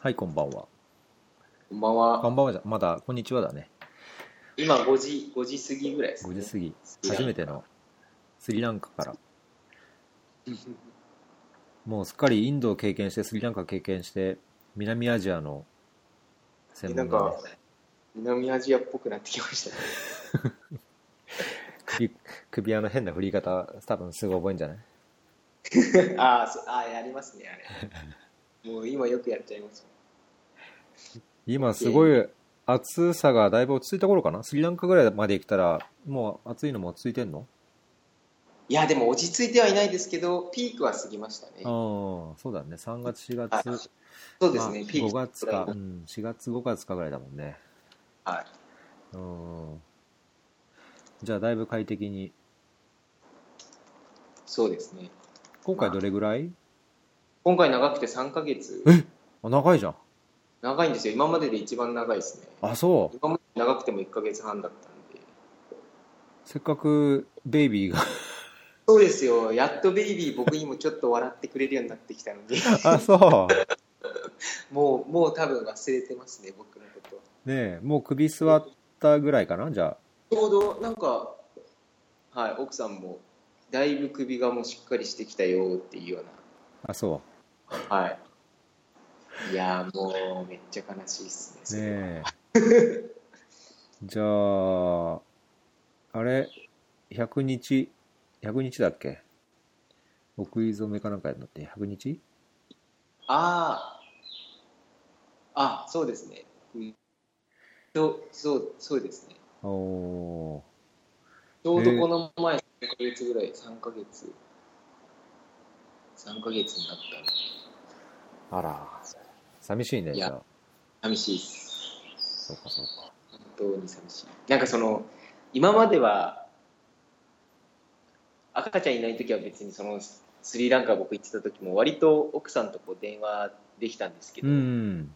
[0.00, 0.66] はい、こんばんは。
[1.68, 2.20] こんばんは。
[2.20, 3.68] こんばんはじゃ、まだ、こんにちはだね。
[4.56, 6.40] 今5時、5時過ぎぐらいです5ね。
[6.42, 6.74] 時過ぎ。
[7.16, 7.62] 初めての
[8.38, 9.16] スリランカから。
[11.84, 14.38] もうすっかりインドを経験して、スリランカ経験して、
[14.74, 15.66] 南アジアの
[16.72, 17.58] 専なん門の、かね、、
[18.14, 20.54] 南アジアっぽくなってきましたね。
[21.84, 22.10] 首、
[22.50, 24.78] 首輪の変な振り方、多分すぐ覚えんじゃない？
[26.16, 28.72] あーそあー、やりますね、あれ。
[28.72, 29.89] もう今よくやっちゃいます。
[31.46, 32.26] 今すごい
[32.66, 34.42] 暑さがだいぶ落ち着いた頃かな？
[34.42, 37.46] スリランカぐらいまで来たら、もう暑いのも落ち着いてんの？
[38.68, 41.62] いや、でも落ち着いてはいないですけど、ピークは過ぎましたね。
[41.64, 42.76] ああ、そうだね。
[42.76, 43.90] 3月、4はい月、
[44.40, 45.08] そうですね、まあピーク。
[45.08, 47.56] 5月か、うん、4月、5月かぐらいだもんね。
[48.24, 49.16] はい。
[49.16, 49.82] うん。
[51.24, 52.30] じゃあ、だいぶ快適に。
[54.46, 55.10] そうですね。
[55.64, 56.52] 今回どれぐらい？
[57.42, 58.84] 今回長くて3ヶ月。
[59.42, 59.94] あ、長いじゃん。
[60.62, 61.14] 長いんですよ。
[61.14, 62.48] 今までで一番長いですね。
[62.60, 63.16] あ、そう。
[63.16, 65.20] 今まで長くても1ヶ月半だったんで。
[66.44, 67.98] せっかくベイビーが。
[68.86, 69.52] そうですよ。
[69.52, 73.48] やっとベイビー僕にもちょっと笑ってくれるようになってきたので、あ、そう。
[74.74, 77.22] もう、もう多分忘れてますね、僕のことは。
[77.46, 78.66] ねえ、もう首座っ
[78.98, 79.96] たぐらいかなじゃ
[80.30, 81.34] ちょうどなんか、
[82.32, 83.18] はい、奥さんも
[83.70, 86.24] だいぶ首がもうしっかりしてきたよっていうよう
[86.86, 86.90] あ。
[86.90, 87.20] あ、そ
[87.90, 88.18] な、はい、
[89.48, 92.22] いやーもうめっちゃ悲しいっすねね
[92.54, 93.16] え。
[94.02, 95.20] じゃあ、
[96.12, 96.48] あれ、
[97.10, 97.90] 100日、
[98.42, 99.22] 100日だっけ？
[100.36, 102.20] お食い初めかなんかやるのって100日？
[103.26, 104.00] あ
[105.54, 106.44] ああそうですね。
[106.74, 106.94] うん。
[107.94, 109.34] そうそうそうですね。
[109.62, 110.62] おー。
[111.62, 114.32] ちょうどこの前3ヶ月ぐらい3ヶ月
[116.16, 116.98] 3ヶ月になっ
[118.50, 118.88] たあら、
[119.70, 120.42] 寂しいね、いやじゃあ。
[121.02, 123.12] 寂しいっすそうか、そうか。
[123.30, 125.04] 本当に寂しいなんかその
[125.52, 126.44] 今までは
[128.52, 135.14] 赤ちゃんいない時は別にそのスリランカ僕行ってた時も割と奥さんとこう電話できたんですけど、うん。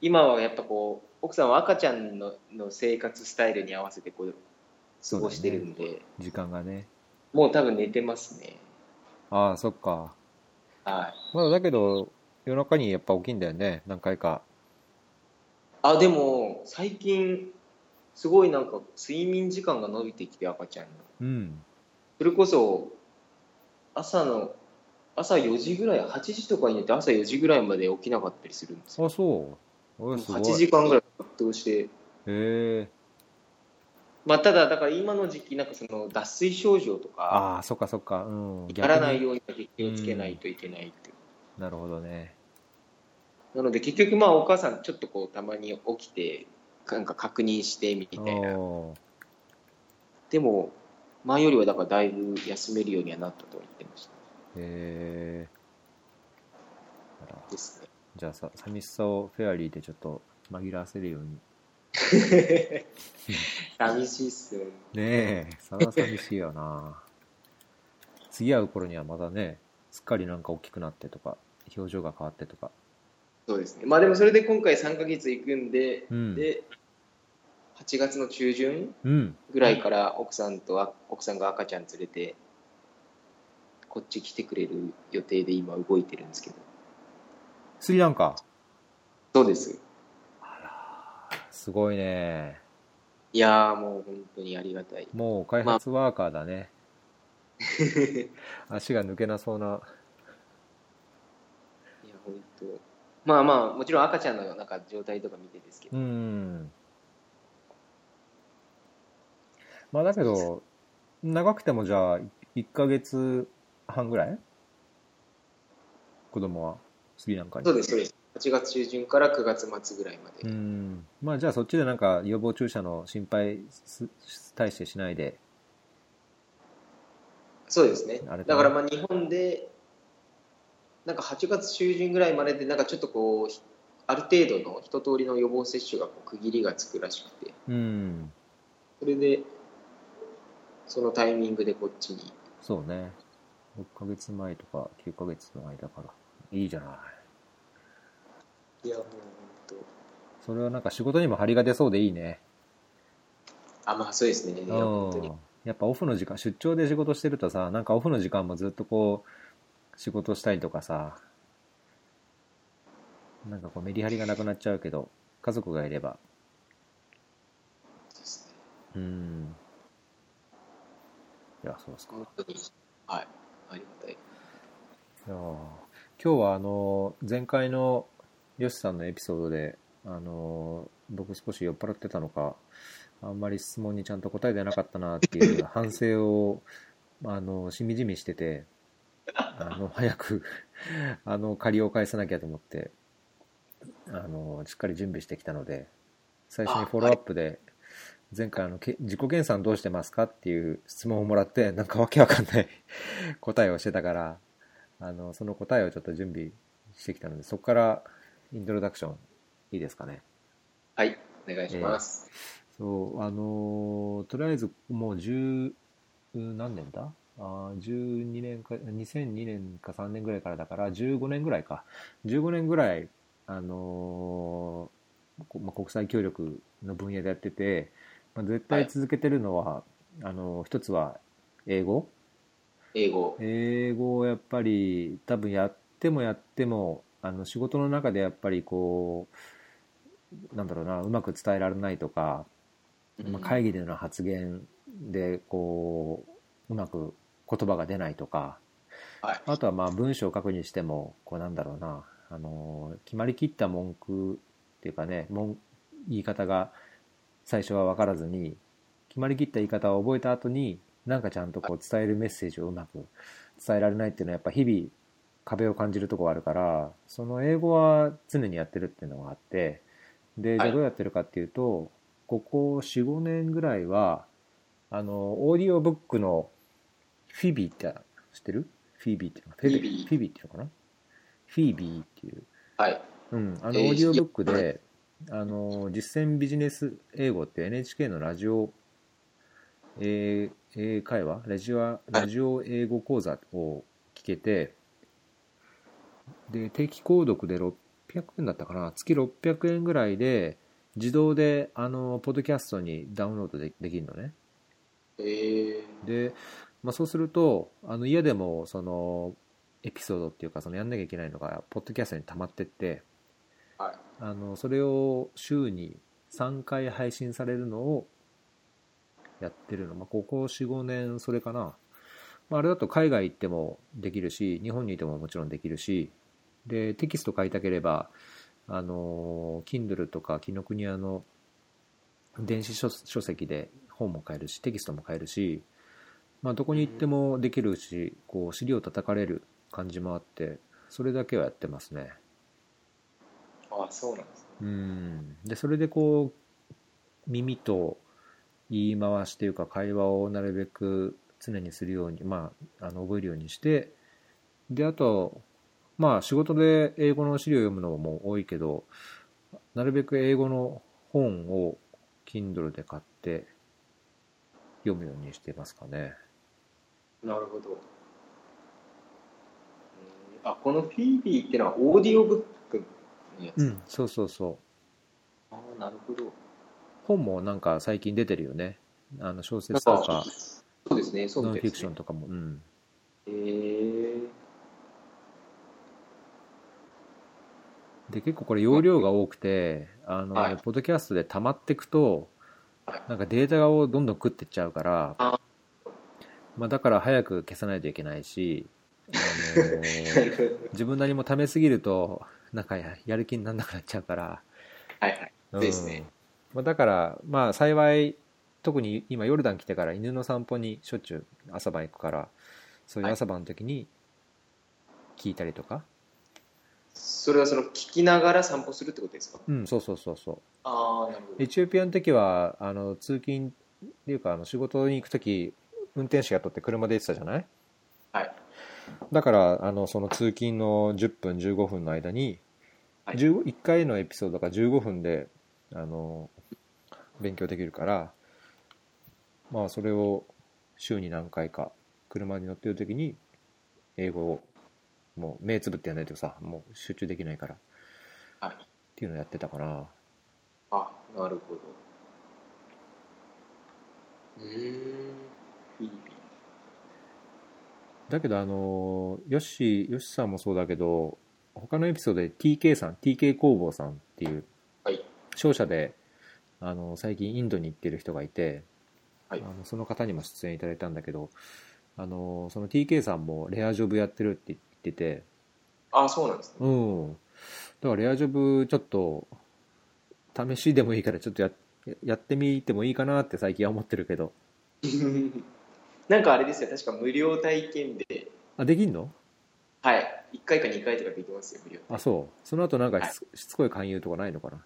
[0.00, 4.34] 今はやっぱこう奥さんは赤ちゃんのの生活スタイルに合わせてこう
[5.10, 6.86] 過ごしてるんで、時間がね。
[7.32, 8.58] もう多分寝てますね
[9.30, 10.14] ああ、そっか。
[10.84, 12.12] はいまだだけど、
[12.48, 14.40] 夜中にやっぱ起きんだよね、何回か。
[15.82, 17.50] あでも最近
[18.14, 21.62] すごいなんか睡眠時間が伸びてきて赤ちゃんのうん。
[22.16, 22.88] それこそ
[23.94, 24.52] 朝の
[25.14, 29.58] 朝4時ぐらい8時とかに寝て朝4時ぐらいまで起きなかったりするんですよあ、そ
[30.00, 30.02] う。
[30.02, 30.40] おい、すごい。
[30.40, 31.88] 8時間ぐらいぶっ通してへ
[32.26, 32.88] え。
[34.24, 38.24] まあただだから今の時期なんかその脱水症状とかああ、そっかそっか。
[38.24, 38.68] うん。
[38.74, 42.37] やらない逆ように気をつけないといけないっていうになるほどね。
[43.58, 46.46] なので結局まあお母さんちょっとこうたまに起きて
[46.86, 48.56] なんか確認してみたいな
[50.30, 50.70] でも
[51.24, 54.12] 前よりはだからだいぶ休めるようにはなったとは言ってました
[54.60, 55.48] へえ。
[57.50, 61.38] ですねじゃあさ、寂しさをフェアリーでちょっと紛らわせるように。
[63.76, 66.94] 寂しいっすよねねえ、それは寂しいよな。
[68.30, 69.58] 次会う頃にはまだね、
[69.90, 71.36] すっかりなんか大きくなってとか、
[71.76, 72.70] 表情が変わってとか。
[73.48, 76.62] そうですねまあでもそれで今回3ヶ月行くんで、うんで
[77.76, 79.36] 8月の中旬うん。
[79.52, 82.34] ぐらいから奥さんとあ奥さんが赤ちゃん連れて
[83.88, 86.56] こっち来てくれる予定で今動いてるんですけど
[87.80, 88.36] スリランカ？
[89.34, 89.80] そうです
[91.50, 92.60] すごいね。
[93.32, 96.70] いやーもう本当にありがたいもう開発ワーカーだね。
[98.68, 99.80] 足が抜けなそうな。
[102.04, 102.87] いや本当
[103.28, 106.70] まあまあもちろん赤ちゃんのなんか状態とか見てですけど、うん。
[109.92, 110.62] まあだけど、
[111.22, 112.20] 長くてもじゃあ、
[112.54, 113.46] 1ヶ月
[113.86, 114.38] 半ぐらい？
[116.30, 116.78] 子供は、
[117.18, 117.66] スリランカに。
[117.66, 121.06] そうですそうです8月中旬から9月末ぐらいまで、うん。
[121.20, 124.08] まあじゃあそっちでなんか予防注射の心配す、
[124.54, 125.38] 大してしないで。
[127.68, 129.68] そうですねだからまあ日本で
[131.08, 133.62] なんか8月中旬ぐらいまででなんかちょっとこうひ
[134.06, 138.30] ある程度の一通りの予防接種がこう区切りがつくらしくてうん。
[139.00, 139.40] それで
[140.86, 143.10] そのタイミングでこっちにそうね。
[143.80, 146.10] 6ヶ月前とか9ヶ月の間から。
[146.52, 146.98] いいじゃな
[148.84, 148.88] い。
[148.88, 149.06] いやもう
[149.70, 149.78] 本
[150.44, 152.38] それはなんか仕事にも張りが出そうでいいね。
[153.84, 155.34] 当あまあそうですね本当にうん
[155.64, 159.28] やっぱオフの時間出張で仕事してるとさなんかオフの時間もずっとこう
[159.98, 161.16] 仕事したりとかさ
[163.50, 165.08] なんかこうメリハリがなくなっちゃうけど
[165.42, 166.18] 家族がいれば。
[168.94, 169.54] うん
[171.64, 172.14] いやそうですか
[173.06, 173.28] はい。
[173.70, 174.12] ありがたい。
[174.12, 174.16] い
[175.26, 178.06] やー今日はあの前回の
[178.56, 182.54] よしさんのエピソードであの僕少し酔っ払ってたのか
[183.20, 186.62] あんまり質問にちゃんと答えてなかったなっていう反省を
[187.24, 188.64] あのしみじみしてて
[189.34, 190.42] あの早く
[191.24, 192.90] あの借りを返さなきゃと思って
[194.08, 195.88] あのしっかり準備してきたので
[196.48, 197.60] 最初にフォローアップで
[198.36, 202.68] 前回あのけ自己検査どうしてますかっていう質問をもらってなんかわけわかんない
[203.40, 204.38] 答えをしてたから
[205.00, 206.50] あのその答えをちょっと準備
[206.94, 208.02] してきたのでそこから
[208.52, 209.18] イントロダクション
[209.72, 210.22] いいですかね？
[210.94, 211.18] はい。
[211.50, 212.30] お願いします。
[212.76, 215.72] そうあのとりあえずもう十
[216.34, 217.12] 何年だ？
[217.38, 221.84] あー12年か2002年か3年ぐらいからだから15年ぐらいか。
[222.26, 223.08] 15年ぐらい
[223.46, 224.90] あの
[225.48, 227.90] こまあ、国際協力の分野でやってて、
[228.34, 229.84] まあ、絶対続けてるのは、
[230.22, 231.18] あの一つは
[231.66, 232.08] 英語。
[232.94, 233.36] 英語。
[233.38, 239.28] 英語をやっぱり多分やってもやってもあの仕事の中でやっぱりこ
[240.52, 242.46] うなんだろうなうまく伝えられないとか、
[243.30, 246.24] まあ、会議での発言でこ
[246.68, 247.14] ううまく
[247.50, 248.58] 言葉が出ないとか
[249.20, 249.40] はい。
[249.46, 254.36] あとはまあ文章を書くにしてもこうなんだろうなあの決まりきった文句っ
[254.80, 255.56] ていうかね文
[256.08, 256.70] 言い方が
[257.44, 258.56] 最初は分からずに
[259.08, 263.06] 決まりきった言い方を覚えた後になんかちゃんとこう伝えるメッセージをうまく
[263.64, 264.88] 伝えられないっていうのはやっぱ日々
[265.44, 269.80] 壁を感じるとこあるからその英語は常にやってるっていうのがあって
[270.36, 271.90] でじゃあどうやってるかっていうと
[272.26, 274.26] ここ45年ぐらいは
[274.90, 276.50] あのオーディオブックの
[277.28, 277.94] フィビーって
[278.32, 278.68] 知ってる？
[278.94, 279.54] フィービーっていうの？
[279.56, 280.06] フィービー。
[280.06, 280.70] フィビーっていうのかな？
[281.46, 282.42] フィービーっていう。
[282.76, 283.02] はい。
[283.30, 284.80] うん、あの、えーオーディオブックで、
[285.30, 288.72] あの、実践ビジネス英語って NHK のラジオ、
[290.00, 291.42] えー英会話？
[291.46, 293.84] ラジオ、ラジオ英語講座を
[294.14, 294.74] 聞けて、
[296.50, 298.92] で、定期購読で600円だったかな？
[298.92, 300.56] 月600円ぐらいで、
[300.96, 304.32] 自動で、あの、ポッドキャストにダウンロードでできるのね。
[305.18, 306.34] えー、で、
[306.82, 309.34] まあ、そうするとあの家でもその
[309.82, 313.02] エピソードっていうかそのやんなきゃいけないのがポッドキャストに溜まってって
[313.78, 313.94] はい。
[314.20, 315.96] あのそれを週に
[316.36, 318.06] 3回配信されるのを
[319.40, 321.76] やってるの、まあ、ここ45年それかな、
[322.50, 326.10] まあ、あれだと海外行ってもできるし日本にいてももちろんできるし
[326.66, 328.10] でテキスト買いたければ
[328.66, 331.24] あの Kindle とか紀ノ国屋の
[332.38, 335.62] 電子書書籍で本も買えるしテキストも買えるし、
[336.42, 339.42] まあ、どこに行ってもできるしこう尻を叩かれる
[339.72, 340.58] 感じもあって
[340.88, 342.12] それだけはやってますね。
[343.70, 344.46] あ、そうなんですね。
[344.60, 345.36] うん。
[345.44, 346.70] でそれでこう
[347.26, 347.98] 耳と
[348.70, 353.92] 言い回しというか会話をなるべく常にするようにまああの覚えるようにして
[354.70, 355.40] であと
[355.96, 358.84] まあ仕事で英語の資料を読むのも多いけど
[359.74, 361.76] なるべく英語の本を
[362.26, 363.46] Kindle で買って
[364.84, 366.14] 読むようにしてますかね
[367.22, 367.78] なるほど。
[370.42, 372.82] えーあ、このフィービーっていうのはオーディオブック
[373.38, 373.58] のやつ？
[373.58, 374.58] うんそうそうそ
[375.50, 375.54] う。
[375.54, 376.32] ああ、なるほど。
[377.04, 378.78] 本もなんか最近出てるよね。
[379.20, 380.24] あの小説とか。
[380.86, 381.76] そうですね、そうノンフィク。
[381.76, 382.62] ションとかも、うん、
[383.26, 384.26] えー、
[388.08, 390.56] で結構これ容量が多くてあの、はい。
[390.56, 392.30] ポッドキャストで溜まっていくと
[392.86, 393.02] はい。
[393.06, 395.38] なんかデータをどんどん食ってっちゃうからあ
[396.58, 398.66] まあ、だから早く消さないといけないし、
[399.08, 399.22] あの
[400.72, 402.22] 自分なりもためすぎると
[402.52, 404.42] なんかややる気にならなくなっちゃうから、
[405.00, 405.32] はいはい。
[405.52, 406.04] うんですね。
[406.52, 408.16] まあ、だからまあ幸い
[408.62, 412.28] 特に今ヨルダン来てから犬の散歩にしょっちゅう朝晩行くから
[412.86, 413.86] そういう朝晩の時に
[415.16, 415.84] 聞いたりとか、
[416.94, 419.40] それはその聞きながら散歩するってことですか？
[419.46, 420.38] うんそうそうそうそう。
[420.64, 421.42] ああ、なるほど。
[421.42, 423.52] エチオピアの時はあの通勤っ
[424.06, 425.54] ていうかあの仕事に行く時
[425.98, 427.46] 運転手が取って車で行ってたじゃない？
[428.12, 428.32] はい。
[429.12, 432.38] だからあのその通勤の10分15分の間に、
[433.04, 435.28] はい15 1回のエピソードが15分で
[435.74, 436.28] あの
[437.20, 438.12] 勉強できるから
[439.50, 440.24] まあそれを
[440.76, 441.72] 週に何回か
[442.10, 443.16] 車に乗ってる時に
[443.96, 444.44] 英語を
[445.16, 447.58] もう目つぶってやらないとさもう集中できないからっ
[448.40, 448.66] はい。
[448.94, 449.86] ていうのをやってたかな
[450.70, 451.60] あ、なるほど。
[454.38, 455.37] うーん。
[458.08, 461.18] だけどあのヨッシーヨッシーさんもそうだけど
[461.54, 464.44] 他のエピソードで TK さん TK 工房さんっていう
[464.84, 465.04] はい。
[465.36, 465.94] 商社で
[466.60, 468.62] あの最近インドに行ってる人がいて、
[469.28, 469.40] はい。
[469.40, 471.30] あのその方にも出演いただいたんだけど
[471.96, 475.22] あのその TK さんもレアジョブやってるって言ってて
[475.92, 476.66] あそうなんですね。
[476.66, 477.16] うん。
[477.80, 479.26] だからレアジョブちょっと
[480.34, 481.50] 試しでもいいからちょっとや
[482.04, 484.32] やってみてもいいかなって最近は思ってるけど
[486.08, 489.12] なんかあれですよ、確か無料体験で、あできんの？
[489.82, 491.80] はい、1回か2回とかできますよ、無料。
[491.90, 494.64] あそうその後なんかはいしつ,、こい勧誘とかないのかな？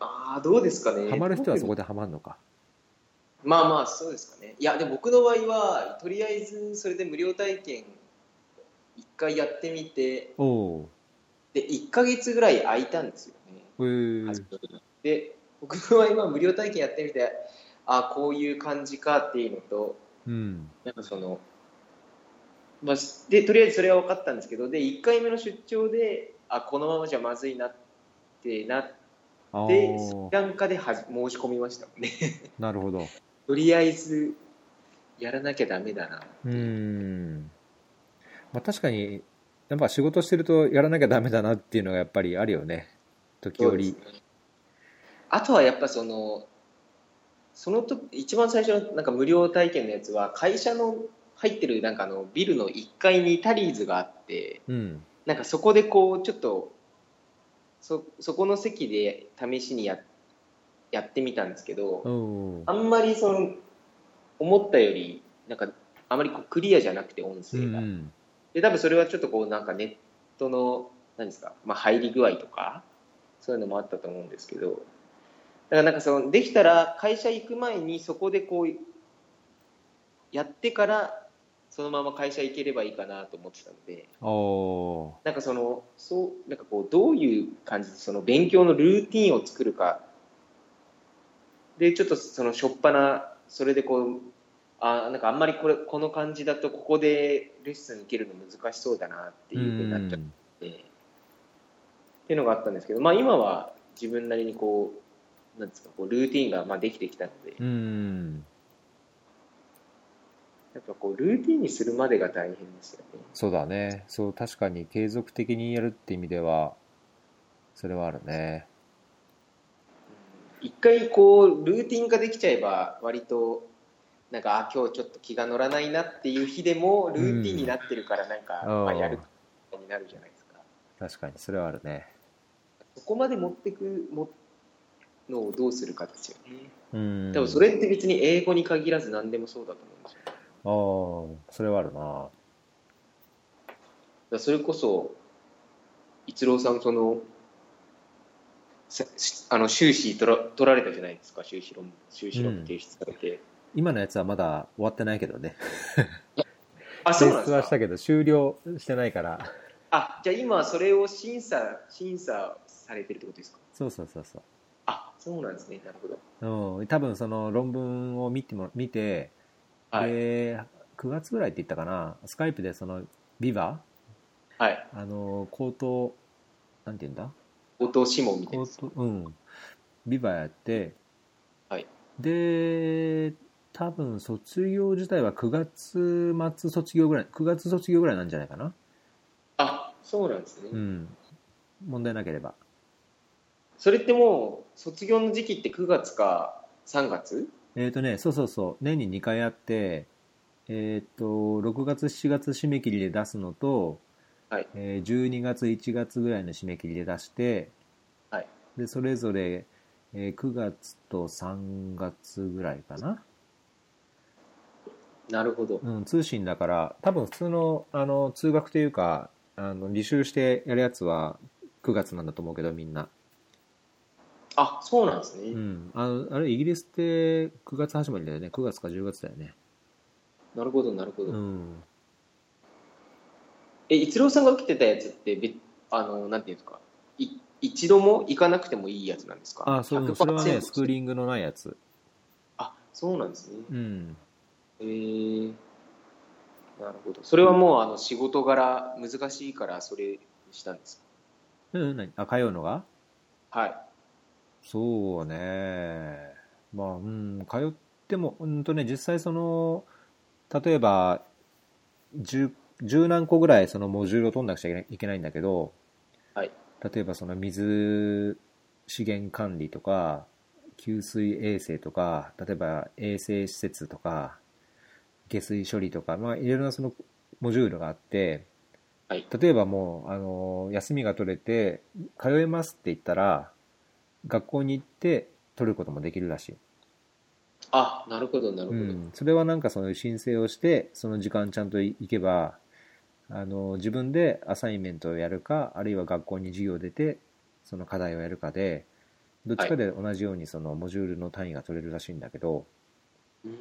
[0.00, 1.10] ああ、どうですかね。
[1.10, 1.82] ハマる人はそこで。
[1.82, 2.36] でハマるのか
[3.44, 4.56] まあまあ、そうですかね。
[4.58, 7.84] いや、でも僕の場合は、とりあえずそれで無料体験
[8.98, 10.34] 1回やってみて、
[11.52, 13.64] で、1ヶ月ぐらい空いたんですよね。
[13.78, 17.32] ー、へで、僕の場合は無料体験やってみて、
[17.90, 20.70] あこういう感じかっていうのと、うん。
[20.84, 21.40] なんかその、
[22.82, 22.96] まあ、
[23.30, 27.76] で、とりあえずそれは分かったんですけど、で、1回目の出張で、あ、このままじゃまずいなっ
[28.42, 28.84] てなっ
[29.68, 32.10] て、スリランカではじ申し込みましたもんね。
[32.60, 33.06] なるほど。
[33.46, 34.34] とりあえず、
[35.18, 36.22] やらなきゃダメだな。
[36.44, 36.48] う。
[36.48, 37.50] ーん。
[38.52, 39.22] まあ確かに
[39.68, 42.88] やっぱ仕事してるとやらなきゃダメだなっていうのがやっぱりあるよね。
[43.40, 43.92] 時折。
[43.92, 43.94] ね。
[45.30, 46.46] あとはやっぱその、
[47.58, 50.94] そのと一番最初のなんか無料体験のやつは、会社の
[51.34, 55.04] 入ってるなんかあのビルの1階にタリーズがあって、うん。
[55.26, 56.72] なんかそこでこう、ちょっと、
[57.80, 59.98] そそこの席で試しにや
[60.92, 62.10] やってみたんですけど、う
[62.60, 62.62] ん。
[62.66, 63.50] あんまりその、
[64.38, 65.68] 思ったより、なんか、
[66.08, 67.80] あまりこうクリアじゃなくて音う声が。
[67.80, 68.12] ん。
[68.54, 69.96] で、多分それはちょっとこうなんかネッ
[70.38, 72.84] トの、何ですか、まあ入り具合とか、
[73.40, 74.76] そういうのもあったと思うんですけど、だ
[75.70, 78.68] からなんかその、できたら会社行く前にそこでこう、
[80.32, 81.28] やってから、
[81.70, 90.00] そのまま会社行ければいいかなと思ってたので、おなんかその、そう、なんかこう、どういう感じでその勉強のルーティンを作るか、
[91.78, 94.20] で、ちょっとその、しょっぱな、それでこう、
[94.80, 100.20] あなんかあんまりこれ、この感じだと、ここでレッスン受けるの難しそうだなっていうふうになっちゃっ
[100.60, 100.70] て、っ
[102.26, 105.07] ていうのがあったんですけど、まあ今は自分なりにこう、
[105.58, 108.44] なんですか、こう、ルーティンがまあできてきたので、うん。
[110.74, 113.20] やっぱこう、ルーティンにするまでが大変ですよね。
[113.34, 114.04] そうだね。
[114.08, 116.74] そう確かに継続的にやるって意味では
[117.74, 118.66] それはあるね。
[120.60, 123.64] 一回こうルーティン化できちゃえば割と
[124.32, 128.84] なんかあ今日ちょっと気が乗らないなっていう日でもルーティンになってるからなんか、うん。
[128.86, 129.20] まあ、やる
[129.80, 130.58] になるじゃないですか。
[130.98, 132.08] 確かにそれはあるね。
[132.96, 134.28] そこまで持ってくも
[135.28, 136.36] のをどうするかですよ。
[136.46, 137.32] ねうん。
[137.32, 140.18] でもそれって別に英語に限らず何でもそうだと思うんですよ。
[140.64, 142.28] ああそれはあるな。
[144.30, 145.14] らそれこそ
[146.26, 147.18] 逸郎さんその
[148.88, 149.04] さ
[149.50, 151.44] あの修士取ら取られたじゃないですか。
[151.44, 153.40] 修士論修士論うん提出されて、
[153.74, 155.56] 今のやつはまだ終わってないけどね。
[157.04, 157.62] あそうなんですか？
[157.62, 159.38] したけど終了してないから。
[159.90, 163.58] あじゃあ今それを審査審査されてるってことですか？
[163.72, 164.42] そうそうそうそう。
[164.42, 164.44] あ
[165.28, 166.78] そうなんですねなるほど。
[166.78, 169.30] うん、多分その論文を見ても見て、
[169.90, 170.12] はい。
[170.12, 170.60] で
[170.96, 173.02] 9月ぐらいって言ったかなスカイプでその
[173.38, 173.80] ビバ
[174.56, 174.88] はい。
[174.92, 176.14] あの口頭
[176.86, 177.30] なんて言うんだ？
[177.78, 178.64] 後藤志門みたいな
[178.96, 179.34] うん。
[180.06, 180.94] ビバやって
[181.68, 181.86] はい。
[182.18, 183.34] で
[183.72, 188.72] 多分卒業自体は9月末卒業ぐらい9月卒業ぐらいなんじゃないかな。
[189.58, 191.08] あそうなんですね、うん。
[191.86, 192.54] 問題なければ
[193.78, 197.48] それってもう卒業の時期って9月か3月？
[197.76, 198.84] えっ、とねそうそうそう。
[198.84, 200.06] 年に2回あって
[200.68, 204.00] えっ、と6月7月締め切りで出すのと
[204.50, 204.66] はい。
[204.74, 207.70] えー12月1月ぐらいの締め切りで出して、
[208.30, 208.46] はい。
[208.76, 209.66] でそれぞれ、
[210.14, 213.22] えー9月と3月ぐらいかな、
[215.30, 215.80] なるほど。
[215.82, 221.38] うん、通信だから多分普通のあの通学というかあの履修してやるやつは
[221.82, 223.08] 9月なんだと思うけどみんな、
[224.56, 228.48] あそうなんですね、うん、あのあれイギリスって9月始まりだよね。
[228.48, 229.54] 9月か10月だよね。
[230.56, 231.82] なるほどなるほど、うん。
[233.88, 235.54] え逸郎さんが受けてたやつってべ
[235.90, 236.80] あのなんていうんですか？
[237.18, 237.28] い
[237.60, 239.64] 一度も行かなくてもいいやつなんですか？
[239.66, 241.76] あそう100%それはねスクーリングのないやつ。
[242.56, 243.58] あそうなんですね。
[243.70, 244.16] うん。
[244.80, 245.52] へえ
[246.80, 247.20] なるほど。
[247.22, 250.18] それはもうあの仕事柄難しいからそれに
[250.52, 251.02] したんです
[251.72, 252.12] うん何？
[252.16, 252.82] あ通うのが？
[253.50, 253.87] かはい
[254.70, 256.18] そうね。
[256.74, 257.72] まあ、うん、通っ
[258.06, 259.84] ても、うんとね、実際その、
[260.62, 261.22] 例えば、
[262.20, 265.72] 10十何個ぐらいそのモジュールを取んなくちゃいけないんだけど、
[266.34, 266.50] はい。
[266.92, 268.38] 例えばその水
[268.86, 270.26] 資源管理とか
[270.76, 274.38] 給水衛生とか例えば衛生施設とか
[275.28, 276.92] 下水処理とか、まあ、いろいろなその
[277.40, 278.46] モジュールがあって
[279.08, 279.26] はい。
[279.40, 281.82] 例えばもうあの休みが取れて
[282.20, 283.50] 通えますって言ったら
[284.28, 286.56] 学校に行って取ることもできるらしい、
[287.72, 288.80] あ、なるほど、なるほど。
[288.80, 292.58] うん、それはなんかそういう申請をしてその時間ちゃんと行けば
[293.30, 297.18] あの自分でアサインメントをやるかあるいは学校に授業出て
[297.64, 298.86] その課題をやるかで
[299.46, 302.66] どっちかで同じようにそのモジュールの単位が取れるらしいんだけど
[303.44, 303.54] うーん。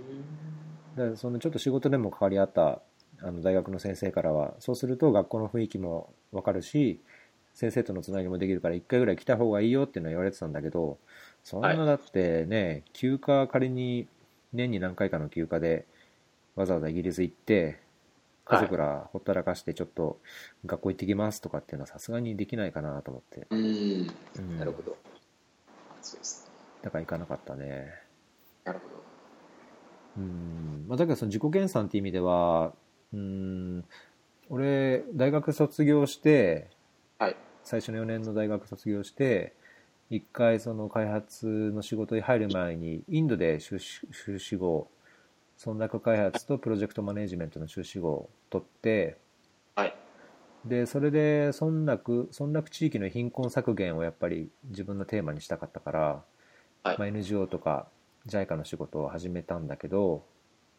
[0.96, 2.82] だからそのちょっと仕事でも関わりあった
[3.22, 7.02] あの大学の先生からはそうすると学校の雰囲気も分かるし
[7.58, 11.00] 先生とのつなぎもできるから1回ぐらい来た方がいいよっていうのは言われてたんだけど
[11.44, 14.08] そんなだってね、休暇仮に
[14.54, 15.88] 年に何回かの休暇で
[16.56, 17.80] わざわざイギリス行って
[18.46, 20.20] 家族らほったらかしてちょっと
[20.68, 24.12] 学校行ってきますとかっていうのはさすがにできないかなと思って、うーん。
[24.38, 24.96] うんなるほど。
[26.04, 26.54] そうですね。
[26.84, 27.92] だから行かなかったね
[28.66, 29.04] なるほど。
[30.18, 32.74] うんまあ、だけどその自己研鑽っていう意味では
[33.14, 33.84] うん
[34.50, 36.70] 俺大学卒業して
[37.20, 37.47] はい。
[37.68, 39.54] 最初の4年の大学卒業して
[40.10, 44.88] 一回その開発の仕事に入る前にインドで修士修士号
[45.64, 49.18] 村落開発とプロジェクトマネジメントの修士号を取って
[49.76, 49.94] はい。
[50.64, 56.24] でそれで村落村落地域の貧困削減をやっぱり自分のテーマにしたかったから、
[56.84, 57.88] はいまあ、NGO とか
[58.28, 60.24] JICA の仕事を始めたんだけど、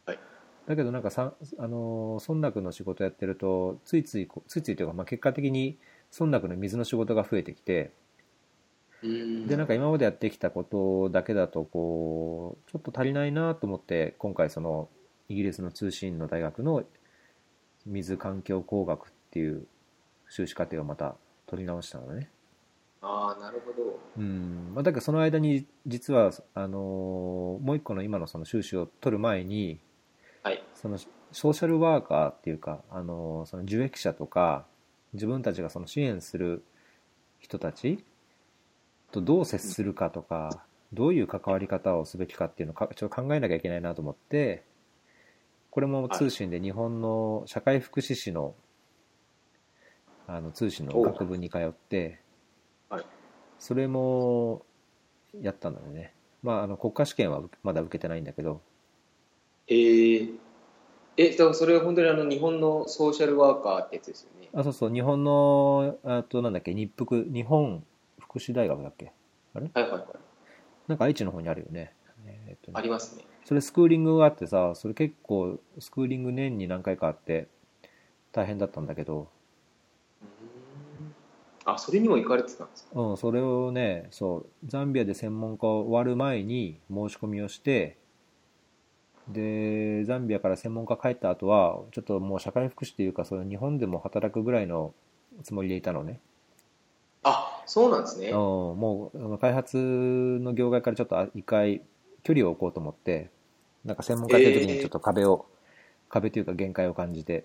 [0.07, 0.19] はい
[0.67, 5.79] だけどなんかさあの村落の仕事やってるとついついこついついというか、まあ、結果的に
[6.13, 7.93] 村落の水の仕事が増えてきて。
[9.01, 14.89] でなんか今までやってきたことだけだとこうちょっと足りないなと思って今回その
[15.29, 16.83] イギリスの通信の大学の
[17.87, 19.69] 水環境工学っていう
[20.29, 21.15] 修士課程をまた
[21.47, 22.31] 取り直したのね。
[23.01, 23.99] ああ、なるほど。
[24.17, 26.79] うんまあ、だけどその間に実はあの
[27.63, 29.79] もう一個の今のその修士を取る前に
[30.43, 30.63] はい。
[30.75, 30.99] その
[31.31, 34.67] ソーシャルワーカーっていうかあのその受益者とか
[35.13, 36.65] 自分たちがその支援する
[37.39, 38.05] 人たち
[39.11, 44.65] とどう接するかとかどういう関わり方をすべきかっていうのをかちょっと考えなきゃいけないなと思って
[45.71, 48.55] これも通信で日本の社会福祉士の
[50.27, 52.21] あの通信の学部に通って
[52.91, 53.05] はい。
[53.59, 54.65] それも
[55.41, 56.15] やったんだよね。
[56.43, 58.63] まああの国家試験はまだ受けてないんだけど。
[59.67, 60.39] えー、
[61.19, 64.38] え、それは本当にあの日本のソーシャルワーカーってやつですよね。
[64.55, 67.85] あそうそう日本のあとなんだっけ日福日本
[68.19, 69.13] 福祉大学だっけ？
[69.55, 70.05] はいはいはい。
[70.89, 71.93] なんか愛知の方にあるよね,、
[72.25, 72.75] えーっとね。
[72.79, 73.25] ありますね。
[73.45, 77.49] それスクーリングがあってさそれ結構スクーリング年に何回かあって
[78.33, 79.29] 大変だったんだけど、
[81.65, 82.99] あ、それにも行かれてたんですか？
[82.99, 87.98] うん、それをねそうザンビアで専門家を終わる前に申し込みをして
[89.29, 94.95] でザンビアから専門家帰った後はちょっともう社会福祉というかそういう日本でも働くぐらいの
[95.43, 96.21] つもりでいたのね
[97.23, 98.29] あ、そうなんですね。
[98.29, 101.83] うん、もう開発の業界からちょっとあ一回
[102.23, 103.31] 距離を置こうと思って
[103.85, 105.47] なんか専門家やってる時にちょっと壁を、
[106.09, 107.45] 壁というか限界を感じて、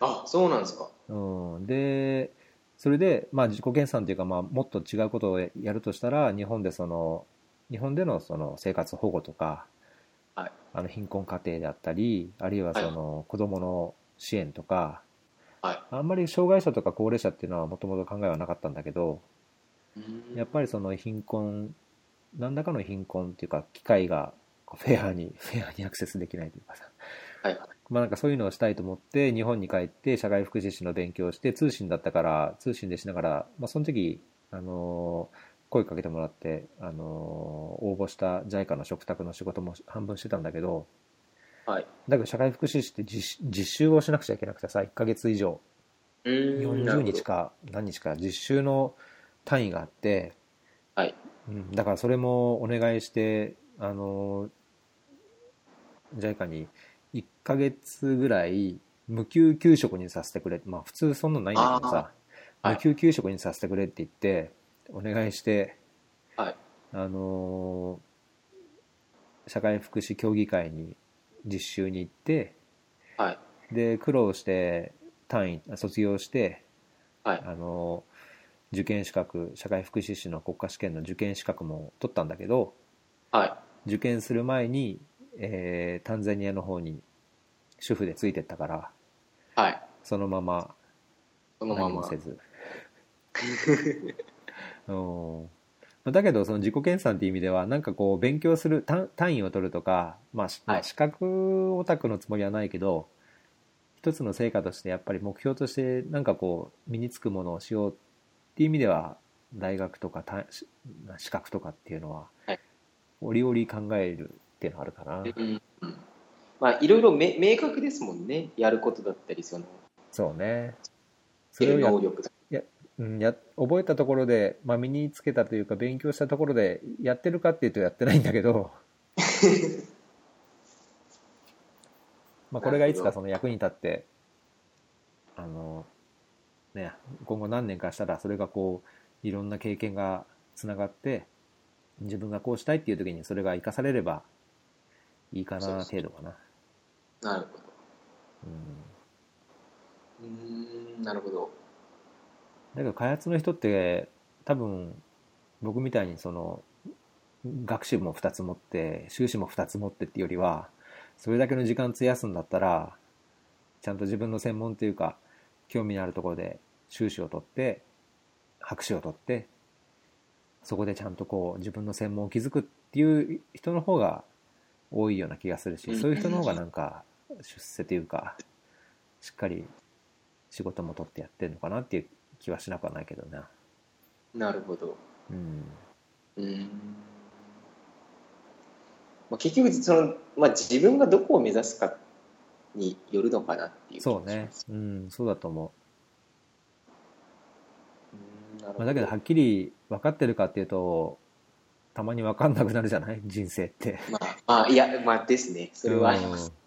[0.00, 0.90] あ、そうなんですか。
[1.08, 2.30] うん、で
[2.76, 7.26] それで、まあ、自己研鑽というか、まあ、もっと違うことをやるとしたら日本でその
[7.70, 9.66] 日本でのその生活保護とか、
[10.40, 10.52] はい。
[10.72, 15.02] あの貧困家庭であったりあるいはその子どもの支援とか、
[15.62, 15.82] はい。
[15.90, 19.20] あんまり障害者とか高齢者っていうのはもともと考えはなかったんだけど、
[20.34, 21.74] やっぱりその貧困
[22.38, 24.32] 何らかの貧困っていうか機会が
[24.66, 26.84] フェアに フェアにアクセスできないというかさ。
[27.42, 27.58] はい。
[27.58, 27.68] はい。
[27.90, 34.20] まあなんかそういうのをしたいと思って日本に帰って社会福祉士の勉強をして通信だったから通信でしながら、まあ、その時
[34.52, 35.28] あの
[35.70, 40.86] 声かけてもらってあの応募した JICA の食卓の仕事も半分してたんだけど
[41.64, 41.86] はい。
[42.08, 45.60] だけど社会福祉士って実実習をしなくちゃいけなくてさ1ヶ月以上
[46.24, 48.94] うーんな40るほど日か何日か実習の
[49.44, 50.32] 単位があって、
[50.94, 51.14] はい。
[51.48, 54.50] うん、だからそれもお願いしてあの
[56.16, 56.66] JICA に
[57.14, 58.78] 1ヶ月ぐらい
[59.08, 62.10] 無給給食にさせてくれまあ普通そんなのないんだけどさ、
[62.62, 64.50] 無給給食にさせてくれって言って
[64.92, 65.76] お願いして
[66.36, 66.56] はい。
[66.92, 68.00] あの
[69.46, 70.96] 社会福祉協議会に
[71.44, 72.54] 実習に行って
[73.16, 73.38] はい。
[73.74, 74.92] で苦労して
[75.28, 76.64] 単位卒業して
[77.24, 77.42] はい。
[77.44, 78.04] あの
[78.72, 82.74] 受験資格社会福祉士の国家試験の受験資格も取ったんだけど
[83.30, 83.46] は
[83.86, 83.88] い。
[83.88, 85.00] 受験する前に、
[85.38, 87.00] えータンザニアの方に
[87.78, 88.90] 主婦でついてったから
[89.56, 90.74] はそのまま
[91.58, 94.14] そのまま何もせずうん
[96.04, 100.84] だけどその自己研鑽っていう意味ではなんかこう勉強する単単位を取るとか、まあしはい。
[100.84, 103.08] 資格オタクのつもりはないけど
[103.96, 107.94] 一つの成果としてやっぱり目標としてなんかこう身につくものをしようっ
[108.56, 109.16] ていう意味では
[109.54, 110.24] 大学とか
[111.18, 112.60] 資格とかっていうのははい。
[113.20, 115.62] 折々考えるっていうのはあるかな、うん
[116.58, 118.50] まあいろいろめ明確ですもんね。
[118.56, 119.64] やることだったりその
[120.12, 120.74] そうね。
[121.52, 122.30] それをや能力だ
[123.00, 128.70] うん、や覚えたところで、まあ、身につけたというか勉強したところでやってるかっていうとやってないんだけど。
[132.52, 134.04] まあこれがいつかその役に立って
[135.36, 135.86] あの
[136.74, 136.92] ね
[137.24, 141.28] 今後何年かしたらそれがこういろんな経験がつながって
[142.00, 144.24] 自分がこうしたいっていう時にそれが生かされれば
[145.32, 146.36] いいかな程度かな。
[147.22, 147.64] なるほど。
[150.22, 150.26] うん。
[150.26, 151.59] うーんなるほど
[152.74, 154.08] だけど開発の人って
[154.44, 154.94] 多分
[155.62, 156.62] 僕みたいにその
[157.64, 160.68] 学習も2つ持って修士も2つ持ってっていうよりは
[161.16, 162.94] それだけの時間費やすんだったら
[163.82, 165.16] ちゃんと自分の専門というか
[165.68, 167.82] 興味のあるところで修士を取って
[168.60, 169.46] 博士を取って
[170.62, 174.24] そこでちゃんとこう自分の専門を築くっていう人の方が
[174.90, 177.02] 多いような気がするしそういう人の方がなんか
[177.40, 178.36] 出世というか
[179.20, 179.64] しっかり
[180.50, 182.06] 仕事も取ってやってるのかなっていう
[182.40, 183.48] 気はしなくはないけどな。
[184.34, 184.96] なるほど
[185.30, 185.64] うん。
[186.36, 186.68] うーん
[189.30, 191.94] まあ、結局その、まあ、自分がどこを目指すか
[192.74, 194.50] によるのかなっていう気がしそうますね。
[194.70, 195.72] うん、そうだと思
[198.12, 198.16] う。
[198.16, 201.18] うーんなるほまあ、だけどはっきり分かってるかっていうと、
[201.94, 203.20] たまに分かんなくなるじゃない？
[203.26, 203.98] 人生って。
[204.10, 206.60] まあ、まあ、いやまあですねそれはあります、うん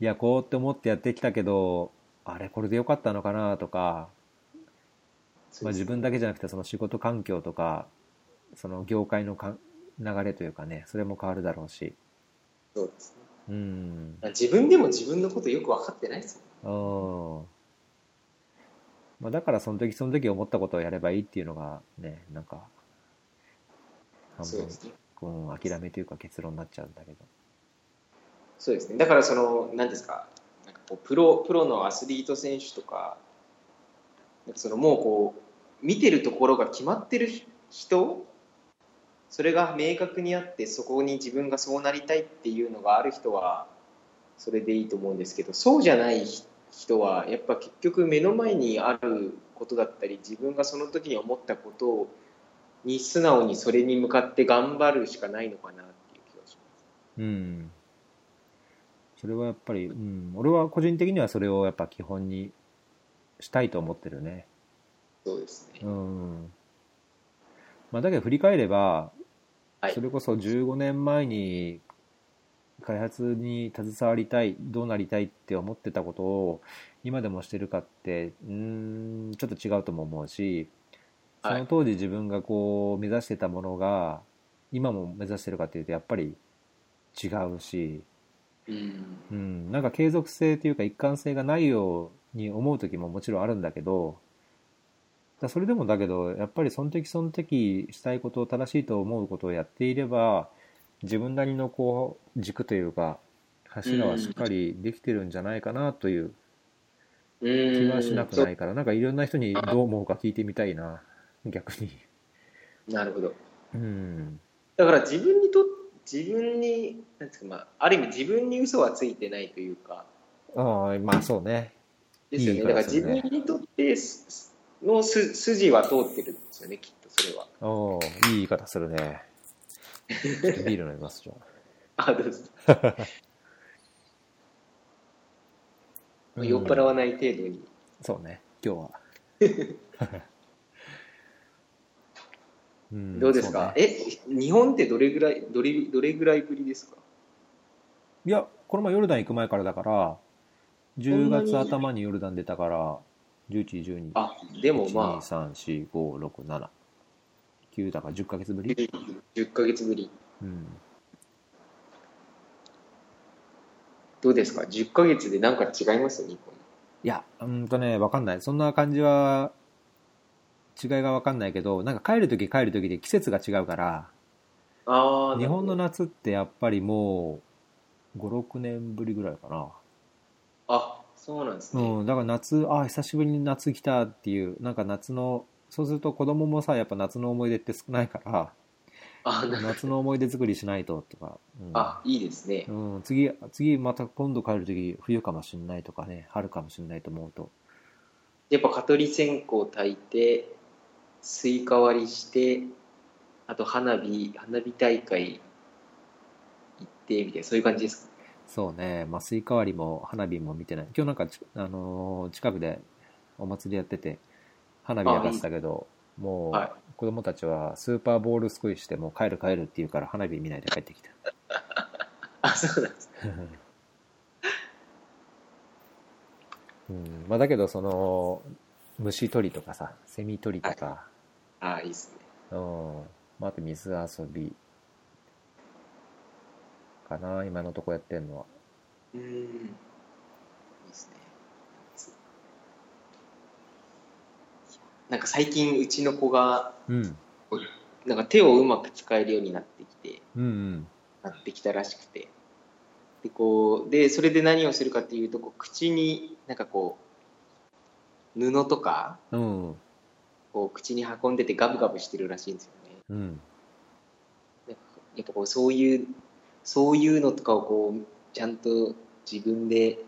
[0.00, 1.90] いや、こうって思ってやってきたけど、
[2.24, 4.08] あれ、これでよかったのかなとか、
[5.62, 7.86] まあ、自分だけじゃなくてその仕事環境とか、
[8.54, 9.56] その業界のか
[9.98, 11.94] 流れというかね、それも変わるだろうし。
[12.74, 13.18] そうですね
[13.48, 14.18] うん。
[14.24, 17.46] 自分でも自分のことよく分かってないですもんうん。
[19.20, 22.62] まあ、だからその時その時思ったことをやればいいっていうのがね、なんか、
[24.36, 24.92] 半分そうで、すね
[25.22, 27.16] うん、諦めというか結論になっちゃうんだけど。
[28.58, 30.26] そうですねだからその何ですか
[30.66, 33.16] なんかこうプロプロのアスリート選手とか
[34.46, 35.40] なんかそのもうこう
[35.82, 37.28] 見てるところが決まってる
[37.70, 38.26] 人
[39.30, 43.66] それが明確にあってそこに自分がそうなりたいっていうのがある人は
[44.38, 46.24] それでいいと思うんですけどそうじゃない
[46.70, 52.08] 人はやっぱ結局目の前にあることだったり自分がその時に思ったこと
[52.84, 56.86] に素直にそれに向かって頑張るしかないのかなっていう気がします。
[57.18, 57.70] うん。
[59.20, 62.52] それはやっぱり、うん、俺は個人的にはそれをやっぱ基本に
[63.40, 64.46] したいと思ってるね。
[65.28, 65.80] そうですね。
[65.82, 66.52] うん。
[67.92, 69.12] まあだけど振り返れば、
[69.80, 71.80] はいそれこそ15年前に
[72.82, 76.60] 開発に携わりたい、どうなりたいって思ってたことを
[77.04, 80.68] 今でもしてるかって、うーん、ちょっと違うとも思うし、
[81.44, 84.20] そはいの当時自分がこう目指してたものが
[84.72, 86.34] 今も目指してるかっていうとやっぱり
[87.22, 88.02] 違うし、
[88.66, 94.18] うんうん、なんか継続性というか一貫性がないように思う時ももちろんあるんだけど
[95.40, 100.48] だそれでもだけどやっぱりその時その時したいことを正しいと思うことをやっていれば
[101.02, 103.18] 自分なりのこう軸というか
[103.68, 106.32] 柱はしっかりできてるんじゃないかなという
[107.40, 111.02] 気はしなくないからなんかいろんな人にどう思うか聞いてみたいな
[111.46, 111.90] 逆に。
[112.88, 113.34] なるほど。
[113.74, 114.40] うん。
[114.76, 115.64] だから自分にと
[116.10, 120.04] 自分になんですか、まあ、ある意味自分に嘘はついてないというか。
[120.56, 121.72] ああまあそうね。
[122.30, 122.60] ですよね。
[122.60, 127.46] いいだから自分にとってすのす筋は通ってるんですよねきっとそれは。
[127.60, 129.22] おーいい言い方するね。
[130.08, 131.32] ちょっとビール飲みますじゃ
[131.96, 132.04] あ。
[132.10, 132.42] あどうぞ。
[136.36, 136.46] うん。
[136.48, 137.62] 酔っ払わない程度に。
[138.02, 138.90] そうね、今日は。
[142.90, 143.86] うんどうですか、そね。
[143.86, 143.88] え
[144.32, 146.96] 日本ってどれぐらいどれどれぐらいぶりですか？
[148.24, 150.16] いや、この前ヨルダン行く前からだから、
[150.98, 152.98] 10月頭にヨルダン出たから、
[153.50, 156.68] 11、12、あでもまあ1、2、3、4、5、6、7、
[157.76, 158.74] 9だから10ヶ月ぶり
[159.34, 160.10] ？10ヶ月ぶり
[160.42, 160.66] うん。
[164.20, 166.26] どうですか？10ヶ月でなんか違います？
[166.26, 166.54] 日本
[167.04, 168.40] いや、うんとね、わかんない。
[168.40, 169.52] そんな感じは、
[170.82, 174.08] 違いがわかんないけど、なんか帰るとき帰るときで季節が違うから、
[174.86, 177.40] ああ日本の夏ってやっぱりも
[178.16, 179.68] う、5、6年ぶりぐらいかな。
[180.66, 181.82] あそうなんですね。
[181.82, 188.52] うん、だから夏、あ久しぶりに夏来たっていう、なんか夏の、そうすると子供もさ、やっぱ夏の思い出って少ないから、
[189.24, 192.64] あ、な夏の思い出作りしないととか、うんあ、いいですね。
[192.68, 197.50] うん、次、次また今度帰るとき冬かもしんないとかね、春かもしんないと思うと、
[198.48, 200.48] やっぱ蚊取り線香炊いて、
[201.20, 202.62] スイカ割りして、
[203.46, 205.40] あと花火、花火大会
[206.78, 208.07] 行って、みたいな、そういう感じですか？
[208.48, 210.86] そうね、まあ、スイカ割りも花火も見てない。
[210.96, 212.80] 今日なんかち、あのー近くで
[213.38, 214.18] お祭りやってて、
[214.82, 215.86] 花火やらせたけど、
[216.18, 221.10] もう、はい子供たちはスーパーボールすくいして、もう帰る帰るって言うから花火見ないで帰ってきた。
[222.42, 223.08] あ、そうなんです。
[226.90, 228.42] うん、まあだけど、その、
[228.98, 231.06] 虫取りとかさ、セミ取りとか、
[231.60, 232.18] あ、いいですね。
[232.50, 233.02] うん、
[233.38, 234.56] まあ、あと水遊び
[237.08, 238.44] かな、今のとこやってんのは。
[239.14, 239.20] うん。
[239.20, 241.28] いいですね。
[245.08, 247.16] なんか最近うちの子がうん、
[248.06, 250.86] なんか手をうまく使えるようになってきてうん、うん。
[251.22, 252.28] なってきたらしくて
[253.22, 256.98] でこうでそれで何をするかっていうとこう口になんかこ
[258.36, 259.76] う布とかうん、
[260.52, 263.40] こう口に運んでてガブガブしてるらしいんですよねうん。
[264.66, 264.82] なんか
[265.16, 266.06] やっぱこうそういう
[266.64, 268.94] そういうのとかをこうちゃんと
[269.30, 269.98] 自分で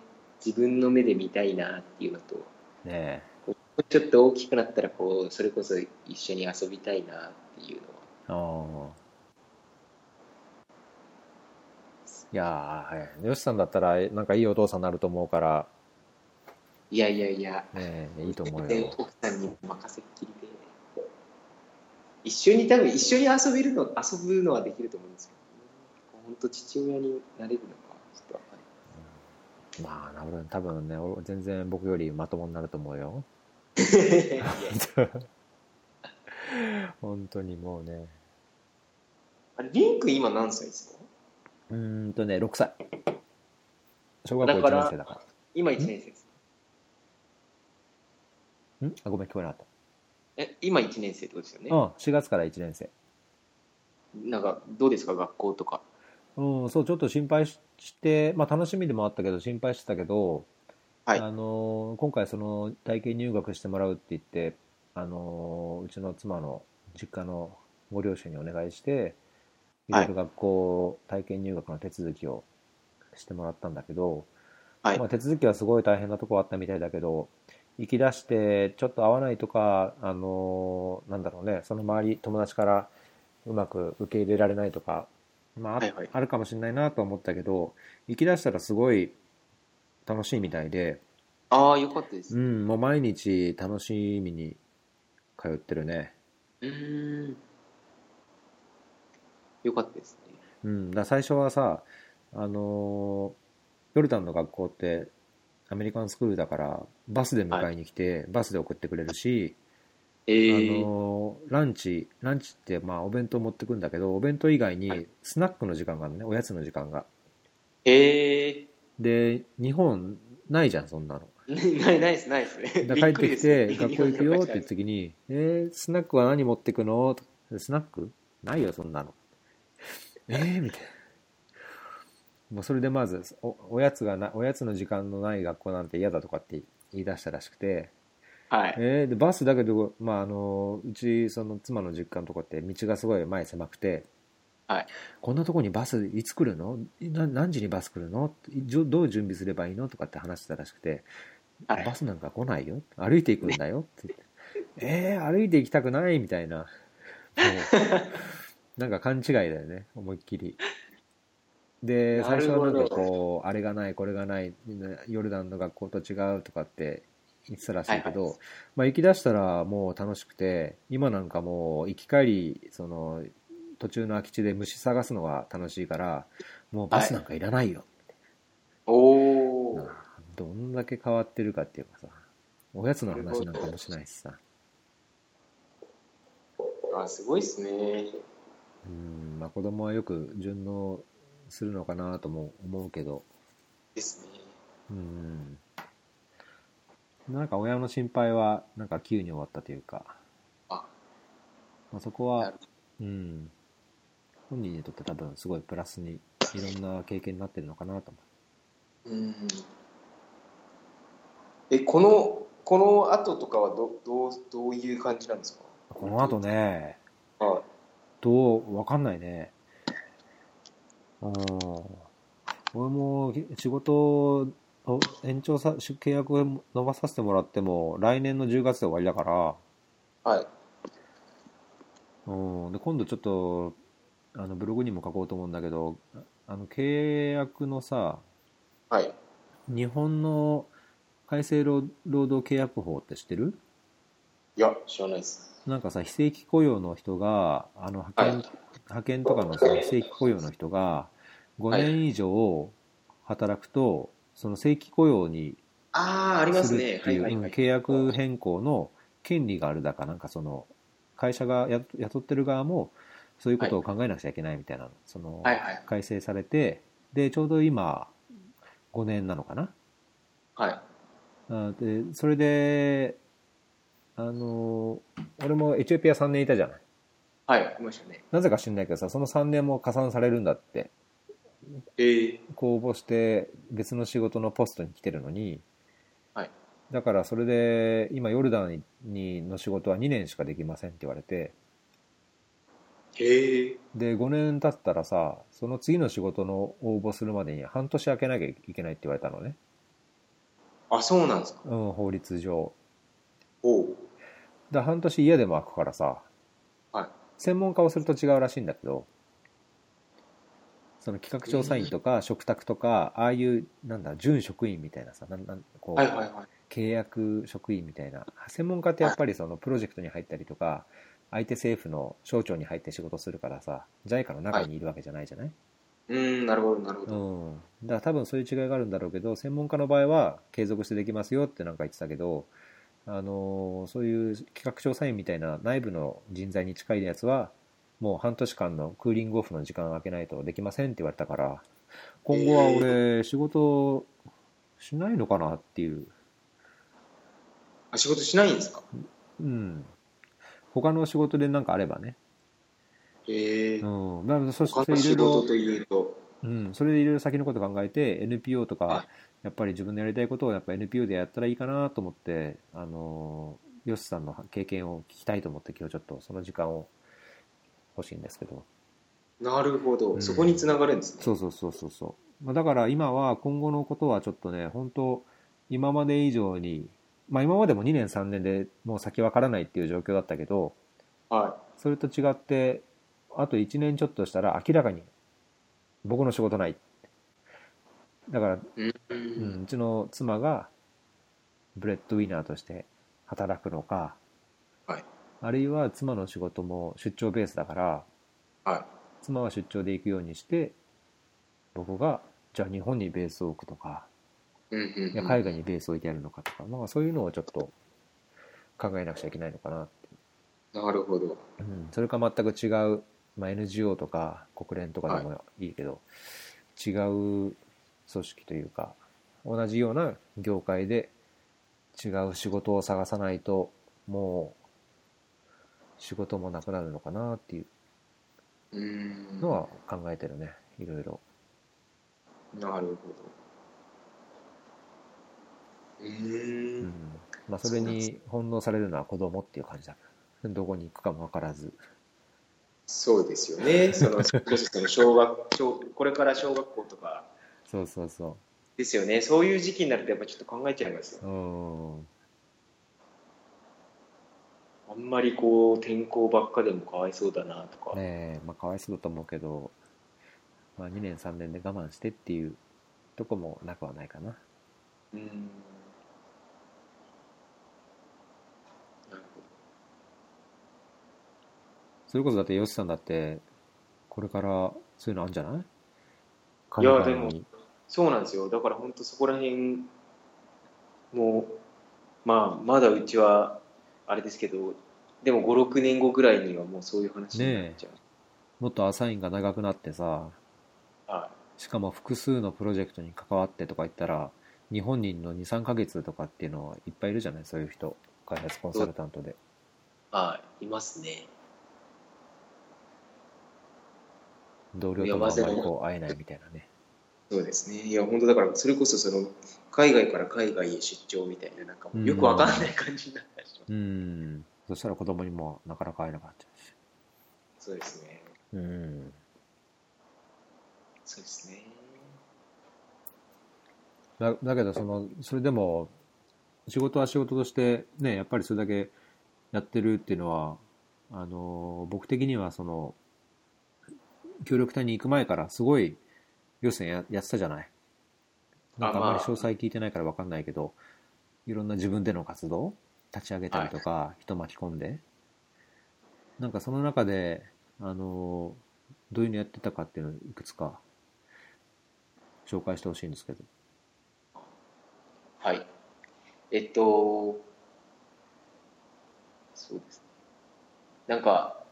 [0.44, 2.44] 自分の目で見たいなっていうのと
[2.84, 3.22] ね
[3.88, 5.74] ちょっと大きくなったらこうそれこそ
[6.06, 7.80] 一緒に遊びたいなっていう
[8.30, 8.86] のはえ。
[8.86, 9.00] ああ。
[12.32, 13.26] いやー、はい。
[13.26, 15.66] よしさんだったら、なんかいいお父さんになると思うから、
[16.92, 18.94] いやいやいやねえ、いいと思うよ。
[18.98, 20.48] 奥さんに任せっきりで
[22.24, 25.39] 一緒に多分一緒に遊べるの遊ぶのはできると思うんですけど
[26.24, 27.74] 本当父親になれるのか
[28.14, 30.44] ちょっとわかんないまあ、なるほど。
[30.44, 33.24] 多分ね、俺全然僕よりまともになると思うよ。
[37.00, 38.06] 本当にもうね。
[39.56, 41.04] あれリンク今何歳ですか？
[41.70, 42.74] うーんとね、6歳。
[44.26, 45.20] 小学校1年生だか
[45.54, 46.26] 今1年生です
[48.82, 48.88] ら。
[48.88, 48.94] ん？
[49.04, 49.66] あ、ごめん、聞こえなかっ
[50.36, 51.70] え今1年生ってことですよね？
[51.70, 51.76] た。
[51.76, 52.90] うん、4月から1年生。
[54.14, 55.14] なんかどうですか？
[55.14, 55.80] 学校とか
[56.40, 60.44] うん、そう、ちょっと心配しして、まあ楽しみでもあったけど、心配してたけど、
[61.04, 61.18] はい。
[61.20, 64.56] あのー今回その体験入学してもらうって言って、
[64.94, 66.62] あのーうちの妻の
[66.94, 67.56] 実家の
[67.92, 69.14] ご両親にお願いして、
[69.88, 72.44] いろいろ学校体験入学の手続きを
[73.16, 74.24] してもらったんだけど、
[74.82, 74.98] はい。
[74.98, 77.28] まあ、手続きはすごい大変なとこあったみたいだけど、
[77.78, 82.88] 行き出してちょっと合わないとか、あのーなんだろうね、その周り、友達から
[83.46, 85.06] うまく受け入れられないとか、
[85.56, 86.10] まあ、あはいはい。
[86.12, 87.74] あるかもしれないなと思ったけど、
[88.06, 89.12] 行き出したらすごい
[90.06, 91.00] 楽しいみたいで、
[91.50, 92.36] ああよかったです。
[92.36, 94.56] う、うんもう毎日楽しみに
[95.36, 96.14] 通ってるね。
[96.60, 97.36] ーん。
[99.64, 100.34] よかったですね。
[100.64, 101.82] うん、だ最初はさ、
[102.32, 103.40] あのー
[103.92, 105.08] ヨルダンの学校って
[105.68, 109.56] アメリカンスクールだから、バスで迎えに来て、バスで送ってくれるし、
[110.26, 115.06] えあー、のーランチ、ランチってまあお弁当持ってくんだけど、お弁当以外はにい。
[115.22, 117.04] スナックの時間があるのね、おやつの時間が。
[117.84, 121.28] えー、で、日本ないじゃん、そんなの。
[121.48, 122.68] ないないですないですね。
[122.94, 127.14] 帰ってきて、学校行くよって言った時に、えー、スナックは何持ってくの？
[127.14, 127.24] と
[127.58, 128.12] スナック？
[128.44, 129.14] ないよ、そんなの。
[130.28, 130.86] えー、みたいな。
[132.50, 137.90] もうそれでまずお、おやつがな、おやつの時間のない学校なんて嫌だとかって言い出したらしくて、
[138.50, 138.74] はい。
[138.78, 144.04] えー、で、バスだけど、まあ、あの、うち、その妻の実家のとこって道がすごい前狭くて、
[144.66, 144.86] はい。
[145.20, 146.78] こんなとこにバスいつ来るの？
[147.00, 148.34] な何時にバス来るの？
[148.86, 149.88] どう準備すればいいの？
[149.88, 151.02] とかって話してたらしくて、
[151.66, 151.84] はい。
[151.84, 152.82] バスなんか来ないよ？
[152.96, 153.80] 歩いていくんだよ？
[153.80, 154.24] って言って。
[155.14, 156.18] えー、歩いて行きたくない？
[156.18, 156.66] みたいな。
[158.78, 159.86] なんか勘違いだよね。
[159.96, 160.56] 思いっきり。
[161.82, 164.52] でな最初はなんかこうあれがないこれがない
[165.08, 167.02] ヨルダンの学校と違うとかって
[167.50, 168.34] 言ってたらしいけど、はい
[168.76, 173.22] まあ、行き出したらもう楽しくて今なんかもう行き帰りその
[173.78, 176.26] 途中の空き地で虫探すのが楽しいから
[176.70, 177.84] もうバスなんかいらないよ、
[178.86, 179.86] おおなあ
[180.36, 182.06] どんだけ変わってるかっていうかさ
[182.72, 184.34] おやつの話なんかもしないしさ。
[186.94, 188.06] あすごいっすね。
[188.86, 191.02] うんまあ子供はよく順応
[191.48, 193.24] するのかなとも思うけど。
[193.94, 194.40] ですね。
[194.90, 195.29] うん
[197.32, 200.04] なんか親の心配はなんか急に終わったというか、
[200.68, 200.84] あ。
[201.92, 202.52] まあ、そこは
[203.00, 203.50] うん。
[204.48, 206.18] 本人にとって多分すごいプラスに
[206.54, 208.10] いろんな経験になってるのかなと
[209.06, 209.16] 思う。
[209.16, 209.34] ん。
[211.70, 215.64] え、この、この後とかはどどうどういう感じなんですか？
[215.94, 216.98] この後ね、
[217.38, 217.62] は
[218.20, 219.52] どう、わかんないね。
[221.22, 221.32] うん。
[222.72, 224.48] 俺も仕事
[224.94, 229.56] を延長さ、契約を伸ばさせてもらっても、来年の10月で終わりだから、
[230.24, 230.28] い。
[230.28, 230.46] はい。
[232.26, 232.72] うん。
[232.72, 233.74] で、今度ちょっと、
[234.34, 235.98] あの、ブログにも書こうと思うんだけど、
[236.46, 238.18] あの、契約のさ、
[238.88, 239.14] はい。
[239.68, 240.66] 日本の
[241.26, 243.58] 改正労労働契約法って知ってる？
[244.56, 245.62] いや、知らないです。
[245.66, 248.44] なんかさ、非正規雇用の人が、あの、派遣、はい
[248.88, 251.08] 派遣とかのさ、非正規雇用の人が、
[251.58, 252.72] 5年以上
[253.24, 255.54] 働くと、その正規雇用に
[255.92, 256.94] ああ、ありますすね。
[256.94, 257.50] るっていう、はいはいはい。
[257.50, 258.90] うん契約変更の
[259.22, 260.66] 権利があるだか、なんかその、
[261.14, 262.90] 会社がや雇ってる側も、
[263.38, 265.82] そういうことを考えなくちゃいけないみたいな、その、はいはい。
[265.84, 266.80] 改正されて、
[267.12, 268.08] で、ちょうど今、
[268.92, 269.68] 5年なのかな？
[270.54, 270.80] はい。
[271.50, 273.18] あで、それで、
[274.16, 275.00] あの、
[275.44, 276.80] 俺もエチオピア3年いたじゃない？
[277.46, 278.24] はい、いましたね。
[278.30, 280.90] なぜか知んないけどさ、その3年も加算されるんだって。
[281.96, 285.60] ええ公募して別の仕事のポストに来てるのに、
[286.34, 286.50] はい。
[286.90, 291.52] だからそれで、今ヨルダンにの仕事は2年しかできませんって言われて、
[293.16, 293.76] へえ。
[293.94, 299.56] で、5年経ったらさ、その次の仕事の応募するまでに半年空けなきゃいけないって言われたのね。
[300.90, 301.60] あ、そうなんですか。
[301.64, 302.72] うん、法律上。
[303.62, 303.96] おう。
[304.70, 306.22] だ半年嫌でも空くからさ、
[306.92, 307.08] はい。
[307.38, 309.06] 専門家をすると違うらしいんだけど、
[311.00, 316.28] その企画調査員とか、嘱託とか、ああいう、なんだ、準職員みたいなさ、なんなんこう、はいはいはい。
[316.68, 320.86] 契約職員みたいな、専門家ってやっぱりそのプロジェクトに入ったりとか、
[321.30, 325.52] 相手政府の省庁に入って仕事するからさ、JICA の中にいるわけじゃないじゃない、
[326.08, 327.16] うーん、なるほど、なるほど。
[327.16, 327.54] うん。
[327.84, 332.46] だから多分そういう違いがあるんだろうけど、専門家の場合は継続してできますよってなんか言ってたけど、
[333.06, 337.50] あのーそういう企画調査員みたいな内部の人材に近いやつは、
[338.00, 341.62] もう半年間のクーリングオフの時間を空けないとできませんって言われたから、
[342.24, 344.06] 今後は俺、仕事
[344.78, 346.06] しないのかなっていう、
[347.90, 348.82] あ、仕事しないんですか？
[349.40, 349.84] うん。
[350.72, 352.16] 他の仕事でなんかあればね。
[353.26, 353.78] へえ。
[353.80, 354.26] うん。
[354.26, 359.08] だからそし他ていろいろの仕事、というと、うん、それでいろいろ先のこと考えて NPO とはいか
[359.42, 366.88] やっぱり自分のやりたいことをやっぱ NPO でやったらいいかなと思ってあのヨシさんの経験を聞きたいと思って今日ちょっとその時間を
[367.96, 368.64] 欲しいんですけど
[369.40, 371.22] なるほど、うんそこにつながるんですね。
[371.22, 375.24] そうそうそうそうそう、まあ、だから今は今後のことはちょっとね本当
[375.70, 376.88] 今まで以上に
[377.28, 380.74] まあ今までも2年3年でもう先わからないっていう状況だったけど
[381.30, 382.82] はそれと違って
[383.34, 385.02] あと1年ちょっとしたら明らかに
[386.04, 386.76] 僕の仕事ない
[388.30, 388.58] だからい。
[389.10, 389.62] うん。
[389.62, 390.68] うちの妻が
[391.76, 392.84] breadwinner として
[393.26, 394.19] 働くのか、はい。
[395.42, 398.04] あるいは妻の仕事も出張ベースだから
[398.64, 398.86] は
[399.22, 400.72] 妻は出張で行くようにして
[401.74, 402.20] 僕が
[402.52, 404.06] じゃあ日本にベースを置くとか
[404.70, 404.74] い。
[404.74, 405.12] うんうんうん。
[405.12, 407.70] いや海外にベースを置いてやるのかとか、まあ、そういうのをちょっと
[408.78, 409.88] 考えなくちゃいけないのかなっ
[410.72, 411.36] て、なるほど。
[411.58, 413.02] うん、それか全く違う、
[413.36, 416.00] まあ、NGO とか国連とかでもいいけど、
[416.84, 417.56] 違う
[418.10, 418.94] 組織というか
[419.44, 421.10] 同じような業界で
[422.02, 423.70] 違う仕事を探さないと
[424.08, 424.59] もう
[426.00, 427.66] 仕事もなくなるのかなっていう。
[429.40, 431.18] のは考えてるねいろいろ
[432.58, 432.96] なるほど。
[436.00, 436.80] うー。
[436.82, 439.96] うんんまあそれに翻弄されるのは子供っていう感じだ
[440.44, 441.72] どこに行くかも分からず
[442.86, 443.92] そうですよね。
[443.92, 444.36] その、そ
[444.80, 447.24] の小学、小、これから小学校とか
[447.64, 448.36] そうそうそ
[448.76, 449.20] ですよね。
[449.20, 451.26] そういう時期になるとやっぱちょっと考えちゃいますよう。
[451.26, 452.06] うん
[454.90, 457.94] あんまりこう、転校ばっかでもかわいそうだなとか。
[457.96, 458.02] ね
[458.36, 459.70] えまあかわいそうだと思うけど、
[460.78, 462.56] まあ、2年3年で我慢してっていう
[463.16, 464.36] とこもなくはないかな
[465.14, 465.50] うん。
[469.10, 469.40] なるほ
[472.08, 473.38] それこそだってヨシさんだって
[474.08, 476.82] これからそういうのあるんじゃない？
[476.82, 477.58] いや海外にど。
[477.88, 478.48] そうなんですよ。
[478.48, 479.84] だから本当そこら辺
[481.12, 481.44] もう、
[482.24, 483.59] まあ、まだうちは、
[484.10, 484.74] あれですけど、
[485.22, 487.92] でも5、6年後ぐらいにはもうそういう話になっちゃう。
[488.58, 490.30] もっとアサインが長くなってさ
[491.06, 494.30] はしかも複数のプロジェクトに関わってとか言ったら
[494.72, 497.44] 日本人の23ヶ月とかっていうのはいっぱいいるじゃない？
[497.44, 497.96] そういう人
[498.26, 499.34] 開発コンサルタントでい。
[500.10, 500.64] はい。
[500.64, 501.26] いますね。
[504.74, 506.66] 同僚ともあんまりこう会えないみたいなね
[507.30, 507.82] そうですね。
[507.82, 509.28] いや、本当だから、それこそその、
[509.70, 513.72] 海外から海外へ出張みたいな、なんかよくわかんない感じになったりします。
[513.72, 516.76] うんそしたら子供にもなかなか会えなかったし
[517.58, 518.22] そうですね。
[518.52, 519.12] うん
[521.04, 521.64] そうですね。
[524.20, 525.88] だだけどそのそれでも
[526.68, 528.90] 仕事は仕事としてねやっぱりそれだけ
[529.50, 530.56] やってるっていうのは
[531.10, 532.94] あの僕的にはその
[534.44, 535.96] 協力隊に行く前からすごい
[536.60, 537.68] 予選ややってたじゃない？
[538.78, 540.72] なんかあんまり詳細聞いてないから分かんないけど、
[541.46, 542.74] いろんな自分での活動
[543.14, 545.00] 立ち上げたりとか、人巻き込んで。
[546.38, 547.44] なんかその中で
[547.80, 548.54] あの
[549.12, 550.80] どういうのやってたかっていうのをいくつか
[552.46, 553.44] 紹介してほしいんですけど。
[555.38, 555.66] はい。
[556.50, 557.38] えっと、
[559.54, 560.04] そうですね。
[561.08, 561.62] なんか、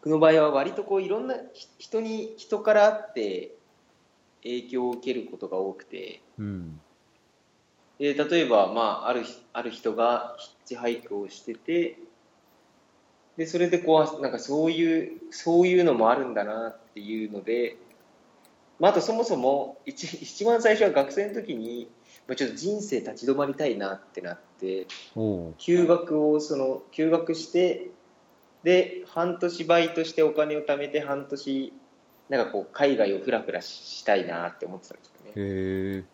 [0.00, 3.54] 僕の場合は割とこういろんなひ人に、人から会って
[4.42, 6.80] 影響を受けることが多くて、うん。
[7.98, 11.98] で例えば、まあ、あるひある人がヒッチハイクをしてて、
[13.36, 17.76] で、それでこう、なんかそういう、そういうのもあるんだなっていうので、
[18.78, 21.88] まあ、あとそもそも一、一番最初は学生の時に、
[22.26, 24.86] まあ、ちょっと人生立ち止まりたいなってなって、
[25.58, 27.90] 休学を、その、休学して、
[28.64, 31.72] で、半年バイトしてお金を貯めて半年、
[32.32, 36.04] なんかこう、海外をふらふらしたいなって思ってたんですよね。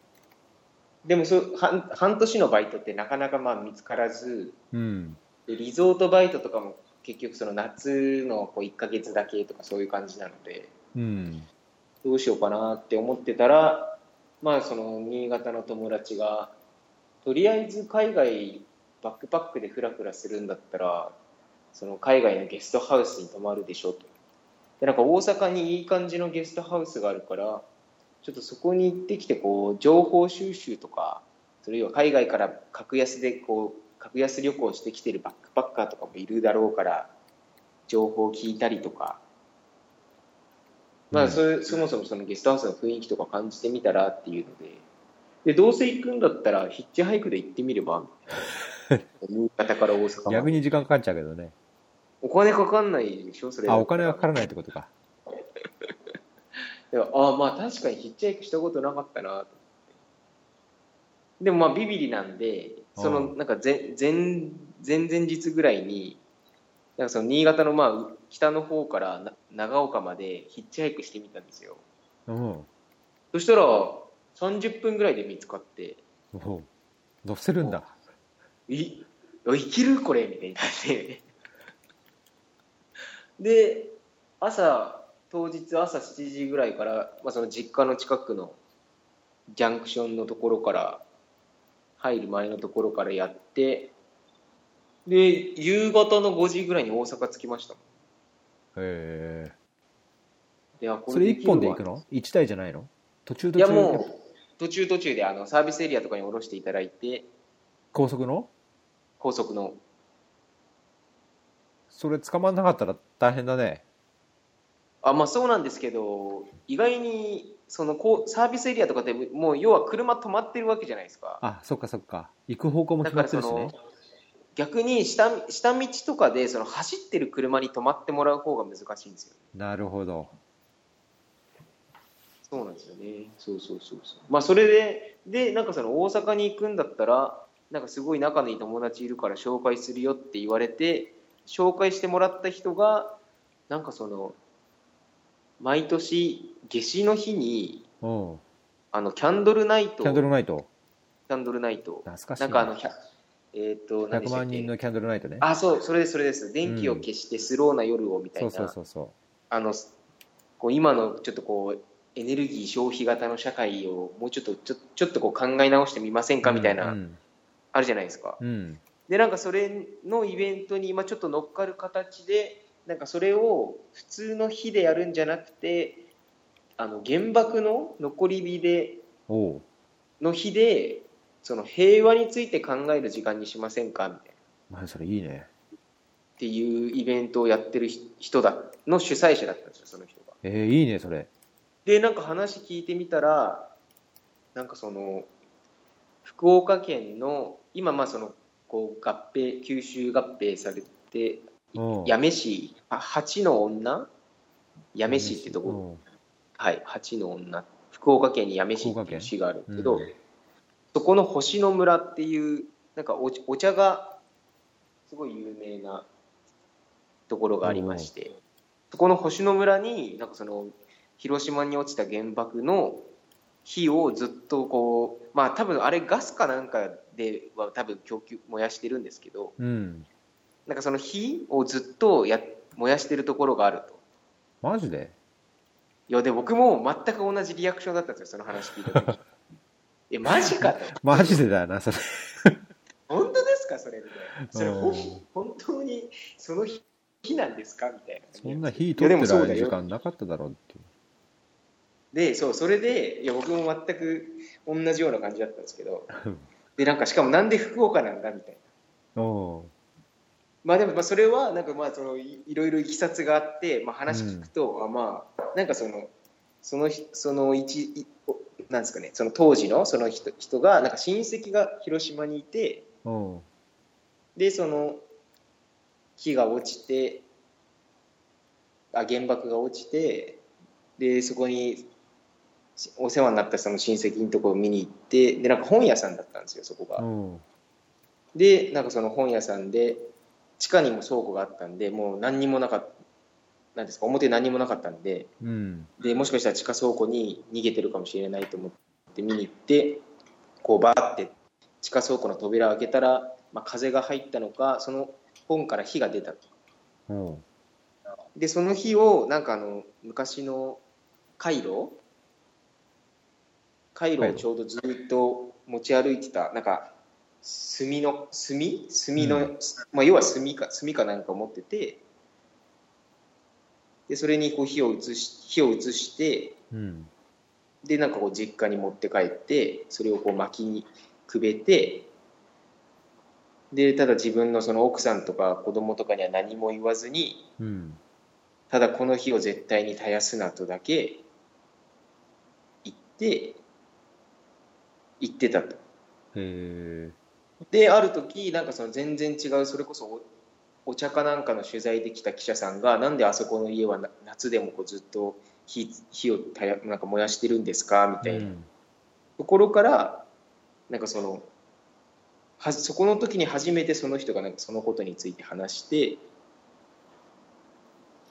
[1.06, 5.16] でもそう半半年のバイトってなかなかまあ見つからずうん。
[5.46, 11.42] でリゾートバイトとかも結局その夏のこう1ヶ月だけとかそういう感じなのでうん。
[12.04, 13.96] どうしようかなって思ってたら
[14.42, 16.50] まあその新潟の友達が
[17.24, 18.60] とりあえず海外
[19.02, 21.10] バックパックでフラフラするんだったら
[21.72, 24.00] その海外のゲストハウスに泊まるでしょと
[24.80, 27.62] でなんか大阪にいい感じのゲストハウスがあるから
[28.22, 31.22] ちょっとそこに行ってきてこう情報収集とか
[31.62, 37.10] それ要は海外から格安でこう格安旅行してきてるバックパッカーとかもいるだろうから
[37.88, 39.18] 情報を聞いたりとか。
[41.10, 44.78] まあそれそもそもそのゲストハウスの雰囲気とか感じてみたらっていうので。
[45.44, 48.04] でどうせ行くんだったらヒッチハイクで行ってみれば
[49.28, 51.50] 新潟から大阪ま逆でに時間かかっちゃうけどね
[52.20, 53.68] お金かかんないでしょそれ。
[53.68, 54.88] あお金はかからないってことか。
[56.90, 59.46] でもああまあ確かにヒッチハイクしたことなかったな
[61.40, 64.12] でもまあビビリなんでそのなんか前前
[64.86, 66.18] 前々日ぐらいに
[66.96, 71.76] なんかその新潟のまあ北の方からな長岡までヒッチハイクしてみたんですよ。
[72.26, 72.66] うん。
[73.32, 73.62] そしたら
[74.36, 75.96] 30分ぐらいで見つかって。
[76.32, 76.62] おう。
[77.24, 77.84] 乗せるんだ。
[78.68, 79.04] い
[79.46, 81.22] あいけるこれみたいになって
[83.40, 83.88] で
[84.40, 88.52] 朝当日朝7時ぐらいから、まあ、その実家の近くの
[89.54, 91.00] ジャンクションのところから
[91.96, 93.92] 入る前のところからやって
[95.06, 97.74] で夕方の5時ぐらいに大阪着きました。
[97.74, 97.76] へ
[98.76, 99.52] え
[100.80, 102.04] であこそれ一本で行くの？
[102.10, 102.86] 一台じゃないの？
[103.24, 104.04] 途中途い中やもう
[104.58, 107.24] 途中途中であのサービスエリアとかに降ろしていただいて。
[107.92, 108.48] 高速の？
[109.18, 109.72] 高速の
[111.98, 113.82] それ捕まんなかったら大変だね。
[115.02, 121.40] あまあそうなんですけど意外にそのこうサービスエリアとかでもう要は車止まってるわけじゃないですか。
[121.42, 122.30] あそっかそっか。
[122.46, 123.72] 行く方向もだ決まってるしね。
[124.54, 129.34] 逆に下下道とかでその走ってる車に止まってもらう方が難しいんですよ。
[129.56, 130.28] なるほど。
[132.48, 133.24] そうなんですよね。
[133.38, 134.20] そうそうそうそう。
[134.30, 137.42] まあそれででなんかその大阪に行くんだったら
[137.72, 141.17] なんかすごい仲のいい友達いるから紹介するよって言われて
[141.48, 143.16] 紹介してもらった人が
[143.68, 144.34] なんかその
[145.60, 148.38] 毎年夏至の日にうん。
[148.92, 150.02] あのキャンドルナイト。
[150.02, 150.66] キャンドルナイト。
[151.26, 152.02] キャンドルナイト。
[152.04, 152.48] 懐かしいな。
[152.48, 152.90] んかあの100
[153.54, 154.46] えっ、と何で100したっけ？
[154.46, 155.38] 万人のキャンドルナイトね。
[155.40, 156.52] あそうそれですそれです。
[156.52, 159.12] 電気を消してスローな夜をみたいな、そうそうそうそ
[159.50, 159.74] あの
[160.58, 161.80] こう今のちょっとこう
[162.14, 167.18] エネルギー消費型の社会をもうちょっとちょちょっとこう考え直してみませんうかみたいな、うん
[167.70, 168.38] あるじゃないですか。
[168.40, 176.06] うんでなんかそれのイベントに今ちょっと乗っかる形でなんかそれを普通の日でやるんじゃなくて
[176.76, 178.98] あの原爆の残り火で
[180.20, 181.02] の日で
[181.42, 184.08] その平和について考える時間にしませんか？
[184.08, 184.26] みたい
[184.70, 185.46] なまあそれいいね。
[185.72, 187.88] っていうイベントをやってる
[188.18, 188.56] 人だ
[188.86, 190.34] の主催者だったんですよその人が。
[190.42, 191.26] えー、いいねそれ。
[191.84, 193.68] でなんか話聞いてみたら
[194.54, 195.24] なんかその
[196.22, 198.34] 福岡県の今まあその
[198.68, 201.40] こう合併九州合併されて
[201.74, 202.04] うん。
[202.04, 204.08] 八女市あ八の女？
[204.96, 205.98] 八女市ってとこ、うん。
[206.56, 207.64] はい八の女。
[207.90, 209.98] 福岡県に八女市っていう市があるけど、
[210.94, 212.64] そこの星野村っていう
[212.94, 214.18] なんかおお茶が
[215.08, 216.04] すごい有名な
[217.28, 218.32] ところがありまして、
[218.90, 220.66] そこの星野村になんかその
[221.16, 222.96] 広島に落ちた原爆の
[223.64, 230.06] 火をずっとこうまあ多分あれガスかなんかでは多分供給燃やしてるんですけどうん。
[230.68, 232.40] なんかその火をずっとや
[232.76, 233.98] 燃やしてるところがあると。
[234.62, 235.10] マジで？
[236.08, 239.18] いやで僕も全く同じリアクションだったんですよその話聞いた時。
[240.12, 240.78] えマジかと。
[241.02, 241.96] マジでだよなそれ。
[243.08, 246.84] 本当ですかそれみたいなそれほんうん本当にその火
[247.22, 248.26] 火なんですかみたいな。
[248.30, 250.80] そんな火取ってる時間なかっただろうっていう。
[252.14, 254.26] でそうそれでいや僕も全く
[254.66, 256.06] 同じような感じだったんですけど。
[256.24, 256.38] う ん
[256.78, 258.56] でなんかしかもなんで福岡なんだみたい
[259.16, 259.22] な。
[259.22, 259.64] お
[260.64, 266.08] まあでもまあそれはなんかまあそのいいろいろいきさつがあって、まあ、話聞くと、あまあなんかその
[266.62, 268.36] そのひその一いお
[268.70, 272.84] なんですかねその当時のその人人がなんか親戚が広島にいて
[274.36, 274.96] でその
[276.16, 277.22] 火が落ちて
[278.92, 280.38] あ原爆が落ちて
[280.98, 281.86] でそこに
[282.96, 287.02] お世話になったその親戚のところを見に行ってでなんか本屋さんだったんですよそこが。
[288.36, 289.96] でなんかその本屋さんで
[290.58, 292.98] 地下にも倉庫があったんでもう何にもなかった
[293.74, 295.86] なんですか表何にもなかったんでうん。
[296.00, 298.70] でもしかしたら地下倉庫に逃げてるかもしれないと思っ
[299.14, 300.00] て見に行って
[300.62, 301.30] こうバーって
[301.80, 305.10] 地下倉庫の扉を開けたら、まあ、風が入ったのかその
[305.46, 306.32] 本から火が出た。
[306.32, 306.38] と
[307.08, 307.38] おう
[308.36, 310.78] でその火をなんかあの昔の
[311.38, 311.92] 回路
[313.98, 316.92] 回路をちょうどずっと持ち歩いてたなんか
[317.42, 318.58] 炭の炭？
[319.06, 319.58] 炭の、う
[319.92, 321.98] まあ、要は炭か炭かなんかを持ってて
[324.08, 327.06] でそれにこう火を移し火を移してうん。
[327.84, 330.84] でなんかこう実家に持って帰ってそれをこう薪に
[331.26, 332.02] くべて
[333.72, 337.96] でただ自分のその奥さんとか子供とかには何も言わずにうん。
[338.70, 341.20] ただこの火を絶対に絶やすなとだけ
[342.84, 343.54] 言って
[345.20, 345.76] 言ってたと。
[346.34, 350.20] である時なんかその全然違うそれこそお
[350.86, 358.06] お茶かなんかの取材で来た記者さんがなんであそこの家はな夏でもこうずっと火火をたやなんか燃やしてるんですか？
[358.06, 358.52] みたいな。
[359.36, 360.24] ところから
[360.88, 361.42] なんかその
[362.58, 366.16] はそこの時に初めてその人がなんかそのことについて話してっ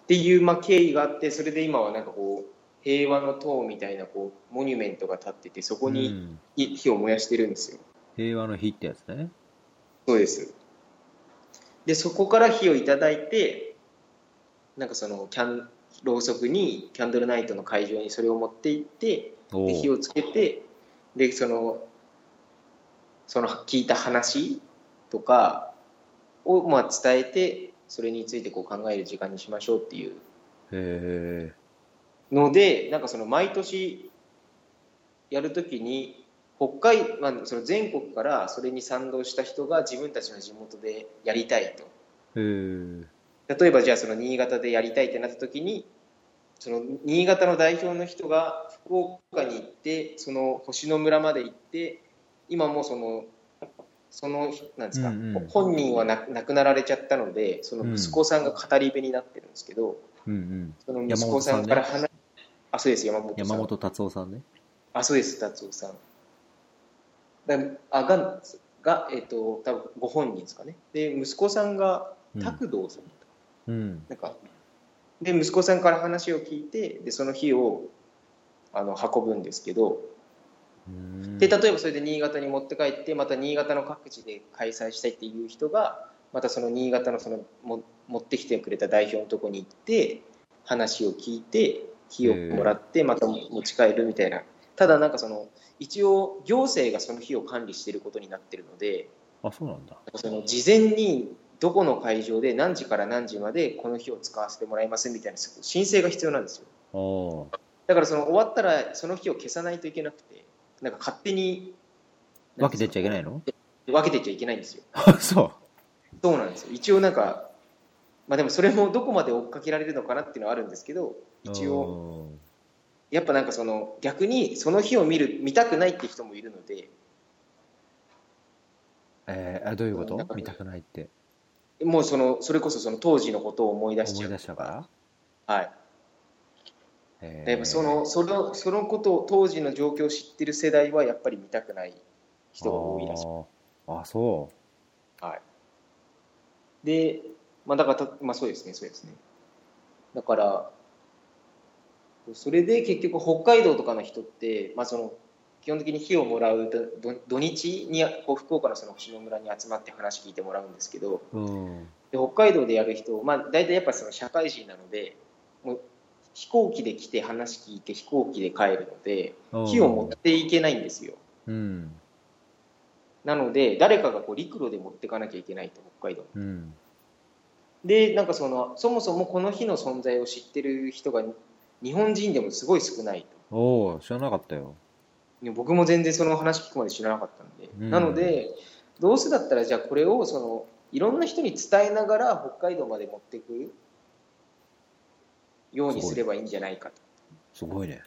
[0.07, 6.39] ていうまあ経緯があってそれで今はなんかこう平和の塔みたいなこうモニュメントが立っててそこうにん。
[6.55, 7.79] 火火を燃やしてるんですよ。
[8.15, 9.29] 平和の日ってやつね。
[10.07, 10.53] そうです。
[11.85, 13.75] で、そこから火をいただいて、
[14.75, 15.69] なんかそのキャン、
[16.03, 20.63] ろうそくに、キャンドルナイトの会場にそれを持って行って、で火をつけて、
[21.15, 21.83] で、その、
[23.27, 24.61] その聞いた話
[25.09, 25.73] とか
[26.43, 30.11] をまあ伝えて、それについてこう考える時間にしましょうっていう。
[30.11, 30.15] へ
[30.71, 31.56] え
[32.31, 34.09] ので、なんかその毎年
[35.29, 36.25] やるときに、
[36.57, 41.87] 北海、まあ、その全国からそれに賛同した人が自分たちの地元でやりたいと。
[43.47, 45.85] 例えばじゃあその新潟でやりたいってなった時に
[46.59, 52.01] その新潟の代表の人が福岡に行ってその星野村まで行って
[52.49, 53.25] 今もうその
[54.09, 59.97] そのなんですか、うんうん本人はな亡くなられちゃったのでその息子さんが語り部になってるんですけど、
[60.27, 60.75] うんうん。
[60.85, 62.09] その息子さんから話、
[62.71, 63.47] あそうです山本さん。
[63.47, 64.41] 山本達夫さんね。
[64.93, 65.91] あそうです達夫さん。
[67.47, 67.57] だ
[67.91, 68.41] あが
[68.81, 70.75] がえっ、と多分ご本人ですかね。
[70.93, 72.43] で息子さんがうん。
[72.43, 74.05] 拓道さんうん。
[74.09, 74.33] なんか
[75.21, 77.83] で息子さんから話を聞いてでその日を
[78.73, 79.99] あの運ぶんですけど。
[80.87, 81.37] うん。
[81.37, 90.21] で例えばそれで新潟に持って帰ってまた新潟の各地で開催したいっていう人がまたその新潟のそのも持ってきてくれた代表のとこに行って
[90.65, 94.43] 話を聞いて火をもらってまた持ち帰るみたいな。
[94.75, 95.47] ただなんかその
[95.79, 99.09] 一応行政がその日を管理していることになってるので
[99.43, 99.97] あそうなんだ。
[100.15, 106.63] その事前にどこの会場で何時から何時までこの日を使わせてもらいますみたいな申請が必要なんです
[106.93, 107.47] よ。
[107.51, 107.57] あ
[107.87, 110.45] だからその終わったらその日を消さないといけなくて
[110.81, 111.73] なんか勝手に
[112.59, 113.41] あ分けてっちゃいけないの？
[113.87, 114.83] 分けてっちゃいけないんですよ。
[114.93, 115.51] あ そ
[116.21, 116.69] そうなんですよ。
[116.71, 117.49] 一応なんか
[118.27, 122.29] まあでもそれもどこまで追っかけられるのかなっていうのはあるんですけどう一応。
[123.09, 126.89] やっぱなんかその逆にその日を見る見たくないって人もいるので。
[129.27, 130.17] えー、あどういうこと？
[130.35, 131.09] 見たくないって。
[131.83, 134.27] もうそのそれこそその当時のことを思い出しちゃう。
[134.27, 134.63] 思い出したか
[135.47, 135.55] ら？
[135.55, 135.71] はい。
[137.21, 141.93] へやっぱそのそのそのことを当時の状況を知ってる世代はやっぱり見たくない
[142.53, 143.25] 人が多いらしい。
[143.25, 143.43] あー。
[144.01, 144.49] あそ
[145.21, 145.41] はい、
[146.83, 147.21] で、
[147.65, 149.13] まあ、だからた、まあ、そうですね、そうですね。
[150.13, 150.71] だから、
[152.33, 155.13] それで結局、北海道とかの人って、まあ、その
[155.67, 165.17] 基本的に火をもらうと土土日にこう福岡のその星野村に集まって話聞いてもらうんですけど、ううんで北海道でやる人、まあ、大体やっぱその社会人なので、
[165.65, 165.79] もう
[166.33, 171.15] 飛行機で来て話聞いて飛行機で帰るので、うん火を持っていけないんですよ。
[171.47, 171.91] うん
[173.25, 176.23] なので、誰かがこう陸路で持っていかなきゃいけないと、北海道。
[176.35, 176.41] に。
[176.41, 176.73] うん。
[177.85, 181.23] でなんかそのそもそもこの日の存在を知ってる人が
[181.81, 183.55] 日本人でもすごい少ないと。
[183.55, 184.75] おお知らなかったよ。
[185.55, 187.89] 僕も全然その話聞くまで知らなかったんで、うん。
[187.89, 188.49] なので
[188.99, 193.71] どうせだったらじゃあこれをそのいろんな人に伝えながら北海道まで持っていく
[195.71, 196.95] ようにすればいいんじゃないかと。
[197.53, 198.01] すごいね。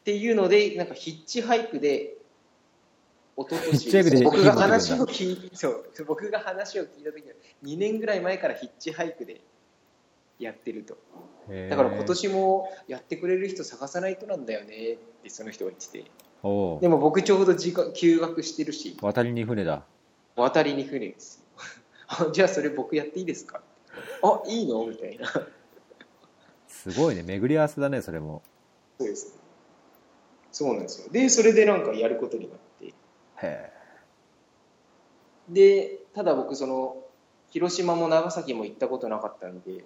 [0.00, 2.16] っていうのでなんかヒッチハイクで
[3.36, 3.48] 一
[3.90, 9.40] 昨僕が話を聞いそう僕が話を聞いた時は2年ぐらい前からヒッチハイクで
[10.38, 10.96] やってると。
[11.68, 15.98] だから今年もやってくれる人探さないとなんだよねってその人が言ってて。
[16.80, 18.96] でも僕ちょうど休学してるし。
[19.02, 19.84] 渡りに船だ。
[20.36, 21.44] 渡りに船です。
[22.32, 23.62] じゃあそれ僕やっていいですか？
[24.22, 24.86] あいいの？
[24.86, 25.26] みたいな。
[26.68, 27.22] すごいね。
[27.22, 28.42] 巡り合わせだねそれも。
[28.98, 29.34] そうです
[30.52, 31.08] そうなんですよ。
[31.10, 32.63] でそれでなんかやることになって
[35.48, 36.96] でただ僕その
[37.50, 39.84] 広島も長崎も行ったことなかったんで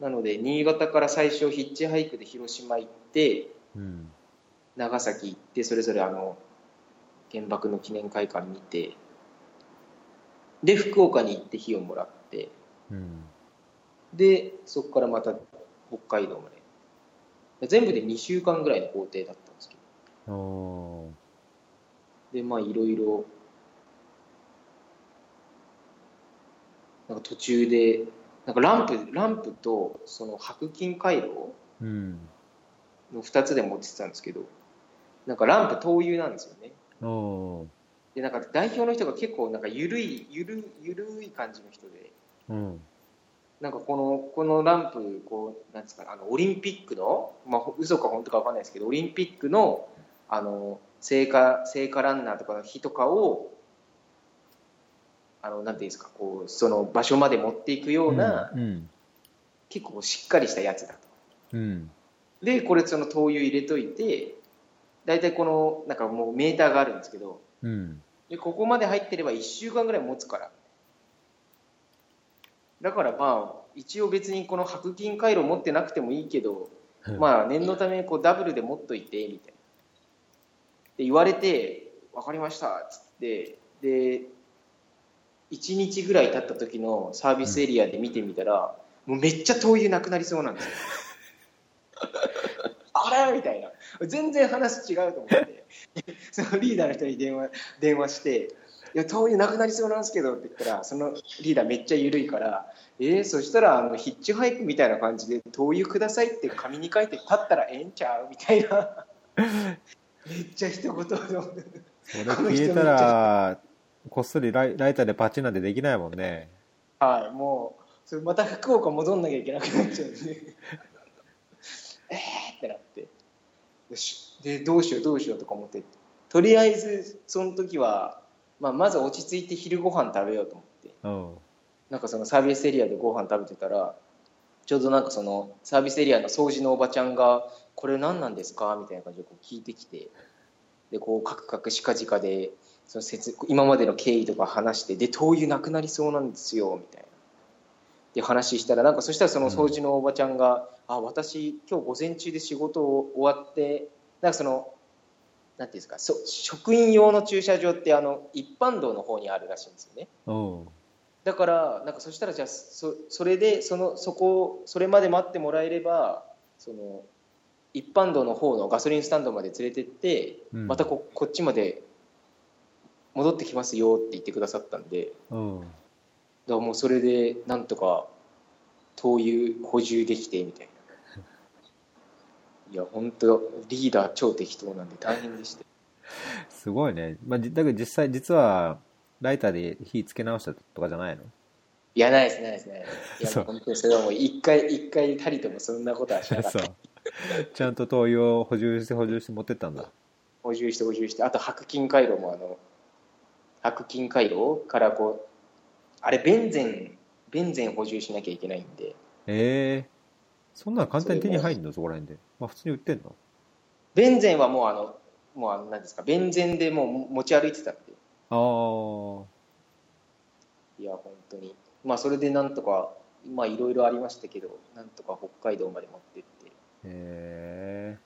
[0.00, 4.10] なので新潟から最初ヒッチハイクで広島行ってうん。
[4.76, 6.38] 長崎行ってそれぞれあの
[7.30, 8.96] 原爆の記念会館見て
[10.62, 12.50] で福岡に行って火をもらって
[12.90, 13.24] うん。
[14.14, 15.34] でそこからまた
[15.90, 16.60] 北海道まで。
[17.68, 19.76] 全部で2週間ぐらいの工程だったんですけ
[20.26, 21.10] ど
[22.32, 23.24] でまあいろいろ
[27.08, 28.04] なんか途中で
[28.46, 32.18] なんかランプランプとその白金回路うん。
[33.12, 34.42] の2つで持ってたんですけど
[35.26, 36.72] なんかランプ灯油なんですよね。
[38.14, 42.12] でなんか代表の人が結構なんか緩いゆるゆるい感じの人で
[42.48, 42.80] うん。
[43.60, 49.86] なんかこのこのランプこうなんですかねあのオリンピックのまあ嘘か本当かわかんないですけどオリンピックの
[50.28, 53.52] あの聖火聖火ランナーとかの日とかを
[55.42, 58.88] あのなんていうんですかこうその場所まで持っていくような、うん
[59.70, 60.98] 結構しっかりしたやつだと。
[61.52, 61.90] うん。
[62.42, 64.34] でこれその灯油入れといて
[65.04, 68.02] 大体このなんかもうメーターがあるんですけどうん。
[68.28, 70.50] でここまで入ってれば1週間ぐらい持つから。
[72.82, 76.68] だからまあ一応別にこの白金回路持ってなくてもいいけど
[77.18, 79.59] まあ念のためこうダブルで持っといてみたいな
[81.00, 84.20] で言われて分かりましたっつってで
[85.50, 88.76] 1日ぐらい経った時のサービスエリアで見てみたら、
[89.06, 90.70] もうめっちゃ灯油なくなりそうなんですよ。
[92.92, 93.32] あれ？
[93.32, 93.70] みたいな。
[94.06, 95.64] 全然話違うと思って。
[96.30, 97.48] そのリーダーの人に電話
[97.80, 98.50] 電話して
[98.94, 102.70] 「いや灯油なくなりそうなんですけど」って言ったらそのリーダーめっちゃ緩いから
[103.00, 108.28] 「えー、そしたらあのヒッチハイクみたいな感じで灯油ください」って紙に書いて立ったらええんちゃう？
[108.28, 109.06] みたいな
[110.30, 111.16] めっちゃ一言で
[112.04, 113.58] それ消えたら
[114.08, 116.48] こっそりライライターでパチなんてできないもんね。
[116.98, 120.18] はいもうそれまた福岡戻んなきゃいけなくなっちゃうんで
[122.10, 123.08] えーってなって。
[123.90, 124.38] よし。
[124.42, 125.82] でどうしようどうしようとか思って。
[126.28, 128.22] とりあえずその時は、
[128.58, 130.94] まあ、まず落ち着いて昼ご飯食べようと思って。
[131.02, 131.34] うん。
[131.90, 133.94] なんかそのサービスエリアでご飯食べてたら
[134.70, 137.44] ちょうどなんかそのサービスエリアの掃除のおばちゃんが
[137.74, 140.06] 「これ何なんですか?」みたいな感じでこう聞いてきて
[140.92, 142.52] でこうカクカクしかじかで
[142.86, 147.08] その説今までの経緯とか話してで灯油なくなりそうなんですよみたいな
[148.14, 153.88] で話したらなんかそしたらその掃除のおばちゃんが「あ私今日午前中で仕事を終わって
[154.20, 154.72] なんかその
[155.58, 160.06] なんていうんですかそ職員用の駐車場ってあの一般道の方にあるらしいんですよね。
[161.24, 166.24] うんだからなんかそしたらじゃあそそれでそのそこそれまで待ってもらえれば
[166.56, 167.02] その
[167.72, 170.66] 一般道の方のガソリンスタンドまで連れてって、うん。
[170.66, 171.82] またここっちまで
[173.14, 175.06] 戻ってきますよって言ってくださったんで。
[175.06, 175.60] だかうん
[176.48, 178.06] らもうそれでなんとか
[178.96, 180.68] 灯油補充できてみたい
[181.16, 181.22] な。
[182.72, 185.64] いや本当リーダー超適当なんで大変でした。
[186.48, 188.78] すごいね、まあ、じだけど実際実は
[189.20, 191.22] ライターで火つけ直したとかじゃないの？
[191.94, 192.80] いや、ないです、ないです、ない
[193.20, 196.70] や、本当にそれはもう一回、一回たりともそんなことはしなかった。
[197.52, 199.90] ちゃんと灯油を補充して補充して持ってったんだ。
[200.42, 202.58] 補充して補充して、あと白金回路もあの、
[203.62, 205.28] 白金回路からこう、
[206.00, 206.96] あれ、ベンゼン、
[207.30, 208.94] ベンゼン補充しなきゃいけないんで、
[209.26, 209.88] ええ
[210.54, 211.72] そんなの簡単に手に入るの？
[211.72, 212.18] そこら辺で。
[212.38, 213.14] まあ普通に売ってんの？
[213.94, 214.96] ベンゼンはもうあの、
[215.34, 217.80] もうあの、なんですか、ベンゼンでもう持ち歩いてたんで、
[218.30, 219.24] ああ
[220.78, 221.54] いや、本当に。
[221.84, 222.94] まあ、それでなんとか、
[223.26, 226.52] まあ、いろいろありましたけど、なんとか北海道まで持ってって、へ
[226.84, 227.98] え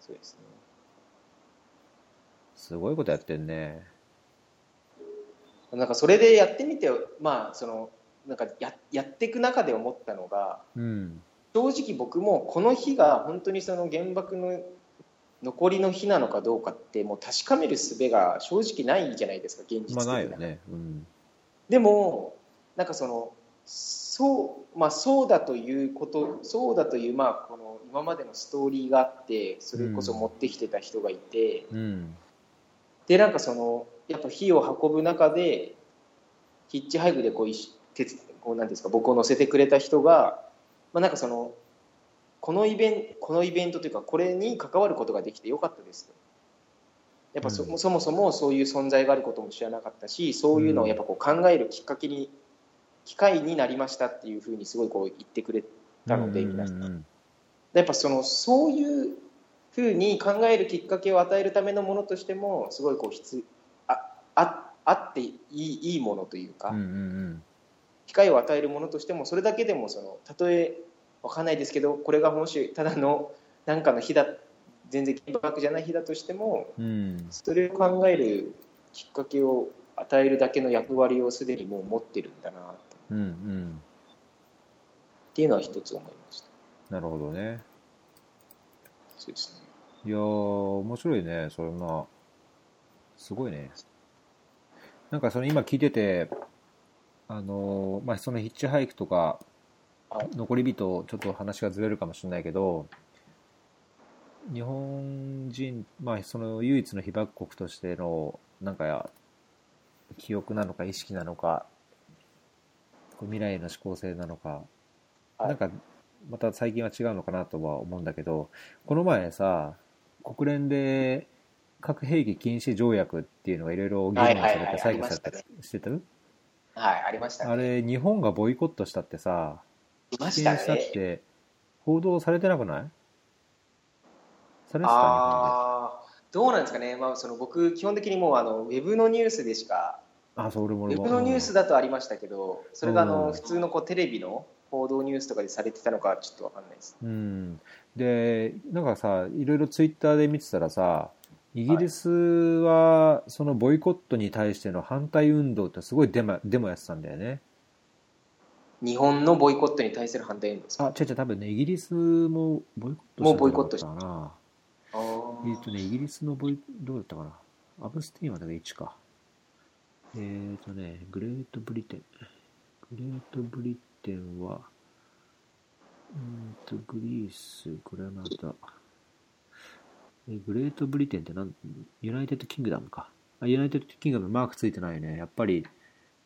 [0.00, 0.40] そうですね。
[2.54, 3.84] すごいことやってんね。
[5.72, 6.90] なんかそれでやってみて、
[7.20, 7.90] まあ、その、
[8.26, 11.22] なんかややっていく中で思ったのが、うん。
[11.54, 14.60] 正直僕もこの日が本当にその原爆の
[15.46, 20.58] 残りの日なのかどうかってもう確かめる術が正直ないじゃないですか現実的にまあね。
[20.68, 21.06] うん。
[21.68, 22.34] でも
[22.74, 23.32] なんかその
[23.64, 32.16] そう,、まあ、そうだということそうだという、まあ、この今までのストーリーがあってそれこそ持ってきてた人がいて、うん。
[33.06, 35.76] でなんかそのやっぱ火を運ぶ中で
[36.68, 37.46] ヒッチハイクでこう
[37.94, 40.42] 鉄こうなんですか僕を乗せてくれた人が、
[40.92, 41.52] まあ、なんかその
[42.46, 46.06] このイベンこのイベントというかこれに関わることができてよかったです。
[46.06, 46.12] と
[47.34, 47.76] やっぱそ,、うん。
[47.76, 52.30] そもそもそういう存在があることも知らなかったしそういうのをやっぱこう考えるきっかけに
[53.04, 55.64] 機会になりましたっていうふうにすごいこう言ってくれ
[56.06, 57.06] たのでうん皆さんうんうん。
[57.72, 59.14] やっぱそのそういう
[59.72, 63.42] ふうに考えるきっかけを与えるためのものとしてもすごいこう必
[63.88, 63.98] あ
[64.36, 67.42] ああっていいいいものというか、うんうん。
[68.06, 70.78] 機会を与えるものとしてもそれだけでもそのたとえ
[71.26, 73.32] わかんないですけどこれがもしただの
[73.66, 74.26] 何かの日だ
[74.90, 76.84] 全然原爆じゃない日だとしてもうん。
[76.84, 78.54] うんそれを考える
[78.92, 82.74] きっかけを与えるだけの役割をすでにもう持ってるんだなと
[83.10, 83.82] うんうん。
[85.30, 86.48] っていうのは一つ思いました。
[86.90, 87.60] なるほどね。
[89.18, 89.66] そうですね。
[90.08, 91.48] いやー面白いね。
[91.50, 92.04] それな
[93.16, 93.70] すごいね。
[95.10, 96.30] なんかその今聞いてて
[97.28, 99.55] あのーまあそのヒッチハイクとかはい
[100.10, 102.86] 残り人ちょっと話がずれるかもしれないけど
[104.52, 109.10] 日本人まあその唯一の被爆国としてのなんか
[110.16, 111.66] 記憶なのか意識なのか
[113.20, 114.62] 未来への思考性なのか、
[115.38, 115.48] はい。
[115.48, 115.70] なんか
[116.30, 118.48] また最近は違うのかなとは思うんだけど
[118.86, 119.74] この前さ
[120.22, 121.26] 国連で
[121.80, 125.90] 核兵器禁止条約っていうのがいろいろ議論されて採決されたありまりしてた？
[125.90, 126.00] はい
[127.08, 127.52] ありましたね。
[127.52, 129.60] あれ日本がボイコットしたってさ
[130.10, 130.56] いま棄したね。
[130.56, 131.20] 権したって
[131.84, 132.90] 報道されてなくない？
[134.68, 135.92] されてた
[136.32, 140.00] どうなんですかね、まあ、その僕基本的にもうあのウェブのニュースでしか
[140.36, 140.86] であそう俺も。
[140.86, 143.10] ウェブのニュースだとありましたけどそれがあうん。
[143.10, 146.96] の普通のこうテレビの報道ニュースとかでされてたのかちょっとわかんないです。
[147.02, 147.60] うん、
[147.94, 151.10] でなんかさいろいろツイッターで見てたらさ
[151.54, 157.40] イギリスはそのボイコットに対しての反対運動ってすごいデモデモやってたんだよね
[158.82, 160.86] 日本のボイコットに対する反対運動ですか？
[160.86, 164.32] あ違う違う多分ねイギリスもボイコットもうボイコットしたかな
[165.46, 167.32] えっ、とねイギリスのボイどうだったかな？
[167.86, 168.96] abstain はだけ1か。
[170.14, 172.02] えっ、ー、とねグレートブリテン。
[172.90, 174.60] グレートブリテンは
[176.14, 178.54] うんとグリースグラナダ。
[180.28, 181.54] えグレートブリテンってなん
[182.00, 183.10] United Kingdomか。
[183.40, 185.16] あ United Kingdomマークついてないね。
[185.18, 185.66] やっぱり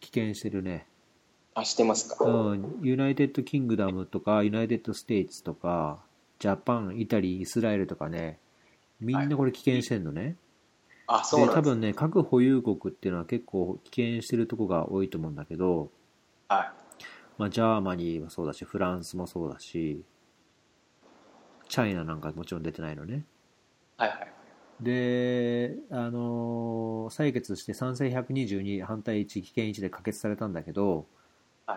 [0.01, 0.86] 棄権してるね
[1.55, 6.03] あしてますか、うん、 United Kingdomとか、 United States とか、
[6.38, 8.38] Japan、 Italy、イスラエルとかね、
[9.01, 10.22] みんなこれ棄権してんのね。
[10.22, 10.36] で、
[11.07, 11.55] あそうです。
[11.55, 15.90] 多分ね、核保有国っていうのは結構棄権してるとこが多いと思うんだけど、
[16.48, 16.72] はい。
[17.36, 20.05] まあ、 Germany もそうだし、フランスもそうだし、
[21.68, 23.24] China なんかもちろん出てないのね。
[23.96, 24.32] はいはい。
[24.80, 31.05] で、あのー採決して賛成122、反対1、棄権1で可決されたんだけど、はい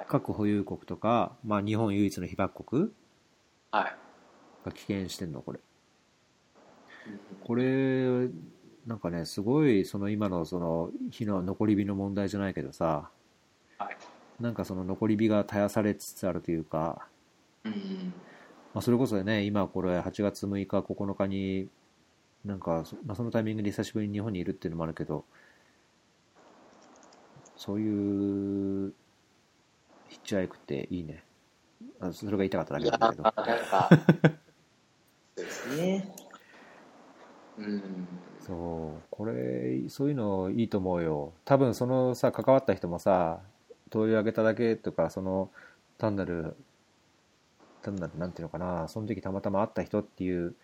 [0.07, 2.91] 核保有国とか、まあ、日本唯一の被爆国
[3.71, 3.95] はい。
[4.65, 5.59] が棄権してんのこれ。
[7.07, 8.29] うんこれ
[8.87, 13.09] なんかねすごいその今のその火の残り火の問題じゃないけどさ
[13.77, 13.97] はい。
[14.39, 17.07] なんかその残り火が絶やされつつあるというか、
[17.63, 18.13] うん
[18.73, 21.69] まあ、それこそね今これ8月6日9日に
[22.45, 25.25] なんかそ,、まあ、そのタイミングで久しぶりに日本にいるっていうのもあるけど
[27.55, 28.93] そういう
[30.13, 31.23] ヒッチハイクっていいね。
[31.99, 33.23] あそれが言いたかっただけなんだけど。
[33.23, 33.89] なんか
[35.35, 36.15] そうですね。
[37.57, 38.07] うん。
[38.39, 41.33] そうこれそういうのいいと思うよ。
[41.45, 43.39] 多分そのさ関わった人もさ
[43.89, 45.49] 通り上げただけとかその
[45.97, 46.55] 単なる
[47.81, 50.55] 単なるなんていうのかなその時たまたま会った人っていう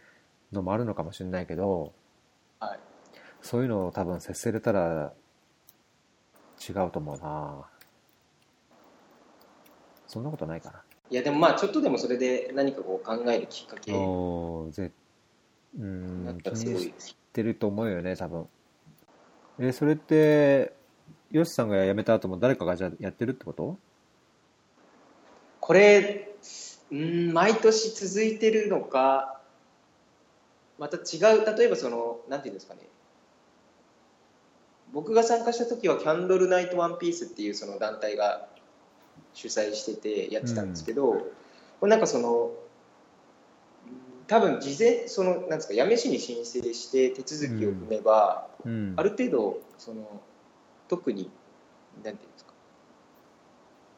[0.52, 1.92] のもあるのかもしれないけど
[2.60, 2.80] はい。
[3.42, 5.14] そういうのを多分接せれたら
[6.60, 7.66] 違うと思うな
[10.10, 14.92] そんなことないかないや、でもまあ、ちょっとでもそれで何かこう考えるきっかけにおーぜ
[15.80, 16.94] うなっん気にしたらすごい。
[17.32, 18.48] てると思うよね多分
[19.60, 20.74] えそれって
[21.32, 23.78] ヨシさんが辞めた後も誰かがじゃあやってるってこと？
[25.60, 26.32] これ、
[26.92, 29.40] うん、毎年続いてるのか、
[30.80, 32.82] また違う、例えばその、なんていうんですかね。
[34.92, 38.48] 僕が参加した時はキャンドルナイトワンピースっていうその団体が
[39.34, 41.28] 主催しててやってたんですけど、
[41.80, 42.70] これなんかその、うん
[44.30, 48.94] 多分事前、その、なんですか、八女市に申請して手続きを踏めば、うん。
[48.96, 50.22] ある程度その
[50.88, 51.32] 特に
[52.04, 52.54] なんていうんですか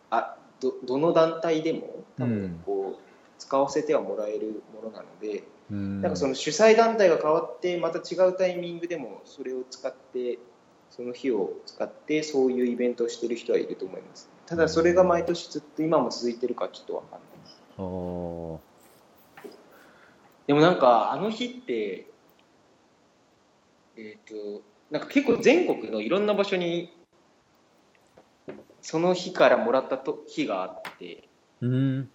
[0.10, 3.02] あどどの団体でも多分こう、
[3.40, 6.02] 使わせてはもらえるものなので、うん。
[6.02, 10.40] なんかその主催団体が変わってまた違うタイミングでもそれを使って
[10.92, 17.22] その日を使ってそういうイベントをしてる人はいると思いますただそれが毎年ずっと今も続いてるかちょっとわかんない。
[17.42, 17.58] です
[20.46, 22.06] でもなんかあの日って
[23.96, 26.92] えっ、となんか結構全国のいろんな場所に
[28.82, 31.30] その日からもらったと日があって
[31.62, 32.10] うん。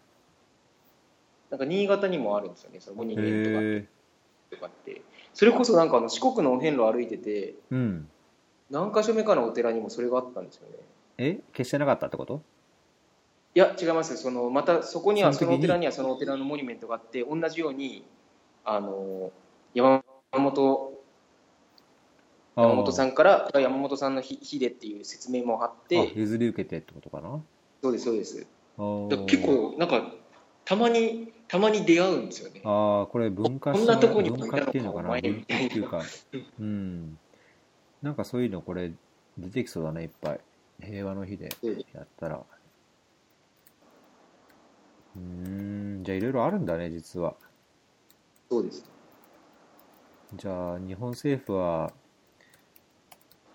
[1.49, 3.81] なんか新潟にもあるんですよねそのモニュメン
[4.51, 5.01] トとかって。
[5.33, 8.07] それこそなんかあの四国のお遍路歩いててうん。
[8.71, 10.77] 何箇所目かのお寺にもそれがあったんですよね
[11.19, 11.41] え？
[11.53, 12.43] 消してなかったってこと？
[13.55, 18.05] いや違いますそのまたそこにはそのお寺にはそのお寺のモニュメントがあって同じように
[18.65, 19.33] あの
[19.73, 20.03] 山
[20.33, 20.93] 本
[22.55, 27.41] 山本さんんから山本さんの日日でっていう説明もあっあて譲り受けてってことかな？
[27.83, 28.47] そうですそうです。
[29.27, 30.13] 結構なんか
[30.65, 32.61] たまにたまに出会うんですよね。
[32.65, 35.09] ああこれ文化こんなとこに文化っていうのかな？
[35.09, 36.03] 文化っていうか。
[36.61, 37.19] うん。
[38.03, 38.93] なんかそういうのこれ
[39.39, 40.41] 出てきそうだねいっぱい
[40.81, 41.51] 平和の日で
[41.93, 42.45] やったら。
[45.17, 45.21] うー
[46.01, 47.35] んじゃあいろいろあるんだね実は。
[48.51, 48.85] そうです。
[50.35, 51.93] じゃあ日本政府は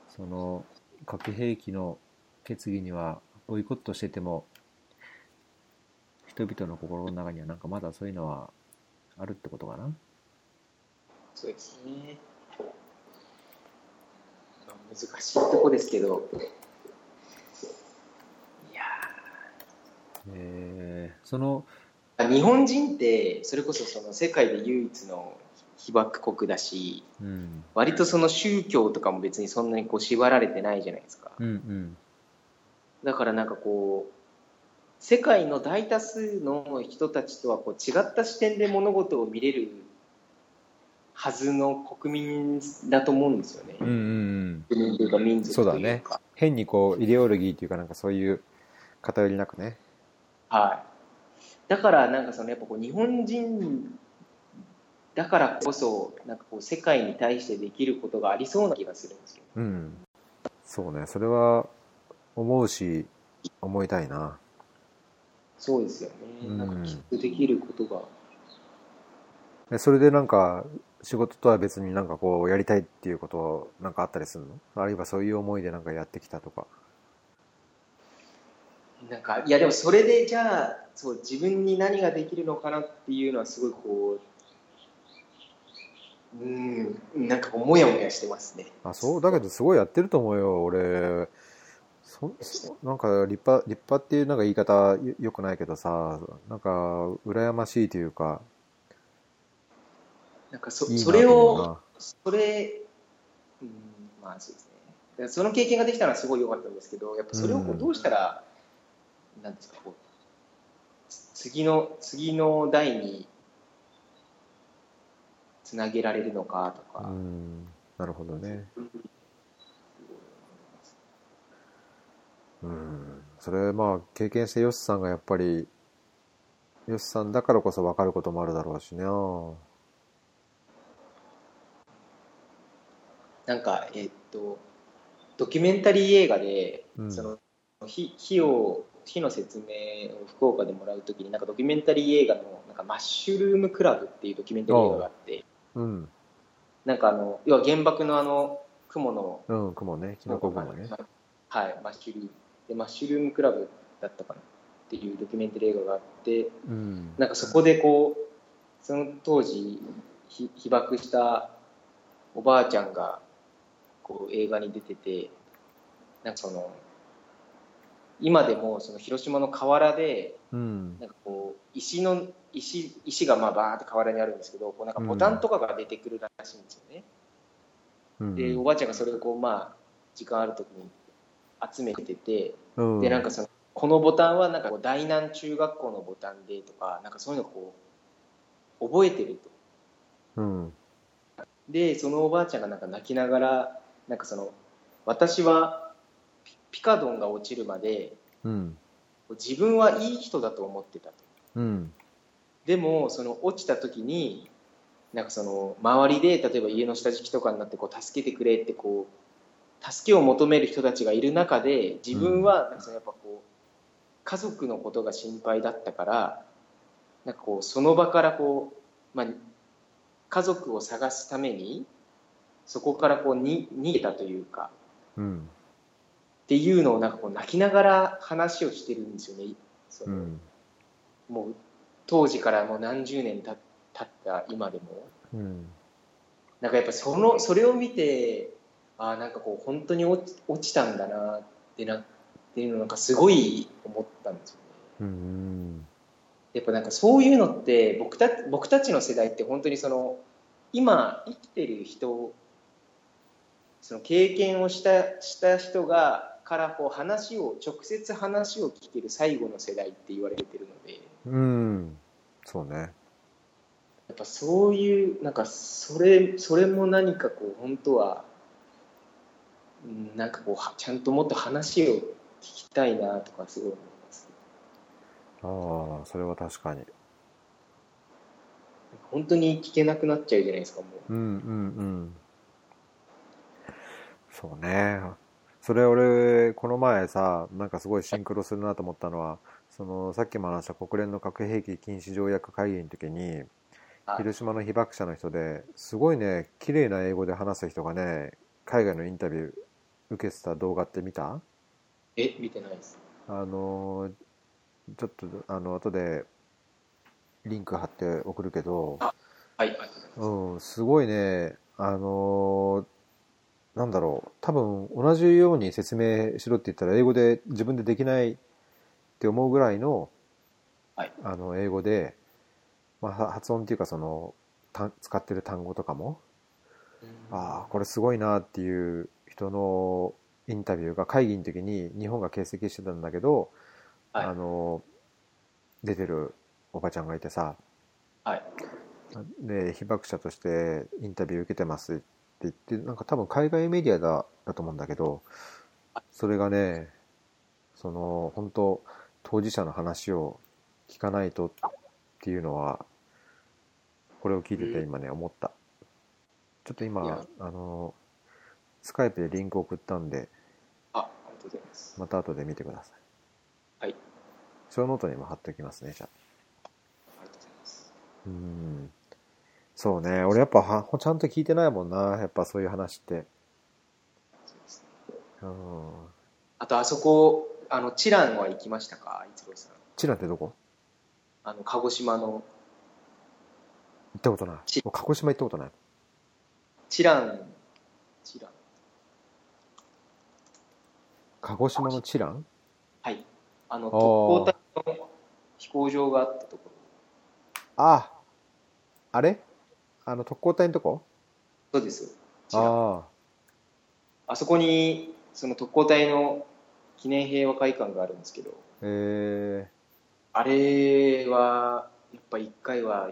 [0.09, 0.65] その
[1.05, 1.97] 核兵器の
[2.43, 4.45] 決議にはボイコットしてても
[6.27, 8.49] 人々の心の中にはなんかまだそういうのは
[9.17, 9.93] あるってことかな？
[11.35, 12.17] そうですね。
[14.67, 16.29] まあ難しいとこですけど
[18.71, 18.81] いや
[20.33, 21.81] えー、そのー
[22.29, 25.33] 日本人ってそれこそその世界で唯一の
[25.77, 27.63] 被爆国だしうん。
[27.73, 31.31] 割とその宗教とかも別にそんなにこう縛られてないじゃないですか。
[31.39, 31.97] うんうん。
[33.03, 34.13] だからなんかこう
[34.99, 39.69] 世界の大多数の人たちとはこう違った視点で物事を見れる
[41.13, 43.75] はずの国民だと思うんですよね。
[43.79, 44.65] うんうんうん。
[44.69, 45.71] 国民というか民族というか。
[45.71, 46.03] そうだね。
[46.35, 48.41] 変にこうイデオロギーっていうかなんかそういう
[49.01, 49.77] 偏りなくね
[50.51, 51.41] はい。
[51.69, 53.97] だからなんかそのやっぱこう日本人
[55.15, 59.43] だからこそなんかこう世界に対してできることがありそうな気がするんですよ。
[59.55, 59.97] うん
[60.65, 61.65] そうねそれは
[62.35, 63.05] 思うし
[63.61, 64.37] 思いたいな
[65.57, 66.15] そうですよね。
[66.47, 68.01] うんなんかきっとできることが。
[69.71, 70.65] えそれでなんか
[71.01, 76.67] 仕事とは別になんかこうやりたいっていうことなんかあったりするのあるいはそういう思いでなんかやってきたとか
[79.09, 84.21] なんかいやでもそれでじゃあそう自分に何ができるのかなっていうのはすごいこう
[86.43, 88.67] うんなんかこうモヤモヤしてますね。
[88.83, 91.27] あそうだけどすごいやってると思うよ俺。
[92.03, 96.69] そそなんか立派立派っていうなんか言い方よよくないけどさなんか
[97.25, 98.41] 羨ましいというか。
[100.51, 102.81] なんかそそれをそれ
[103.61, 103.69] うん
[104.21, 104.69] まあそうです
[105.17, 105.27] ね。
[105.29, 107.79] その経験ができたのはすごい良かったんですけどやっぱそれをこううん。
[107.79, 108.43] どうしたら、
[109.41, 109.93] なんですかこう
[111.33, 113.27] 次の次の代に
[115.63, 117.65] つなげられるのかとか、うん。
[117.97, 118.67] なるほどね。
[122.61, 123.23] うん。
[123.39, 125.67] それまあ経験してヨシさんがやっぱり
[126.87, 129.03] ヨシさんだからこそ分かることもあるだろうしね
[133.45, 134.59] なんか、えっと、
[135.37, 137.11] ドキュメンタリー映画で、うん。
[137.11, 137.39] その
[137.87, 145.45] 火火を火の説明を福岡でもらうときに、なんかドキュメンタリー映画のなんかマッシュルームクラブっていうドキュメンタリー映画があって、
[145.75, 146.09] うん。
[146.85, 150.17] なんかあの、要は原爆のあの、雲の、うん雲ね。
[150.19, 150.89] キノコ雲ね。
[151.49, 152.29] はい、マッシュルーム。
[152.71, 154.43] でマッシュルームクラブだったかなっ
[154.89, 157.13] ていうドキュメンタリー映画があってうん。
[157.17, 159.81] なんかそこでこうその当時
[160.29, 161.49] ひ被爆した
[162.33, 163.19] おばあちゃんが
[164.03, 165.29] こう映画に出てて
[166.23, 166.71] なんかその
[168.21, 170.99] 今でもその広島の河原でうん。
[170.99, 177.03] なんかこう石の石石がまあバーって河原にあるんですけどこうなんかボタンとかが出てくるらしいんですよね。
[178.19, 178.35] うん。
[178.35, 179.75] でおばあちゃんがそれをこうまあ
[180.15, 180.89] 時間ある時に
[181.73, 183.01] 集めててうん。
[183.01, 187.73] でなんかそのこのボタンはなんかこう大南中学校のボタンでとかなんかそういうのをこ
[188.81, 189.39] う覚えてる
[190.35, 190.41] と。
[190.41, 190.73] うん。
[191.69, 194.51] でそのおばあちゃんがなんか泣きながらなんかその
[195.05, 195.90] 私は
[196.71, 198.13] ピピカドンが落ちるまで
[198.43, 198.77] うん。
[199.31, 201.15] 自分はいい人だと思ってたと。
[201.55, 201.93] うん。
[202.65, 204.49] でもその落ちた時に
[205.13, 213.49] なんかその周りで例えば家の下敷きとかになってこう助けてくれってこう助けを求める人たちがいる中で自分はなんかそのやっぱこう
[214.23, 216.45] 家族のことが心配だったから
[217.25, 219.27] なんかこうその場からこう、まあ、
[220.29, 221.85] 家族を探すために
[222.65, 224.69] そこからこうに逃げたというか。
[225.17, 225.49] うん
[226.43, 229.53] っていうのをなんかこう泣きながら話をしてるんですよね。
[229.89, 230.41] そのうん
[231.29, 231.55] もう
[232.07, 233.55] 当時からもう何十年た
[233.93, 235.65] 経った今でもうん
[236.59, 238.51] なんかやっぱそのそれを見て
[238.97, 241.43] ああなんかこう本当に落ち落ちたんだなっ
[241.77, 242.03] てなっ
[242.53, 244.61] ていうのなんかすごい思ったんですよね。
[245.01, 245.87] うん
[246.53, 250.17] やっぱなんかそういうのって僕た僕たちの世代って本当にその
[250.73, 252.33] 今生きてる人
[253.81, 260.99] その経験をしたした人がからこう話を直接話を聞ける最後の世代って言われてるので。
[261.25, 261.97] うん。
[262.45, 262.75] そうね。
[264.09, 268.25] やっぱそういうなんかそれそれも何かこう本当は
[269.85, 272.01] うんなんかこうはちゃんともっと話を聞
[272.41, 274.27] きたいなとかすごい思います。
[275.43, 276.83] ああそれは確かに。
[279.09, 281.13] 本当に聞けなくなっちゃうじゃないですかもう。
[281.13, 281.27] うんうんう
[282.09, 282.15] ん。
[284.29, 285.20] そうね
[285.71, 293.43] それ俺この前さなんかすごいシンクロするなと思ったのはそのさっきも話した国連の核兵器禁止条約会議の時に
[294.05, 298.31] あ広島の被爆者の人ですごいね綺麗な英語で話す人がね
[298.65, 299.53] 海外のインタビュー
[300.09, 301.39] 受けてた動画って見た？
[302.17, 302.99] え見てないです。
[303.29, 304.11] あの
[304.97, 306.25] ちょっとあの後で
[307.45, 309.13] リンク貼って送るけどはい
[309.55, 310.25] ありがとうございます。
[310.25, 312.85] うん、すごいね、あのー
[313.75, 318.37] なんだろう、多分同じように説明しろって言ったら英語で自分でできないっ
[319.19, 320.09] て思うぐらいの、
[320.95, 321.13] はい。
[321.23, 322.15] あの英語で、
[323.01, 324.33] まあ、は発音っていうかその
[324.73, 326.19] た使ってる単語とかも、
[327.31, 330.13] ああ、これすごいなっていう人の
[330.47, 333.49] インタビューが会議の時に日本が欠席してたんだけど、
[334.11, 334.25] はい。
[334.25, 334.83] あの
[335.83, 336.33] 出てる
[336.73, 337.55] おばちゃんがいてさ、
[338.25, 338.43] はい。
[339.39, 341.95] で被爆者としてインタビュー受けてます。
[341.95, 342.03] って
[342.43, 345.21] 言ってなんか多分海外メディアだだと思うんだけど
[346.11, 346.89] それがね
[347.75, 348.83] その本当
[349.23, 350.39] 当事者の話を
[350.87, 351.51] 聞かないとっ
[352.21, 352.85] ていうのは
[354.21, 355.51] これを聞いてて今ね思った。
[356.63, 357.95] ちょっと今あの
[358.83, 360.29] スカイプでリンク送ったんで
[360.93, 361.99] あありがとうございます。
[361.99, 362.91] また後で見てくださ
[363.81, 363.85] い。
[363.85, 363.95] はい。
[364.69, 366.09] ショーノートにも貼っておきますねじゃあ。
[366.65, 367.93] ありがとうございます。
[368.27, 368.91] うん
[369.81, 370.23] そうね。
[370.23, 372.19] 俺やっぱはちゃんと聞いてないもんな。
[372.19, 373.25] やっぱそういう話って。
[375.39, 375.91] そうん。
[376.59, 379.25] あとあそこあのチランは行きましたか？
[379.35, 379.71] 一郎さん。
[379.97, 380.53] チラってどこ？
[381.43, 382.27] あの鹿児島の。
[382.27, 382.43] 行
[384.19, 384.57] ったことない。
[384.67, 385.71] ち鹿児島行ったことない。
[386.87, 387.41] チラン。
[388.23, 388.51] チラン。
[391.41, 392.45] 鹿児島のチラン？
[393.01, 393.25] はい。
[393.67, 393.89] あのー。
[393.89, 395.09] 特攻隊の
[395.57, 396.71] 飛行場があったところ。
[397.77, 398.11] あ
[399.11, 399.41] あれ？
[400.11, 401.01] あの特攻隊のとこ？
[401.73, 402.17] そうです。
[402.51, 403.05] あ
[404.27, 404.35] あ。
[404.35, 406.45] そこにその特攻隊の
[406.97, 408.51] 記念平和会館があるんですけど。
[408.51, 408.53] あ
[408.83, 409.71] え。
[410.33, 413.11] あれはやっぱ一回は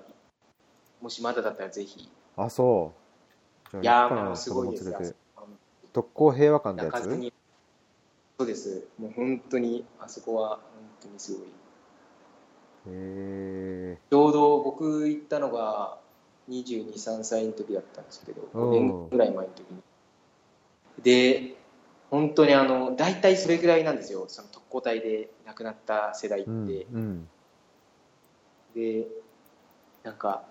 [1.01, 2.09] もしまだだったらぜひ。
[2.35, 2.91] ー、あそ
[3.73, 3.81] う。
[3.81, 4.99] いやーもうすごいですよ。
[5.93, 7.31] 特攻平和館ってやつ
[8.37, 8.87] そうです。
[8.97, 10.59] もう本当にあそこは本
[11.03, 11.47] 当にすごい。
[12.87, 13.97] え。
[14.11, 15.97] ちょうど僕行ったのが
[16.49, 19.81] 22、3歳の時だったんですけど、うん5年ぐらい前の時に。
[21.03, 21.55] で、
[22.09, 26.49] 本当にあの、大体それぐらいなんですよ、その特攻隊で亡くなった世代って。
[26.49, 27.29] ー、うんうん
[28.75, 29.07] で、
[30.03, 30.43] なんか、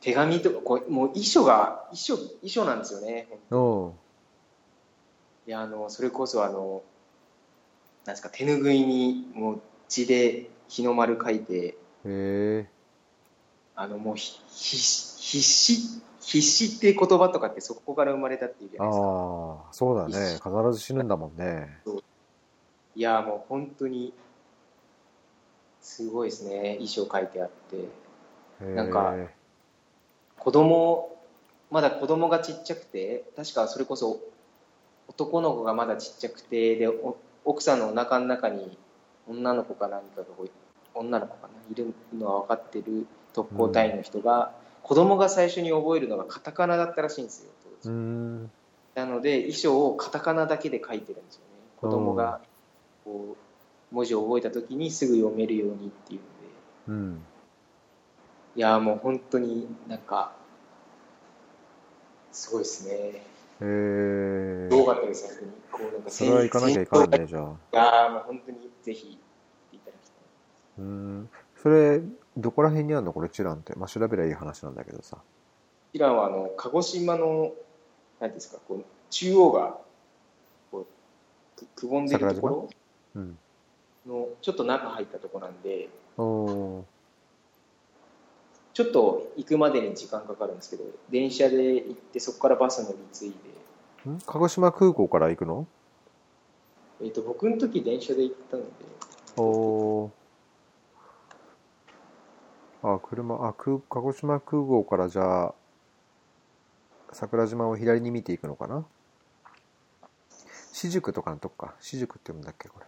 [0.00, 3.28] 手紙とか、こうもう遺書が、遺書、遺書なんですよね。
[5.46, 6.82] で、あの、それこそあの、
[8.08, 11.76] なんですか手ぬぐいにもう血で日の丸書いてへ
[12.06, 12.66] え
[13.80, 19.06] あのもうひ必死必死必死っていう言葉とかってそこから生まれたっていうじゃないですか。
[19.06, 20.34] ああそうだね。
[20.34, 21.78] 必ず死ぬんだもんね。
[22.96, 24.12] いやもう本当に
[25.80, 26.76] すごいですね。
[26.80, 27.50] 衣装書いてあっ
[28.60, 28.74] て。
[28.74, 29.14] なんか
[30.36, 31.16] 子供
[31.70, 34.18] まだ子供がちっちゃくて確かそれこそ
[35.06, 38.76] 男の子がまだちっちゃくてでお奥さんのお腹の中に
[39.28, 40.26] 女の子か何かが
[40.94, 44.52] 女の子かないるのは分かってる特攻隊員の人が、
[44.82, 47.50] 子供が最初に覚えるのがカタカナだったらしいんですよ
[47.82, 47.90] 当時。
[47.90, 48.50] うーん
[48.94, 51.46] なので衣装をカタカナだけで書いてるんですよね。
[51.76, 52.40] 子供が
[53.04, 53.36] こ
[53.92, 56.20] う文字を覚えた時にすぐ読めるようにっていう
[56.90, 57.02] ので。
[57.02, 57.22] うん。
[58.56, 60.32] いやーもう本当になんか
[62.32, 62.92] すごいですね。
[62.94, 63.22] へ
[63.60, 65.90] えすごかったです本当に。
[65.90, 67.42] こうなんかそれは行かなきゃいかんねじゃあ。
[67.42, 69.18] いやーもう本当にぜひ行っ
[69.70, 70.14] ていただきたい。
[70.78, 71.30] うーん。
[71.62, 72.00] それ
[72.38, 73.12] どこら辺にあるの？
[73.12, 73.74] これチランって。
[73.74, 75.18] まあ調べりゃいい話なんだけどさ。
[75.92, 77.52] イランはあの鹿児島の
[78.20, 79.76] 何ですかこう中央が
[80.70, 80.86] こ
[81.60, 82.68] うくくぼんでるところ？
[83.16, 83.38] うん。
[84.06, 86.82] のちょっと中入ったところなんでおー。
[88.72, 93.34] ちょっと行くまでに時間かかるんですけど電車で行ってそこからバス乗り継い
[94.06, 94.18] で、ん？
[94.24, 95.66] 鹿児島空港から行くの？
[97.00, 98.68] えー、と僕の時電車で行ったので。
[99.36, 100.10] おー
[102.82, 105.54] あ車あ空鹿児島空港からじゃあ
[107.12, 108.84] 桜島を左に見ていくのかな？
[110.72, 111.74] 私塾とかのとこか。
[111.80, 112.86] 私塾って読むんだっけこれ。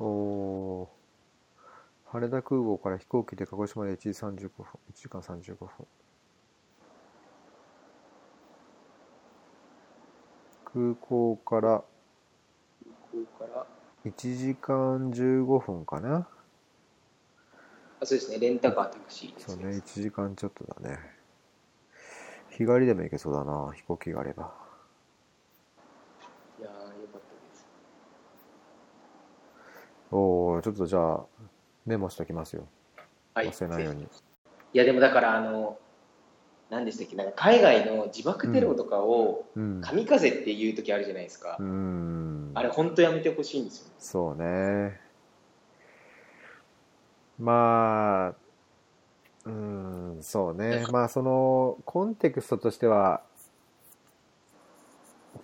[0.00, 0.88] おー。
[2.06, 5.68] 羽田空港から飛行機で鹿児島で1時35分1時間35分。
[10.64, 11.86] 空港からこ
[13.38, 13.66] こから
[14.04, 16.28] 1時間15分かな。
[18.00, 18.38] あそうですね。
[18.38, 19.78] レンタカータクシーですそうね。
[19.78, 20.98] 1時間ちょっとだね。
[22.50, 23.72] 日帰りでも行けそうだな。
[23.74, 24.52] 飛行機があれば。
[26.60, 27.66] いやーよかったです。
[30.10, 31.24] おおちょっとじゃあ
[31.86, 32.68] メモしときますよ。
[33.32, 33.48] はい。
[33.48, 34.02] 忘れないように。
[34.02, 34.06] い
[34.78, 35.78] やでもだからあの
[36.70, 37.16] 何でしたっけ？
[37.16, 39.80] なんか海外の自爆テロとかをうん。
[39.80, 42.52] 神風っていう時あるじゃないですか、うーん。
[42.54, 43.92] あれ本当やめてほしいんですよ。
[43.98, 44.98] そうね。
[47.38, 48.28] まあ
[49.44, 49.52] うー
[50.20, 50.86] んそうね。
[50.90, 53.22] まあそのコンテクストとしては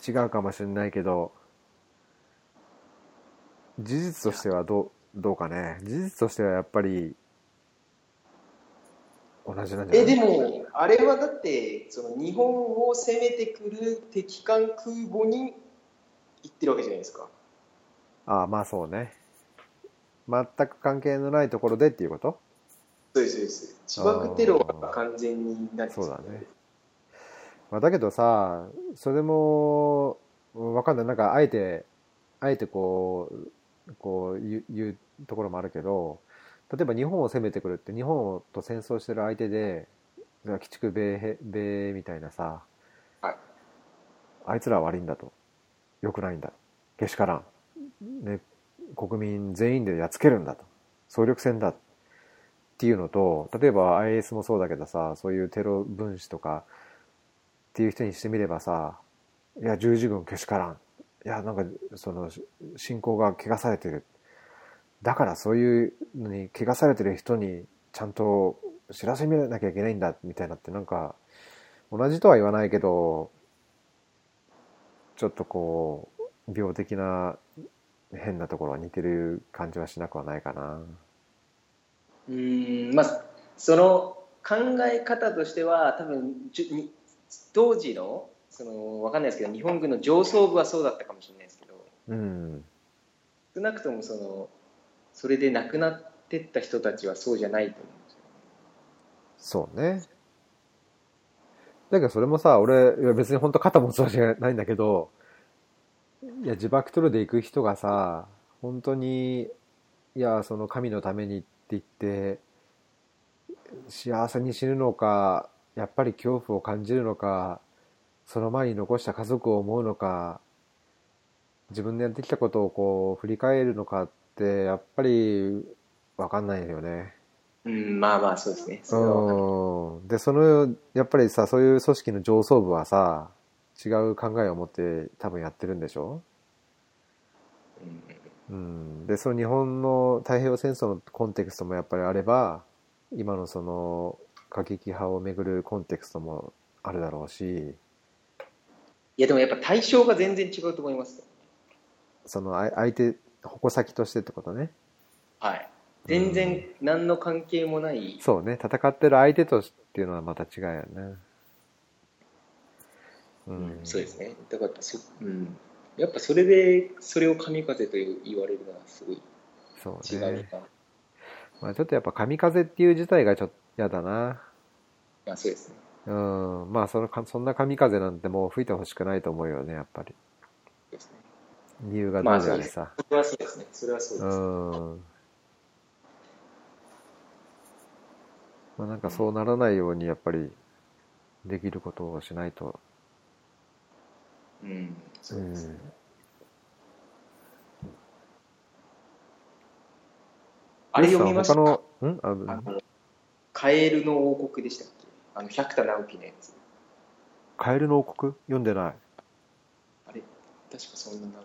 [0.08, 1.32] 違うかもしれないけど
[3.78, 5.78] 事実としてはどうどうかね。
[5.82, 7.14] 事実としてはやっぱり
[9.54, 10.12] 同じなんじゃない？
[10.12, 15.54] えでもあれはだってその日本を攻めてくる敵艦空母に
[16.42, 17.28] 行ってるわけじゃないですか。
[18.26, 19.12] ああまあそうね。
[20.28, 22.38] 全く関係のないところでっていうこと？
[23.14, 23.76] そうですそうです。
[23.88, 26.00] 自爆テロは完全に何です。
[26.00, 26.44] かそうだね。
[27.70, 30.18] まあ、だけどさそれも
[30.54, 31.06] わかんない。
[31.06, 31.84] なんかあえて
[32.38, 33.28] あえてこ
[33.88, 34.96] うこう言う言う
[35.26, 36.20] ところもあるけど
[36.72, 39.88] 例えば日本を攻めてくるって日本と戦争してる相手で
[40.46, 42.62] 鬼畜米兵米みたいなさ、
[43.20, 43.36] はい。
[44.46, 45.32] あいつらは悪いんだと。
[46.00, 46.50] 良くないんだ
[46.98, 48.40] けしからん、ね、
[48.96, 50.64] 国民全員でやっつけるんだと。
[51.08, 51.68] 総力戦だ。
[51.68, 51.74] っ
[52.78, 56.64] ていうのと例えば IS もそうだけどさそういうテロ分子とか
[57.70, 58.98] っていう人にしてみればさ
[59.62, 60.78] いや十字軍けしからん。
[61.26, 61.64] いやなんか
[61.96, 62.30] その
[62.76, 64.06] 信仰が汚されてる
[65.02, 68.60] だからそういうのに汚されてる人にちゃんと
[68.92, 71.14] 知らせなきゃいけないんだみたいなってなんか
[71.90, 73.30] 同じとは言わないけど
[75.16, 77.36] ちょっとこう病的な
[78.12, 80.82] 変なところは似てる感じはしなくはないかな。
[82.28, 83.24] うーんまあ
[83.56, 84.16] その
[84.46, 84.56] 考
[84.90, 86.92] え方としては多分じゅに
[87.52, 92.64] 当時のそのわかんないですけど日本軍の上層部はそうだったかもしれないですけどうん。
[93.54, 94.48] 少なくともその
[95.20, 98.18] それで亡くなってった人たちはそうじゃないと思うんですよ
[99.36, 100.02] そうね。
[101.90, 105.10] だけどそれもさ、俺、いや別に本当肩持つわけじゃないんだけど、
[106.42, 108.28] いや、自爆テロで行く人がさ、
[108.62, 109.50] 本当に、
[110.14, 112.38] いや、その神のためにって言って、
[113.88, 117.60] 幸せに死ぬのか、やっぱり恐怖を感じるのか、
[118.24, 120.40] その前に残した家族を思うのか、
[121.68, 124.10] 自分でやってきたことをこう振り返るのかっ、
[124.46, 125.64] やっぱり
[126.16, 127.14] わかんないよね。
[127.64, 128.82] うんまあまあそうですね。
[128.92, 130.08] うん。
[130.08, 133.30] でそのやっぱりさそういう組織の上層部はさ
[133.84, 136.22] 違う考えを持って多分やってるんでしょ？
[138.48, 138.56] うん。
[138.56, 138.58] う
[139.04, 142.62] ん、でその日本の太平洋戦争のコンテクストもやっぱりあれば
[143.12, 144.18] 今のその
[144.48, 146.52] 過激派をめぐるコンテクストも
[146.82, 147.74] あるだろうし。
[149.16, 151.24] いやでもやっぱ対象が全然違うと思いますよ。
[152.24, 154.70] そのあ相手矛先としてってことね。
[155.38, 155.68] はい。
[156.06, 158.58] 全然何の関係もない、そうね。
[158.62, 159.62] 戦ってる相手とっ
[159.92, 161.16] ていうのはまた違うよね。
[163.46, 164.34] うん、そうですね。
[164.48, 165.56] だからそ,、うん、
[165.96, 169.20] やっぱそれでそれを神風と言われるのはすごい
[169.82, 170.48] そうね、
[171.60, 174.40] まあ、ちょっとやっぱ神風っていう自体がちょっと嫌だな。
[175.26, 175.74] あそうですね。
[176.06, 176.72] うん。
[176.72, 180.14] まあそのかそんな神風なんてもう吹いてほしくないと思うよねやっぱり。
[180.90, 181.19] ですね
[181.82, 182.50] 理由がどうで。
[182.50, 183.66] あれさ、それはそうですね。
[183.72, 184.40] それはそうです、う
[184.94, 185.04] ん。
[188.78, 190.50] まあなんかそうならないようにやっぱり
[191.44, 192.78] できることをしないと。
[194.62, 194.94] うん。
[195.22, 195.78] そうですね、
[200.92, 201.54] あれ読みました？
[201.54, 202.20] 他のん？
[202.22, 202.80] ああの
[203.52, 205.06] カエルの王国でしたっけ？
[205.34, 206.54] あの百田直樹のやつ。
[207.56, 208.32] カエルの王国？
[208.46, 208.94] 読んでない
[210.70, 211.42] 確かそんな名前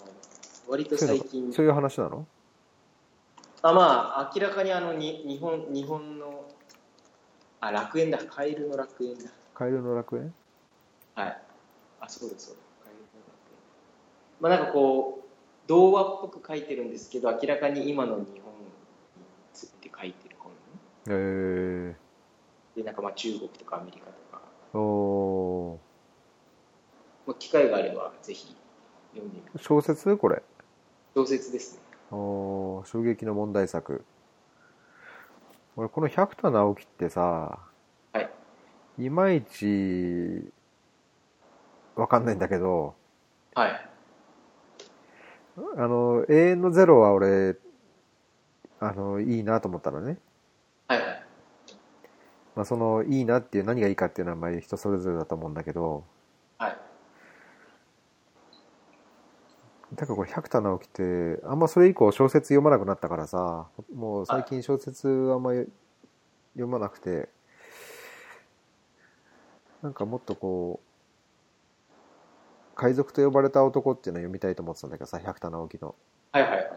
[0.67, 1.51] 割と最近。
[1.51, 2.25] そういう話なの？
[3.61, 6.45] あまあ明らかにあのに日本日本の
[7.59, 8.19] あ楽園だ。
[8.19, 9.31] カエルの楽園だ。
[9.53, 10.33] カエルの楽園？
[11.15, 11.41] はい。
[12.01, 12.61] あそうだそうだ。
[12.83, 13.57] カエルの楽園。
[14.39, 15.25] まあなんかこう
[15.67, 18.31] 童話っぽく書いてるんですけど明らかに今の日本に
[19.53, 20.51] ついて書いてる本。
[21.07, 21.95] え
[22.75, 25.79] でなんかまあ中国とかアメリカとか、ー、お
[27.27, 28.55] まあ、機会があればぜひ
[29.15, 30.43] 読んでみてー小説これ。
[31.15, 31.81] 小説ですね。
[32.11, 34.03] おー衝撃の問題作。
[35.75, 37.59] 俺この百田直樹ってさ
[38.13, 38.29] はい。
[38.99, 40.51] いまいち
[41.95, 42.95] わかんないんだけど
[43.53, 43.89] はい。
[45.77, 47.55] あの永遠のゼロは俺
[48.79, 50.17] あのいいなと思ったのね。
[50.87, 51.25] はいはい。
[52.55, 56.05] まあそのいいなっていう何がいいかっていうのはまあ人それぞれだと思うんだけど
[56.57, 56.77] はい
[59.93, 65.67] だからこれ百田直樹ってあんまそれ以降小説読まなくなったからさもう最近小説あんまり
[66.53, 67.29] 読まなくて。
[69.85, 71.95] なんかもっとこう
[72.73, 75.93] 海賊と呼ばれた男っていうのを読みたいと思ってたんだけどさ百田直樹の。
[76.31, 76.71] はいはいはい。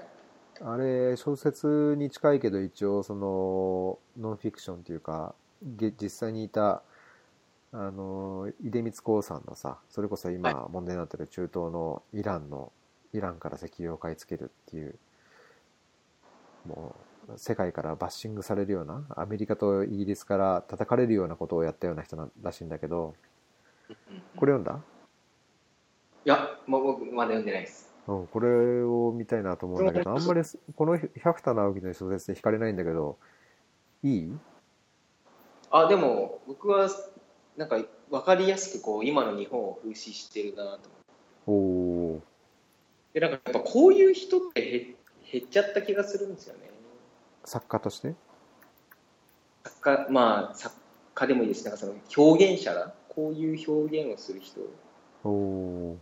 [0.61, 6.83] あれ小説に近いけど一応そのノンフィクションっていうかげ実際にいた
[7.73, 12.73] あの出光興産のさそれこそ今問題になってる中東のイランの
[13.13, 14.95] イランから石油を買い付けるっていう
[16.67, 16.95] も
[17.29, 23.15] う世界からバッシングされるようなアメリカとイギリスから叩かれるようなことをやったような人ならしいんだけど
[24.37, 24.81] これ読んだ、
[26.25, 27.93] いやもう僕まだ読んでないです。
[28.07, 30.41] うん、これを見たいなと思うんだけどあんまり
[30.77, 33.19] この百田直樹の小説で惹かれないんだけど
[34.03, 34.39] いい？
[35.71, 36.89] あでも僕は
[37.57, 37.79] なんか
[38.11, 40.89] 分かりやすくこう今の日本を風刺してるなと思って。
[41.47, 42.23] おお
[43.15, 44.95] でなんかやっぱこういう人って減
[45.33, 46.71] 減っちゃった気がするんですよね。
[47.45, 48.15] 作家として？
[49.65, 50.75] 作家まあ作
[51.15, 51.65] 家でもいいです。
[51.65, 54.61] なんかその表現者がこういう表現をする人。
[55.25, 55.99] おお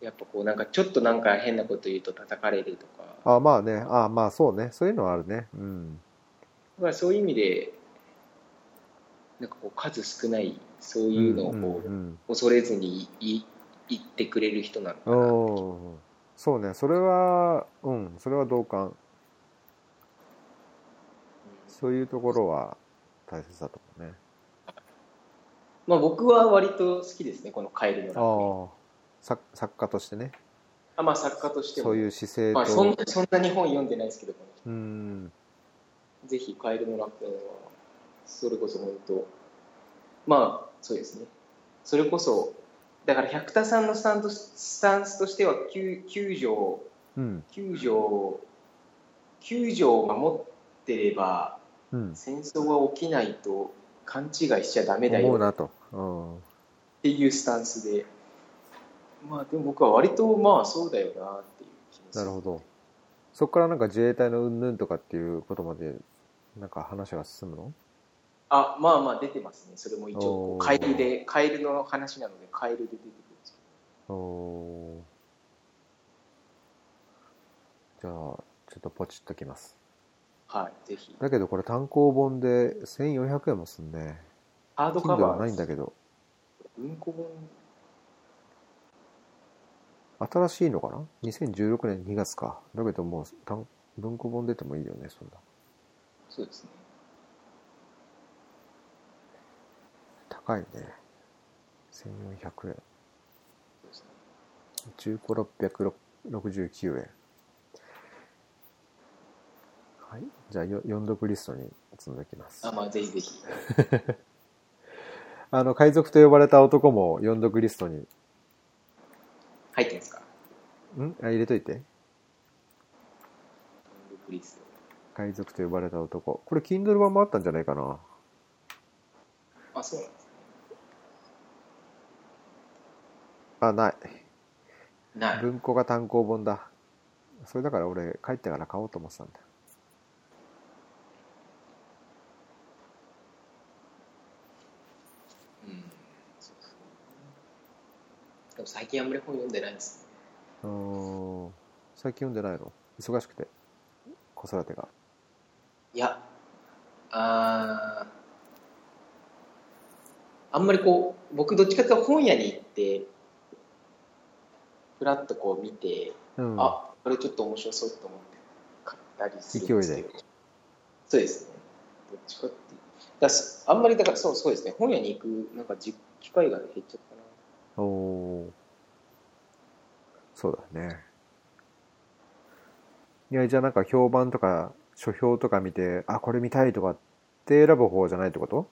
[0.00, 3.36] やっぱこうなんかちょっとなんか変なこと言うと叩かれるとか。
[3.36, 3.84] あまあね。
[3.88, 4.68] あまあそうね。
[4.72, 5.46] そういうのはあるね。
[5.54, 5.98] うん。
[6.76, 7.72] だからそういう意味で
[9.40, 13.44] なんかこう数少ないそういうのをこう、うん恐れずにい
[13.88, 15.98] 言ってくれる人なのかうんな
[16.36, 16.74] そうね。
[16.74, 18.14] それはうん。
[18.18, 18.94] それは同感。
[21.66, 22.76] そういうところは
[23.26, 24.14] 大切だと思うね。
[25.86, 28.72] まあ僕は割と好きですねこの「カエルの
[29.20, 30.32] 作家としてね。
[30.96, 31.88] あまあ作家としても。
[31.88, 34.34] そういう姿勢と、まあ、そんなそんな日本読んでないですけど
[34.66, 35.32] うん。
[36.24, 37.38] ぜひ「カエルの楽園」は
[38.24, 39.26] それこそ本当。
[40.26, 41.26] まあそうですね。
[41.84, 42.52] それこそ
[43.06, 46.82] だから百田さんのスタンドスタンスとしては救救助を
[47.16, 47.44] うん。
[47.52, 48.40] 救助を
[50.06, 50.40] 守っ
[50.84, 51.58] てれば
[51.92, 52.16] うん。
[52.16, 53.72] 戦争は起きないと
[54.04, 54.30] 勘違い
[54.64, 55.34] しちゃダメだよ。
[55.34, 58.04] っていうスタンスで。
[59.28, 62.62] まあでも僕は割とまあそうだよなっていう気もすなるほど。
[63.32, 65.94] そこからなんか自衛隊の云々とかっていうことまで
[66.58, 67.72] なんか話が進むの？
[68.48, 69.72] あまあまあ出てますね。
[69.76, 73.52] それも一応カエルでカエルの話なのでカエルで出てくるんです
[74.06, 78.02] けおー。
[78.02, 78.38] じゃあちょ
[78.78, 79.76] っとポチっときます。
[80.52, 81.16] どはいぜひ。
[81.18, 84.20] だけどこれ単行本で1400円もすんね。
[84.76, 85.92] ハードカバーはないんだけど。
[86.78, 87.26] 文庫本。
[90.18, 92.60] 新しいのかな ?2016 年2月か。
[92.74, 93.66] だけどもう単
[93.98, 95.34] 文庫本出てもいいよね、そんな。
[96.28, 96.70] そうですね。
[100.28, 100.66] 高いね。
[101.92, 102.76] 1400円。
[104.96, 107.10] 中古669円。
[110.10, 110.22] はい。
[110.50, 112.72] じゃあ、よ4読リストに積んでおきますあ、。
[112.72, 113.42] まあ、ぜひぜひ。
[115.50, 118.06] あの、海賊と呼ばれた男も4読リストに、
[119.72, 120.22] 入ってんですか？
[121.00, 121.16] ん？
[121.22, 121.82] あ、入れといて。
[125.14, 126.42] 海賊と呼ばれた男。
[126.44, 127.98] これ、Kindle 版もあったんじゃないかな。
[129.74, 130.26] あ、そうなんです
[133.60, 133.94] あ、ない。
[134.04, 134.24] ね。
[135.14, 135.42] ない。
[135.42, 136.68] 文庫が単行本だ。
[137.46, 139.40] それだから俺、帰ってから買おうと思ってたんだ。
[145.68, 145.84] うん。
[146.40, 150.06] そうそうでも最近あんまり本読んでないですね。
[150.64, 151.52] うーん。
[151.94, 152.72] 最近読んでないの？
[152.98, 153.46] 忙しくて？
[154.34, 154.88] 子育てが。
[155.94, 156.20] いや、
[157.10, 163.02] あーあんまりこう、僕どっちかというと本屋に行って、
[164.98, 166.60] ふらっとこう見て、うん。
[166.60, 168.24] あ、これちょっと面白そうと思って
[168.84, 170.08] 買ったりするんですけど。
[171.08, 171.56] そうですね。
[172.10, 172.80] どっちかっていう
[173.20, 174.74] だすあんまりだからそうそうですね。
[174.78, 177.16] 本屋に行くなんかじ機会が減っちゃった
[177.80, 177.84] な。
[177.84, 178.50] おー
[180.34, 181.00] そうだね。
[183.30, 186.96] いや、じゃあなんか評判とか、書評とか見て、あ、これ見たいとかっ
[187.44, 188.68] て選ぶ方じゃないってこと？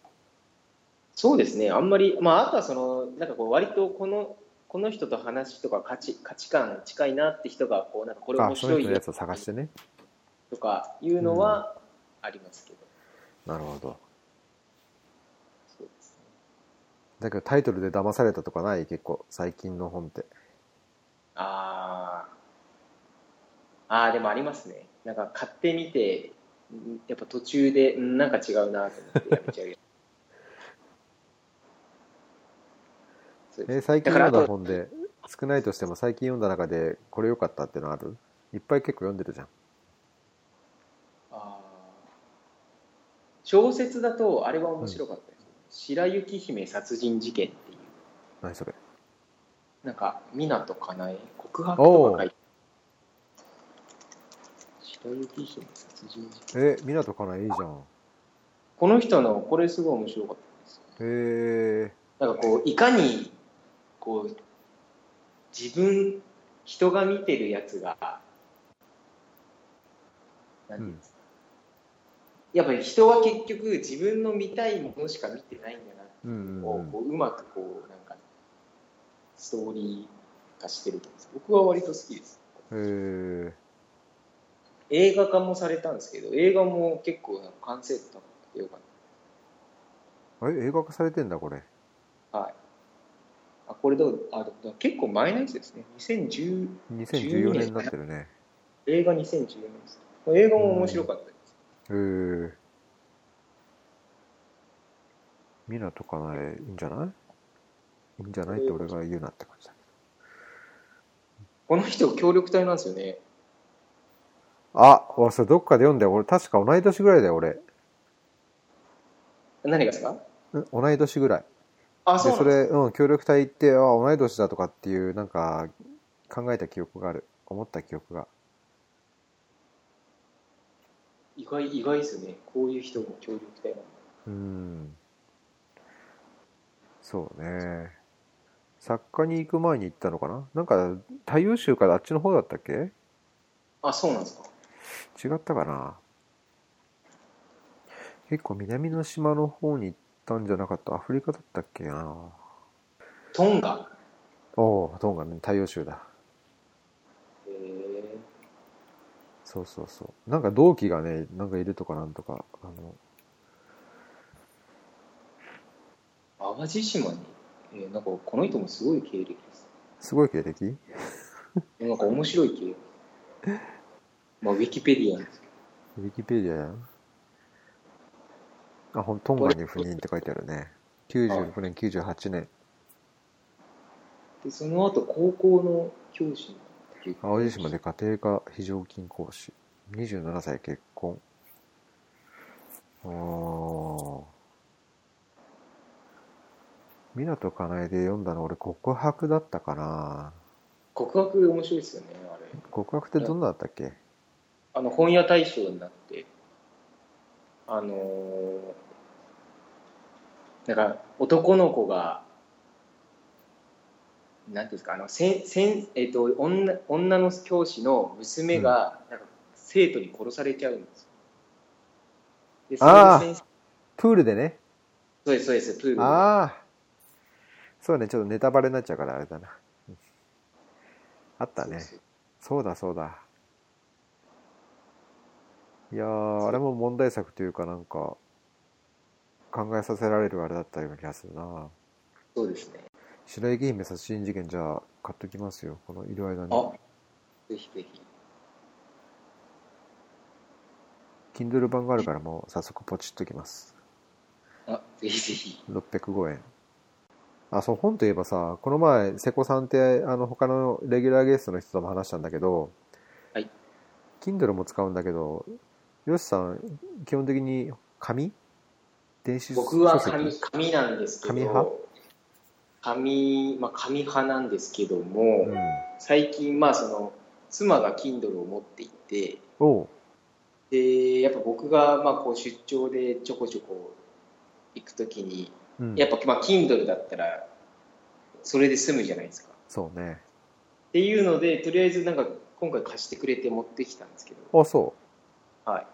[1.15, 1.71] そうですね。
[1.71, 4.37] あんまり、まあ、あとはその、なんかこう、割とこの、
[4.75, 9.69] この人と話とか価値価値観近いなって人が、こう、なんかこれあ、面白いやつを探してね。
[10.51, 11.77] とかいうのは
[12.21, 12.81] ありますけど。
[13.47, 13.97] なるほど。
[15.79, 16.25] そうですね。
[17.21, 18.87] だけどタイトルで騙されたとかない？
[18.87, 20.27] 結構、最近の本って。
[21.37, 22.27] あ
[23.89, 23.95] あ。
[23.95, 24.89] ああ、でもありますね。
[25.05, 26.33] なんか買ってみて、
[26.73, 29.77] んやっぱ途中で、んなんか違うなと思ってやめちゃうやつ。
[29.77, 29.79] そうです
[33.69, 34.89] え、最近読んだ本で、
[35.41, 38.17] 少ないとしても最近読んだ中で、これ良かったってのある？
[38.53, 39.49] いっぱい結構読んでるじゃん。
[41.33, 41.61] あー。
[43.43, 45.37] 小説だとあれは面白かったで
[45.71, 47.79] す、白雪姫殺人事件っていう。
[48.43, 48.75] 何それ？
[49.83, 52.37] なんか湊かなえ告白とか書いて。
[54.83, 56.63] 白雪姫殺人事件。
[56.63, 57.83] え、港かなえいいじゃん。
[58.77, 63.31] この人のこれすごい面白かったですへえなんかこういかに
[64.05, 64.37] こう
[65.59, 66.23] 自分
[66.65, 67.97] 人が見てるやつが
[70.69, 70.97] なんていうん。
[70.97, 71.17] ですか、
[72.53, 76.29] やっぱり人は結局自分の見たいものしか見てないんだなってー。
[76.29, 76.65] うんうんうん。
[76.65, 78.17] をこううまくこうなんか
[79.37, 81.31] ストーリー化してると思うんです。
[81.35, 82.41] 僕は割と好きです。
[82.73, 83.53] へえ
[84.91, 88.23] 映画化もされたんですけど映画も結構完成度高く
[88.53, 88.81] てよかっ
[90.41, 90.67] あれ？
[90.67, 91.63] 映画化されてんだ、これ。
[92.33, 92.55] たはい
[93.67, 94.29] あこれどう？
[94.33, 98.29] あだ結構前のやつですね2010 2014年になってるね。
[98.87, 99.49] 映画2014年で
[99.87, 100.01] す
[100.35, 101.55] 映画も面白かったです、
[101.93, 102.55] へえ
[105.69, 107.09] 港かなえいいんじゃない？
[108.23, 109.79] いいんじゃないって俺が言うなって感じだけ
[111.67, 113.19] この人協力隊なんですよね
[114.75, 114.81] ど。
[114.83, 116.13] あ、俺それどっかで読んだよ。
[116.13, 117.59] 俺確か同い年ぐらいだよ、俺。
[119.63, 120.17] 何がですか？
[120.53, 121.45] うん同い年ぐらい。
[122.07, 125.69] あそうなんですれ、うん、協力隊行って、あ、同い年だとかっていう、なんか、
[126.29, 127.25] 考えた記憶がある。
[127.47, 128.27] 思った記憶が。
[131.37, 133.85] 意外意外ですよねこういう人も協力隊なんだ
[134.27, 134.97] うん。
[137.03, 137.91] そうね。
[138.79, 140.49] 作家に行く前に行ったのかな？
[140.55, 142.93] なんか、太陽州からあっちの方だったっけ？
[143.83, 144.49] あそうなんですか
[145.29, 145.99] 違ったかな？
[148.29, 150.95] 結構南の島の方に行ったんじゃなかった？
[150.95, 152.17] アフリカだったっけな？
[153.33, 153.89] トンガ？
[154.57, 155.37] おおトンガね。
[155.37, 156.03] 太陽州だ。
[157.47, 158.17] へえ
[159.45, 160.31] そうそうそう。
[160.31, 162.95] なんか同期がねなんかいるとかなんとかあの
[166.57, 167.19] 淡路島に、
[167.75, 169.67] えーなんかこの人もすごい経歴です。
[170.01, 170.77] すごい経歴？
[171.81, 172.77] なんか面白い経歴。
[174.41, 176.83] まあウィキペディアウィキペディアやん
[178.95, 180.71] あほんトンガに赴任って書いてあるね。
[181.09, 182.49] 96年98年。
[184.43, 186.53] どでその後高校の教師
[187.07, 189.53] に淡路島で家庭科非常勤講師。
[189.93, 191.21] 27歳結婚。
[193.05, 194.25] ああ
[197.15, 200.33] 港かなえで読んだの俺告白だったかな。
[200.95, 202.45] 告白面白いですよね、あれ。
[202.75, 203.93] 極悪ってどんなだったっけ？
[204.73, 206.25] あの、本屋大賞になって、
[207.67, 208.84] あのー
[210.67, 212.23] なんか、男の子が、
[214.53, 221.09] なんていうんですか、あの、せんせんえっ、と女、女の教師の娘が、なんか、生徒に殺されちゃうんですよ。
[222.71, 223.21] で、あ
[223.97, 224.59] プールでね。
[225.25, 226.03] そうです、そうです、プールで。
[226.03, 226.65] ああ。
[227.81, 229.49] そうね、ちょっとネタバレになっちゃうからあれだな。
[229.89, 229.99] うん
[231.39, 231.81] あったね。
[232.41, 233.19] そうだそうだ。
[235.93, 238.17] いやー、あれも問題作というかなんか、
[239.55, 241.69] 考えさせられるあれだったような気がするな。
[242.35, 242.81] そうですね。
[243.25, 245.79] 白雪姫殺人事件じゃあ買っときますよ。
[245.87, 246.49] このいる間に。
[246.53, 246.73] あ、
[247.49, 248.03] ぜひぜひ。
[251.35, 253.77] Kindle 版があるからもう早速ポチっときます。
[254.67, 255.65] あ、ぜひぜひ。
[255.71, 256.43] 605円。
[257.53, 262.73] あ、そう、本といえばさ、この前、瀬古さんって、あの、他のレギュラーゲストの人とも話したんだけど、
[263.33, 263.49] はい。
[264.21, 265.47] Kindle も使うんだけど、
[266.07, 266.61] よしさん、
[267.05, 267.71] 基本的に
[268.01, 268.33] 紙？
[269.25, 271.71] 電子僕は紙紙なんですけど、紙派？
[272.83, 275.55] 紙、まあ、紙派なんですけども、うん。
[275.99, 277.13] 最近、まあ、その、
[277.49, 279.39] 妻が Kindle を持っていて。
[280.71, 283.95] で、やっぱ僕が、まあ、こう、出張でちょこちょこ
[284.75, 285.95] 行くときに、うん。
[285.95, 287.49] やっぱ、まあ、Kindle だったら、
[288.43, 289.55] それで済むじゃないですか。
[289.67, 290.21] そうね。
[290.91, 292.29] っていうので、とりあえずなんか、
[292.61, 294.93] 今回貸してくれて持ってきたんですけど、あ、そ
[295.65, 295.87] はい。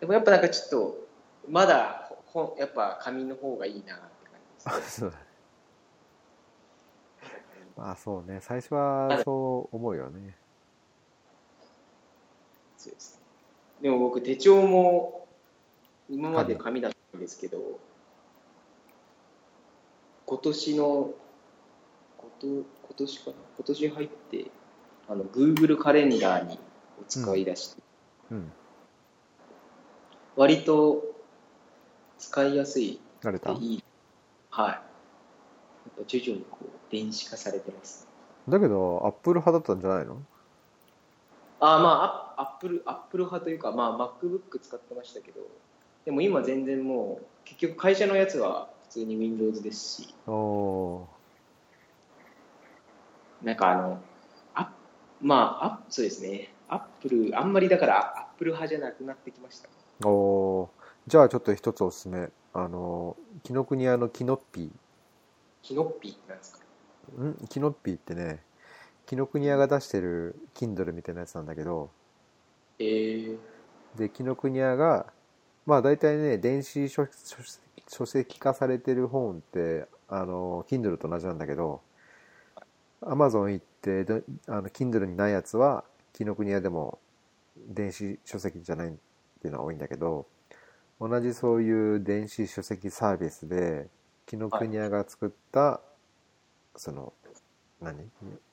[0.00, 1.09] でもやっぱなんかちょっと、
[1.48, 4.26] まだ、ほやっぱ紙の方がいいなって
[4.64, 4.80] 感う。
[4.80, 5.24] じですそうだね。
[7.76, 8.40] まあそうね。
[8.42, 10.36] 最初はそう思うよね。
[12.76, 13.20] そうですね。
[13.82, 15.26] でも僕、手帳も
[16.08, 17.80] 今まで紙だったんですけど、
[20.26, 21.10] 今年の、
[22.18, 22.64] こと今
[22.96, 23.36] 年かな？
[23.56, 24.50] 今年入って、
[25.08, 26.54] あの、Google カレンダーに
[27.00, 27.82] を使い出して、
[28.30, 28.52] うん。
[30.36, 31.02] 割と
[32.20, 33.52] 使いやすい慣れた？
[33.52, 33.82] いい。
[34.50, 34.68] はい。
[34.68, 34.80] やっ
[35.96, 38.06] ぱ徐々にこう、電子化されてます。
[38.48, 40.22] だけど、アップル派だったんじゃないの？
[41.60, 45.40] あーまあ、アップル、アップル派というか、まあ、MacBook 使ってましたけど、
[46.04, 51.06] でも今全然もう、結局会社のやつは普通に Windows ですし、お
[53.42, 53.98] なんかあの、
[54.54, 54.72] あ
[55.22, 59.68] まあ、あそうですね、アップル、あんまりだから、アップル派じゃなくなってきました。
[60.00, 60.79] ーおー
[61.10, 62.28] じゃあちょっと一つおすすめ。
[62.52, 64.70] あの、紀ノ国屋のキノッピ
[65.60, 66.60] Kinoppyってなんですか？
[67.18, 67.24] ー。
[67.24, 67.48] ん？
[67.48, 68.44] キノッピーってね、
[69.06, 71.90] 紀ノ国屋が出してる Kindle みたいなやつなんだけど、
[72.78, 73.38] えー、
[73.96, 75.12] で、紀ノ国屋が、
[75.66, 77.38] まあ大体ね、電子書書
[77.88, 81.80] 書籍化されてる本って、あの、Kindle と同じなんだけど、
[83.02, 85.82] Amazon 行って、どあの、Kindle にないやつは、
[86.12, 87.00] 紀ノ国屋でも
[87.66, 88.92] 電子書籍じゃないっ
[89.42, 90.28] ていうのは多いんだけど、
[91.00, 93.88] 同じそういう電子書籍サービスで、
[94.26, 95.80] 紀ノ国屋が作った、
[96.76, 97.14] その、
[97.80, 97.96] 何？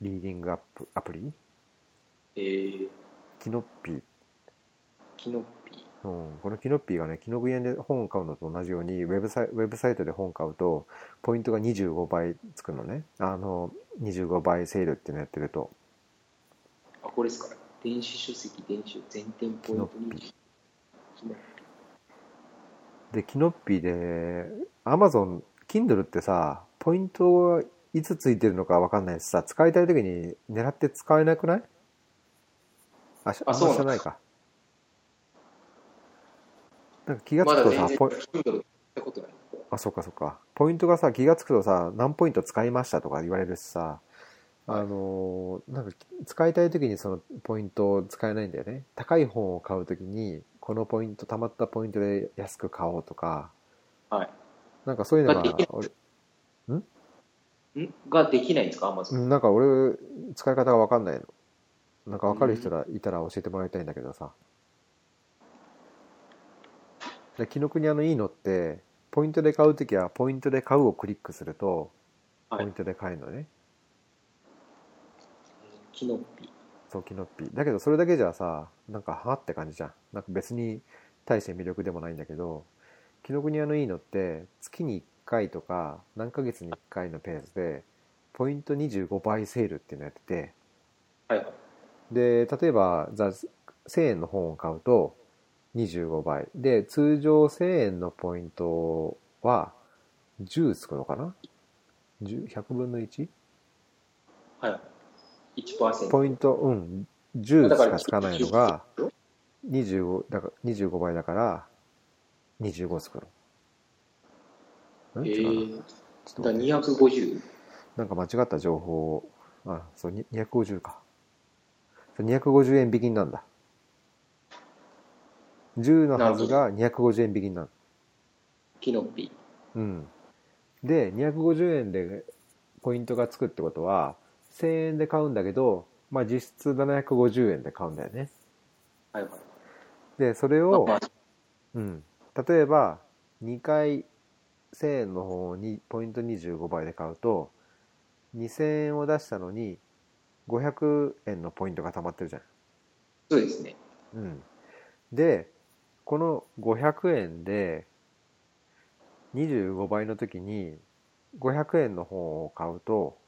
[0.00, 1.30] リーディングアップアプリ？
[2.36, 2.88] えー、
[3.38, 6.08] Kinoppy Kinoppy。
[6.08, 10.86] うん、この Kinoppyがね、紀ノ国屋で本を買うのと同じように、ウェブサイウェブサイトで本買うと、
[11.20, 13.04] ポイントが25倍つくのね。
[13.18, 13.70] あの、
[14.00, 15.70] 25倍セールっていうのやってると。
[17.02, 17.56] あ、これですか？
[17.84, 20.34] 電子書籍、電子全店ポイントキノッピに。
[23.12, 24.50] キノッで、キノッピーで、
[24.84, 27.62] Amazon、Kindle ってさ、ポイントが
[27.94, 31.62] いつついてるのかわかんないしさ、使いたい時に狙って使えなくない？
[33.24, 34.18] あ、しあそうなんだ知らないか。
[37.06, 38.22] なんか気がつくとさ、ポイない。
[39.70, 40.38] あ、そっかそっか。
[40.54, 44.00] ポイントがさ、気がつくとさ、何ポイント使いましたとか言われるしさ、
[44.66, 48.84] あのーなんか使いたい時にそのポイントを使えないんだよね。
[48.94, 53.50] 高い本を買う時に、このポイント、貯まったポイントで安く買おうとか、
[54.10, 54.30] はい。
[54.84, 55.88] なんかそういうのが俺、
[56.76, 56.84] ん？
[58.10, 59.20] ができないんですか、アマゾン。
[59.20, 59.96] うんなんか俺、
[60.34, 61.22] 使い方がわかんないの。
[62.06, 64.30] なんかわかる人がいたら教えてもらいたいんだけどさ。
[67.38, 71.90] で、紀ノ国屋のいいのって、ポイントで買うときは、ポイントで買うをクリックすると、
[72.50, 73.46] はいポイントで買えるのね。
[75.92, 76.50] キノッピ
[76.90, 77.54] そう、キノッピー。
[77.54, 79.92] だけど、それだけじゃさ、なんか、はって感じじゃん。
[80.12, 80.80] なんか別に
[81.26, 82.64] 大して魅力でもないんだけど、
[83.22, 87.84] 紀ノ国屋のいいのって、月に1回とか、何ヶ月に1回のペースで、
[88.32, 91.36] ポイント25倍セールっていうのやってて、ー。
[91.36, 91.46] はい。
[92.10, 93.32] で、例えば、じゃあ
[93.88, 95.14] 1000円の本を買うと、
[95.74, 96.48] 25倍。
[96.54, 99.72] で、通常1000円のポイントは、
[100.40, 101.34] 10つくのかな
[102.22, 103.28] ?10、100分の 1?
[104.60, 104.97] はい。
[105.66, 106.10] 1%。
[106.10, 107.06] ポイント、うん、
[107.36, 108.82] 10しかつかないのが、
[109.68, 111.66] 25だから25倍だから、
[112.60, 113.22] 25つく
[115.14, 115.22] の。
[115.22, 117.40] んえ違うなー、ちょっとだ待って 250?
[117.96, 119.30] なんか間違った情報を、
[119.66, 120.98] あ、そう、に250か。
[122.16, 123.42] それ250円引きになるんだ。
[125.78, 127.68] 10のはずが250円引きになる。
[128.80, 129.30] キノピ。
[129.74, 130.08] うん。
[130.82, 132.24] で、250円で
[132.82, 134.16] ポイントがつくってことは、
[134.58, 138.28] 1000円で買うんだけど、まあ実質750円で買うんだよね。
[139.12, 139.32] はいはい。
[140.18, 140.98] で、それまを、あ、
[141.74, 142.02] うん。
[142.48, 142.98] 例えば、
[143.40, 144.04] 2回
[144.72, 147.52] 1000円の方にポイント25倍で買うと、
[148.34, 149.78] 2000円を出したのに、
[150.48, 152.42] 500円のポイントが溜まってるじゃん。
[153.30, 153.76] そうですね。
[154.14, 154.42] うん。
[155.12, 155.52] で、
[156.04, 157.86] この500円で、
[159.34, 160.78] 25倍の時に、
[161.38, 163.18] 500円の方を買うと、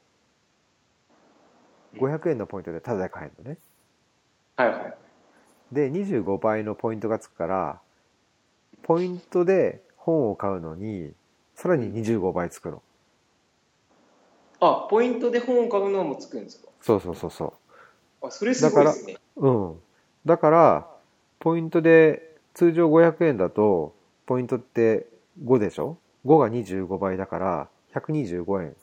[1.97, 3.57] 500円のポイントでタダで買えるのね。
[4.55, 4.97] はいはい。
[5.71, 7.81] で、25倍のポイントがつくから、
[8.83, 11.13] ポイントで本を買うのに、
[11.55, 12.81] さらに25倍つくの。
[14.59, 16.69] あ、ポイントで本を買うのもつくんですか？
[16.81, 17.53] そうそうそうそ
[18.21, 19.17] あ、それすごいですね。
[19.37, 19.47] う。
[19.47, 19.81] うん。
[20.25, 20.87] だから、
[21.39, 23.95] ポイントで、通常500円だと、
[24.25, 25.07] ポイントって
[25.43, 28.75] 5でしょ ?5 が25倍だから、125円。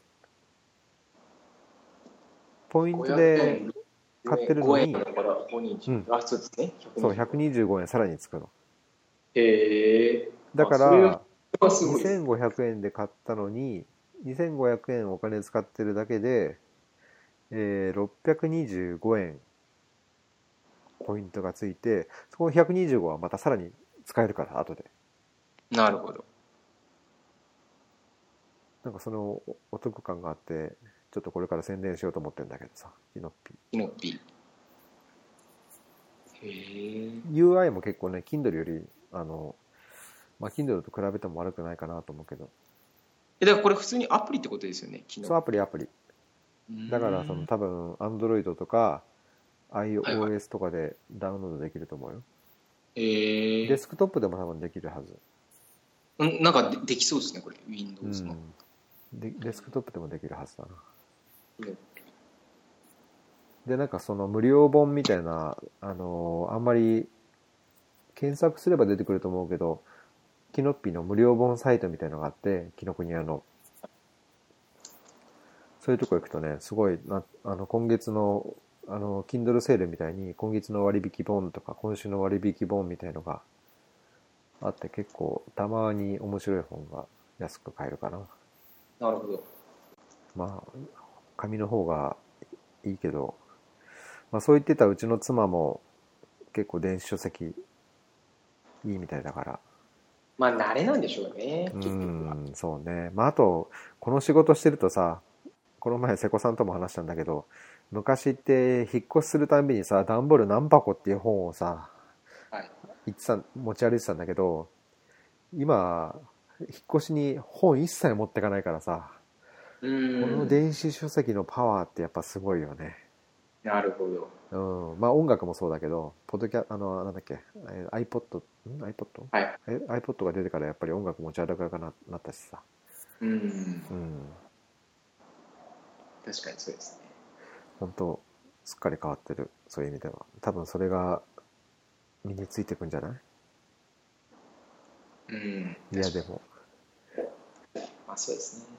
[2.69, 3.73] ポイント500で、円
[4.25, 6.73] 買ってるのに5円だから5人、うんあ、そうですね。
[6.97, 8.51] そう、125円さらにつくの。
[9.35, 10.31] へえ。
[10.55, 10.87] だから、
[11.61, 12.19] はすごいです。
[12.19, 13.85] 2500円で買ったのに、
[14.25, 16.59] 2500円お金使ってるだけで、
[17.51, 19.41] えー、625円
[21.05, 23.71] ポイントがついて、そこの125はまたさらに
[24.05, 24.85] 使えるから、後で。
[25.71, 26.25] なるほど。
[28.85, 30.77] なんかそのおお得感があって、
[31.11, 34.21] ちょっとこれから宣伝しようと思ってんだけどさ、キノッピキノピ。
[36.43, 37.11] へえ。
[37.33, 38.83] UI も結構ね、Kindle より、
[39.13, 39.55] あの、
[40.39, 42.51] まあ、Kindle と比べても悪くないかなと思うけど、
[43.41, 45.87] え、だからこれ普通にアプリってことですよね、キノそう、アプリアプリ。
[45.87, 46.91] ピ。
[46.91, 52.23] だから、その多分、Android とか、はいはい iOS とかでダウンロードできると思うよ。
[52.95, 53.77] へえデ。
[53.77, 55.19] スクトップでも多分できるはず。
[56.19, 58.33] うんなんかでできそうですね、これ、う Windows の。
[58.33, 58.55] ん。
[59.13, 60.71] でデスクトップでもできるはずだな。
[63.67, 67.07] で、なんかその無料本みたいな、あのーあんまり
[68.15, 69.81] 検索すれば出てくると思うけど、
[70.53, 73.45] キノッピの無料本サイトみたいのがあって、キノコニアの。
[75.81, 78.55] そういうとこ行くとね、すごいな、あの、今月の、
[78.89, 83.41] あの、Kindle セールみたいに、今月の割引本とか、今週の割引本みたいのが
[84.61, 87.05] あって、結構、たまに面白い本が
[87.39, 88.19] 安く買えるかな。
[88.99, 89.45] なるほど。
[90.35, 90.98] まあ、
[91.39, 92.17] 紙の方が
[92.85, 93.35] いいけど、
[94.31, 95.81] まあそう言ってたうちの妻も
[96.53, 97.55] 結構電子書籍
[98.85, 99.61] いいみたいだから。
[100.37, 102.35] まあ、慣れなんでしょうね、う結局は。
[102.35, 103.11] ん、そうね。
[103.15, 105.21] まああと、この仕事してるとさ、
[105.81, 107.47] この前瀬古さんとも話したんだけど、
[107.91, 111.91] 昔って引っ越しするたんびにさ、段ボール何箱っていう本をさ、
[112.51, 112.71] はい。
[113.07, 114.69] 言ってた、持ち歩いてたんだけど、
[115.53, 116.15] 今、
[116.61, 119.11] 引っ越しに本一切持ってかないからさ、
[119.81, 120.49] うこのん。
[120.49, 122.97] 電子書籍のパワーってやっぱすごいよね。
[123.63, 124.29] なるほど。
[124.51, 127.39] うん、まあ音楽もそうだけど、ポッドキャあの、なんだっけ、
[127.71, 129.07] えー iPod、ん？iPod?
[129.31, 129.59] はい。
[129.69, 132.61] え iPod が出てからやっぱり音楽持ち歩かなくななったしさ。
[133.21, 133.31] うん。
[133.31, 134.29] うん。
[136.25, 137.09] 確かにそうですね。
[137.79, 138.21] 本当
[138.65, 139.51] すっかり変わってる。
[139.69, 140.27] そういう意味では。
[140.41, 141.23] 多分それが
[142.25, 143.21] 身についてくんじゃない？
[145.29, 145.77] うん。
[145.93, 146.41] いやでも。
[148.07, 148.78] まあそうですね。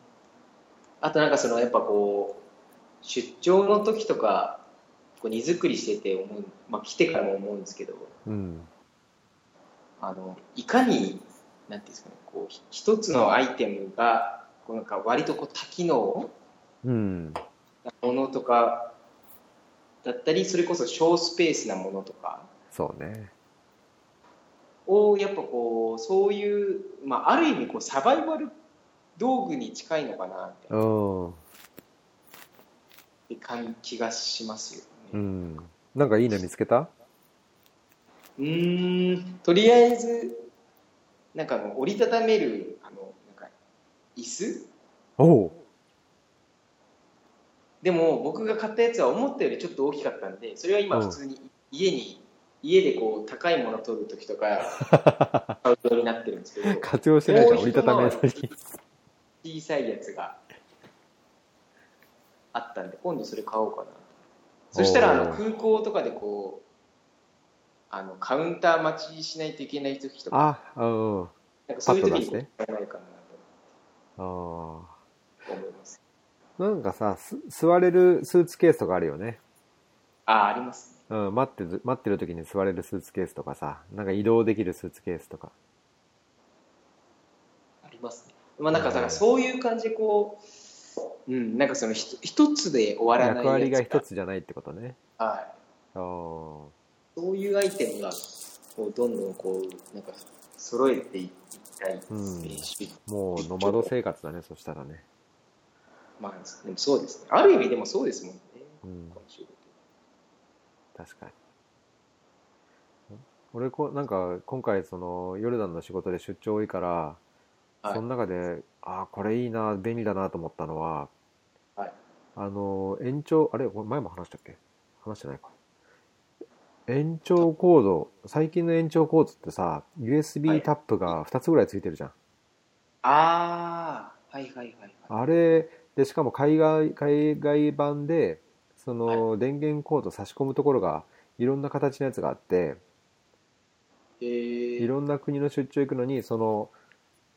[1.02, 2.38] あとなんかそのやっぱこ
[3.02, 4.60] う出張の時とか
[5.22, 7.94] こう荷造りしてて思う、まあ、来てからも思うんですけど
[8.28, 8.62] うん。
[10.02, 11.22] あのいかに
[11.68, 16.30] なんていうんですかねこうひ一つのアイテムがこうなんか割とこう多機能
[16.86, 17.34] うん。
[17.34, 18.94] なものとか
[20.04, 23.30] だったりそれこそ小スペースなものとかそうね。
[24.88, 28.50] をやっぱこうそういう、まあ、ある意味こうサバイバル
[29.20, 30.76] 道具に近いのかなみた。
[31.28, 31.34] っ
[33.30, 34.88] て感気がしますよね。
[35.14, 35.58] うん。
[35.96, 36.88] なんかいいの見つけた？
[38.40, 40.50] うーんとりあえず
[41.36, 43.50] なんかあの折りたためるあのなんか
[44.16, 44.66] 椅子？
[45.18, 45.52] おお
[47.82, 51.41] でも僕が買ったやつは思ったよりちょっと大きかったんでそれは今うん普通に
[51.72, 52.22] 家に、
[52.64, 58.50] 家でこう高いもの取る時とか 買うようになってるんですけど活用してないじゃん、折りたためる一回のに。
[59.44, 60.38] 小さいやつが
[62.53, 63.88] あったんで、今度それ買おうかな。
[64.72, 66.70] そしたらあの空港とかでこう、
[67.91, 71.30] あのカウンター待ちしないといけない時とか、あうんうん
[71.68, 72.99] なんかそういう時にパッと出して使えないかな
[74.18, 74.86] あと思
[75.56, 76.02] います。
[76.60, 79.40] あなんかさす座れるスーツケースとかあるよね
[80.26, 81.18] ああ、ありますね。
[81.18, 85.52] うん、待ってず待ってる時に座れるスーツケースとかさなんか移動できるスーツケースとか
[87.84, 88.36] ありますね。
[88.60, 90.40] まあなんかだからそういう感じでこ
[91.27, 94.95] う、うん、なんかそのひと一つで終わらない役割が一つじゃないってことね。
[95.18, 95.60] はい。
[95.95, 96.72] ああそ
[97.18, 98.11] ういうアイテムが
[98.76, 100.11] こうどんどんこうなんか
[100.57, 102.44] 揃えていきたいうん。
[103.07, 105.03] もうノマド生活だねそしたらね。
[106.19, 106.34] まあ
[106.65, 107.27] でもそうですね。
[107.30, 108.41] ある意味でもそうですもんね、
[108.84, 109.11] うん。
[110.98, 111.31] 確かに。
[113.53, 117.15] 俺こなんか今回そのヨルダンの仕事で出張多いから、
[117.81, 117.93] はい。
[117.93, 121.10] その中でああこれいいな便利だなと思ったのは
[121.76, 121.91] はい。
[122.35, 124.57] あの延長あれ前も話したっけ？
[125.01, 125.49] 話してないか。
[126.88, 132.11] 延長コード最近の延長コードってさ USB タップが2つぐらいついてるじゃん、
[133.03, 134.93] ああはいはいはいはい。
[135.07, 138.41] あれでしかも海外海外版で
[138.76, 141.03] その電源コード差し込むところが
[141.38, 142.77] いろんな形のやつがあって
[144.22, 144.27] えー、
[144.80, 146.69] いろんな国の出張行くのにその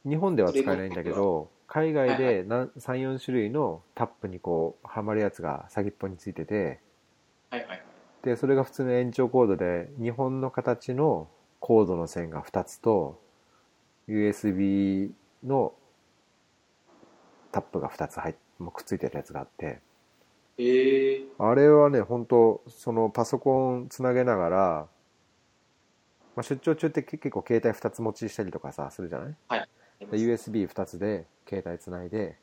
[0.05, 6.81] 日本では使えないんだけど海外で34種類のタップにこうはまるやつが先っぽについてて
[7.51, 7.83] はいはいはい。
[8.23, 11.29] でそれが普通の延長コードで日本の形の
[11.61, 13.21] コードの線が2つと
[14.09, 15.11] USB
[15.45, 15.73] の
[17.51, 19.81] タップが2つ入っもうくっついてるやつがあって。
[20.59, 24.87] えー、あれはね本当そのパソコンつなげながら、
[26.37, 29.35] まあ、出張中って結構携帯2つ持ちしたりとかさするじゃない？
[29.59, 29.67] で
[30.11, 32.37] USB2 つで携帯つないで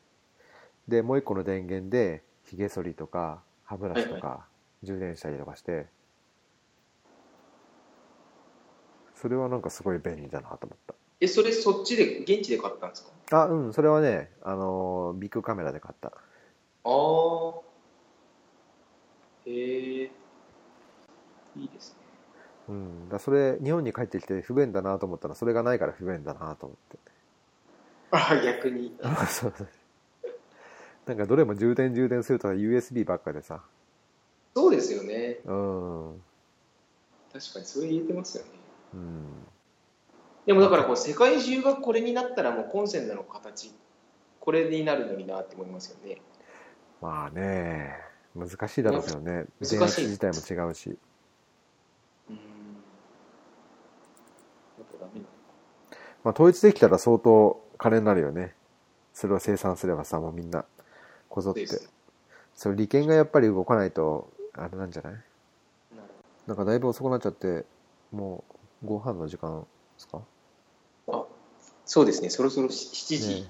[0.88, 4.46] でもう一個の電源でひげ剃りとか歯ブラシとか
[4.82, 5.86] 充電したりとかして
[9.14, 13.10] それはなんかすごい便利だなと思っえそれそっちで現地で買ったんですか？
[13.28, 16.08] たあうんそれはねあのービッグカメラで買った。
[16.08, 16.12] あ
[16.84, 17.60] あ
[19.46, 20.10] へえ
[21.56, 21.96] いいですね。
[22.70, 26.98] うんだそれ日本に帰ってきて不便だなと思ったらそれがないから不便だなと思って
[28.10, 28.96] あ逆に。
[29.28, 29.68] そうそう。
[31.06, 33.62] なんかどれも充電充電すると USB ばっかでさ。
[34.54, 35.38] そうですよね。
[35.44, 36.10] うん。
[36.10, 36.22] うん
[37.32, 38.50] 確かにそれ言えてますよね。
[38.94, 39.24] うん。
[40.46, 43.72] でもだからこう世界中がこれになったらもうコンセントの形
[44.40, 46.20] これになるのになって思いますよね。
[47.00, 47.94] まあね。
[48.34, 49.44] 難しいだろうけどね。
[49.60, 50.06] 難しい。
[50.06, 50.98] 自体も違うし。
[52.28, 52.36] うん。
[52.36, 52.42] や
[54.82, 55.26] っぱダメなの
[56.24, 58.54] まあ統一できたら相当金になるよね。
[59.14, 60.64] それを生産すればさもうみんな
[61.28, 61.66] こぞって。
[62.54, 65.14] それ利権がやっぱり動かないとあれなんじゃない？
[66.46, 67.64] なんかだいぶ遅くなっちゃって
[68.12, 68.44] も
[68.82, 69.66] うご飯の時間で
[69.96, 70.20] すか？
[71.08, 71.24] あ
[71.86, 72.28] そうですね。
[72.28, 73.48] そろそろ7時、ね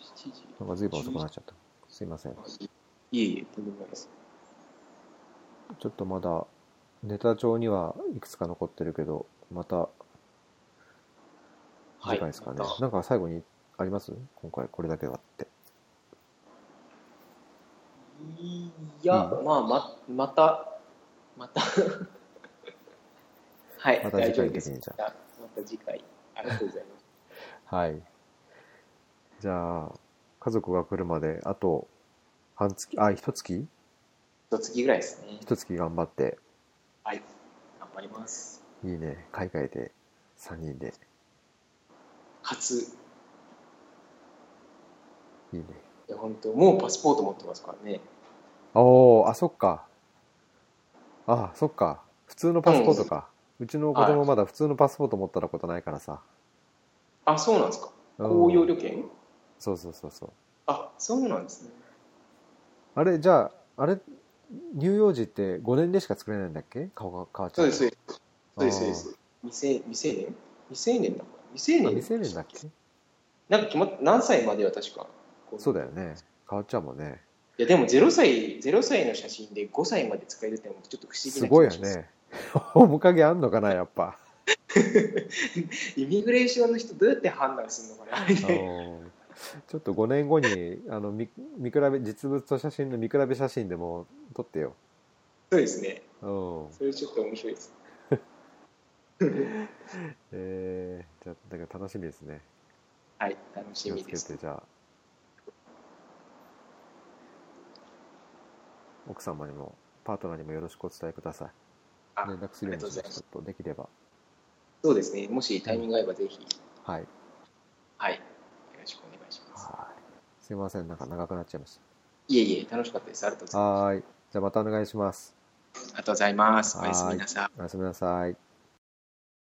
[0.00, 0.42] 7時。
[0.58, 1.54] なんか随分遅くなっちゃった。
[1.88, 2.32] すいません。
[2.32, 2.36] い
[3.20, 4.08] えいえとんでもないです。
[5.78, 6.46] ちょっとまだ
[7.02, 9.88] ネタ帳にはいくつか残ってるけどまた
[12.02, 12.80] 次回ですかね、また。
[12.80, 13.42] なんか最後に
[13.78, 14.12] あります？
[14.36, 15.46] 今回これだけはって。
[18.38, 18.70] い
[19.02, 19.44] や、うん。
[19.44, 20.68] まあままた
[21.36, 21.60] また。
[23.78, 26.04] はいまた次回的にじゃあまた次回。
[26.36, 27.04] ありがとうございます。
[27.74, 28.02] はい。
[29.40, 29.92] じゃあ
[30.40, 31.88] 家族が来るまであと
[32.54, 33.66] 半月あ一月？
[34.50, 35.38] 一月ぐらいですね。
[35.40, 36.38] 一月頑張って。
[37.04, 37.22] はい。
[37.80, 38.62] 頑張ります。
[38.84, 39.26] いいね。
[39.32, 39.92] 海外で
[40.38, 40.94] 3人で
[42.52, 42.74] 初。
[45.52, 45.66] いいいね
[46.08, 48.00] や本当もうパスポート持ってますからね。
[48.74, 49.84] おおあそっか。
[51.26, 52.02] あそっか。
[52.26, 53.28] 普通のパスポートか、
[53.60, 56.20] うちの子供まだ普通のパスポート持ったことないからさ、
[57.26, 57.90] あそうなんですか。
[58.18, 58.28] うん。
[58.28, 59.04] 公用旅券？
[59.58, 60.30] そうそうそうそう。
[60.66, 61.70] あそうなんですね。
[62.94, 63.98] あれじゃああれ
[64.78, 66.88] 乳幼児って5年でしか作れないんだっけ？
[66.94, 68.20] 顔が変わっちゃそうそうです。
[68.56, 69.18] そうですそうです。
[69.44, 70.34] 未成未成年？
[70.70, 72.68] 未成年だから未成あ年未成年だっけ？
[73.48, 75.06] なんか決まっ何歳までは確か。
[75.58, 76.14] そうだよね。
[76.48, 77.20] 変わっちゃうもんね。
[77.58, 81.46] いやでも0歳0歳の写真で5歳まで使えるってのもちょっと不思議な気す。
[81.46, 82.08] ごいよね。
[82.74, 84.18] 面影あんのかなやっぱ。
[85.96, 94.74] イミグレーションの人どうやって判断するのかなあれちょっと5年後にあの見見比べ実物と写真の見比べ写真でも撮ってよ、
[95.50, 96.02] そうですね。
[96.22, 96.28] うん。
[96.72, 97.72] それちょっと面白いです
[100.32, 102.40] えー、じゃあだから楽しみですね。
[103.18, 104.62] はい楽し気をつみですけてじゃあ
[109.08, 111.50] 奥様にもパートナーにもよろしくお伝えください。
[112.14, 113.88] あ連絡するようにちょっとできれば。
[114.82, 115.28] そうですね。
[115.28, 116.44] もしタイミング合えばぜひ、
[116.82, 117.06] はい。
[117.98, 118.14] はい。
[118.14, 118.20] よ
[118.78, 119.66] ろしくお願いします。
[119.66, 119.88] は
[120.40, 120.44] い。
[120.44, 120.88] すいません。
[120.88, 121.78] なんか長くなっちゃいまし
[122.28, 123.24] いえいえ、楽しかったです。
[123.24, 123.76] ありがとうございます。
[123.76, 124.02] たはーい。
[124.32, 125.36] じゃあまたお願いします。
[125.74, 126.78] ありがとうございます。
[126.78, 127.60] おやすはいみなさい。
[127.60, 128.51] おやすみなさい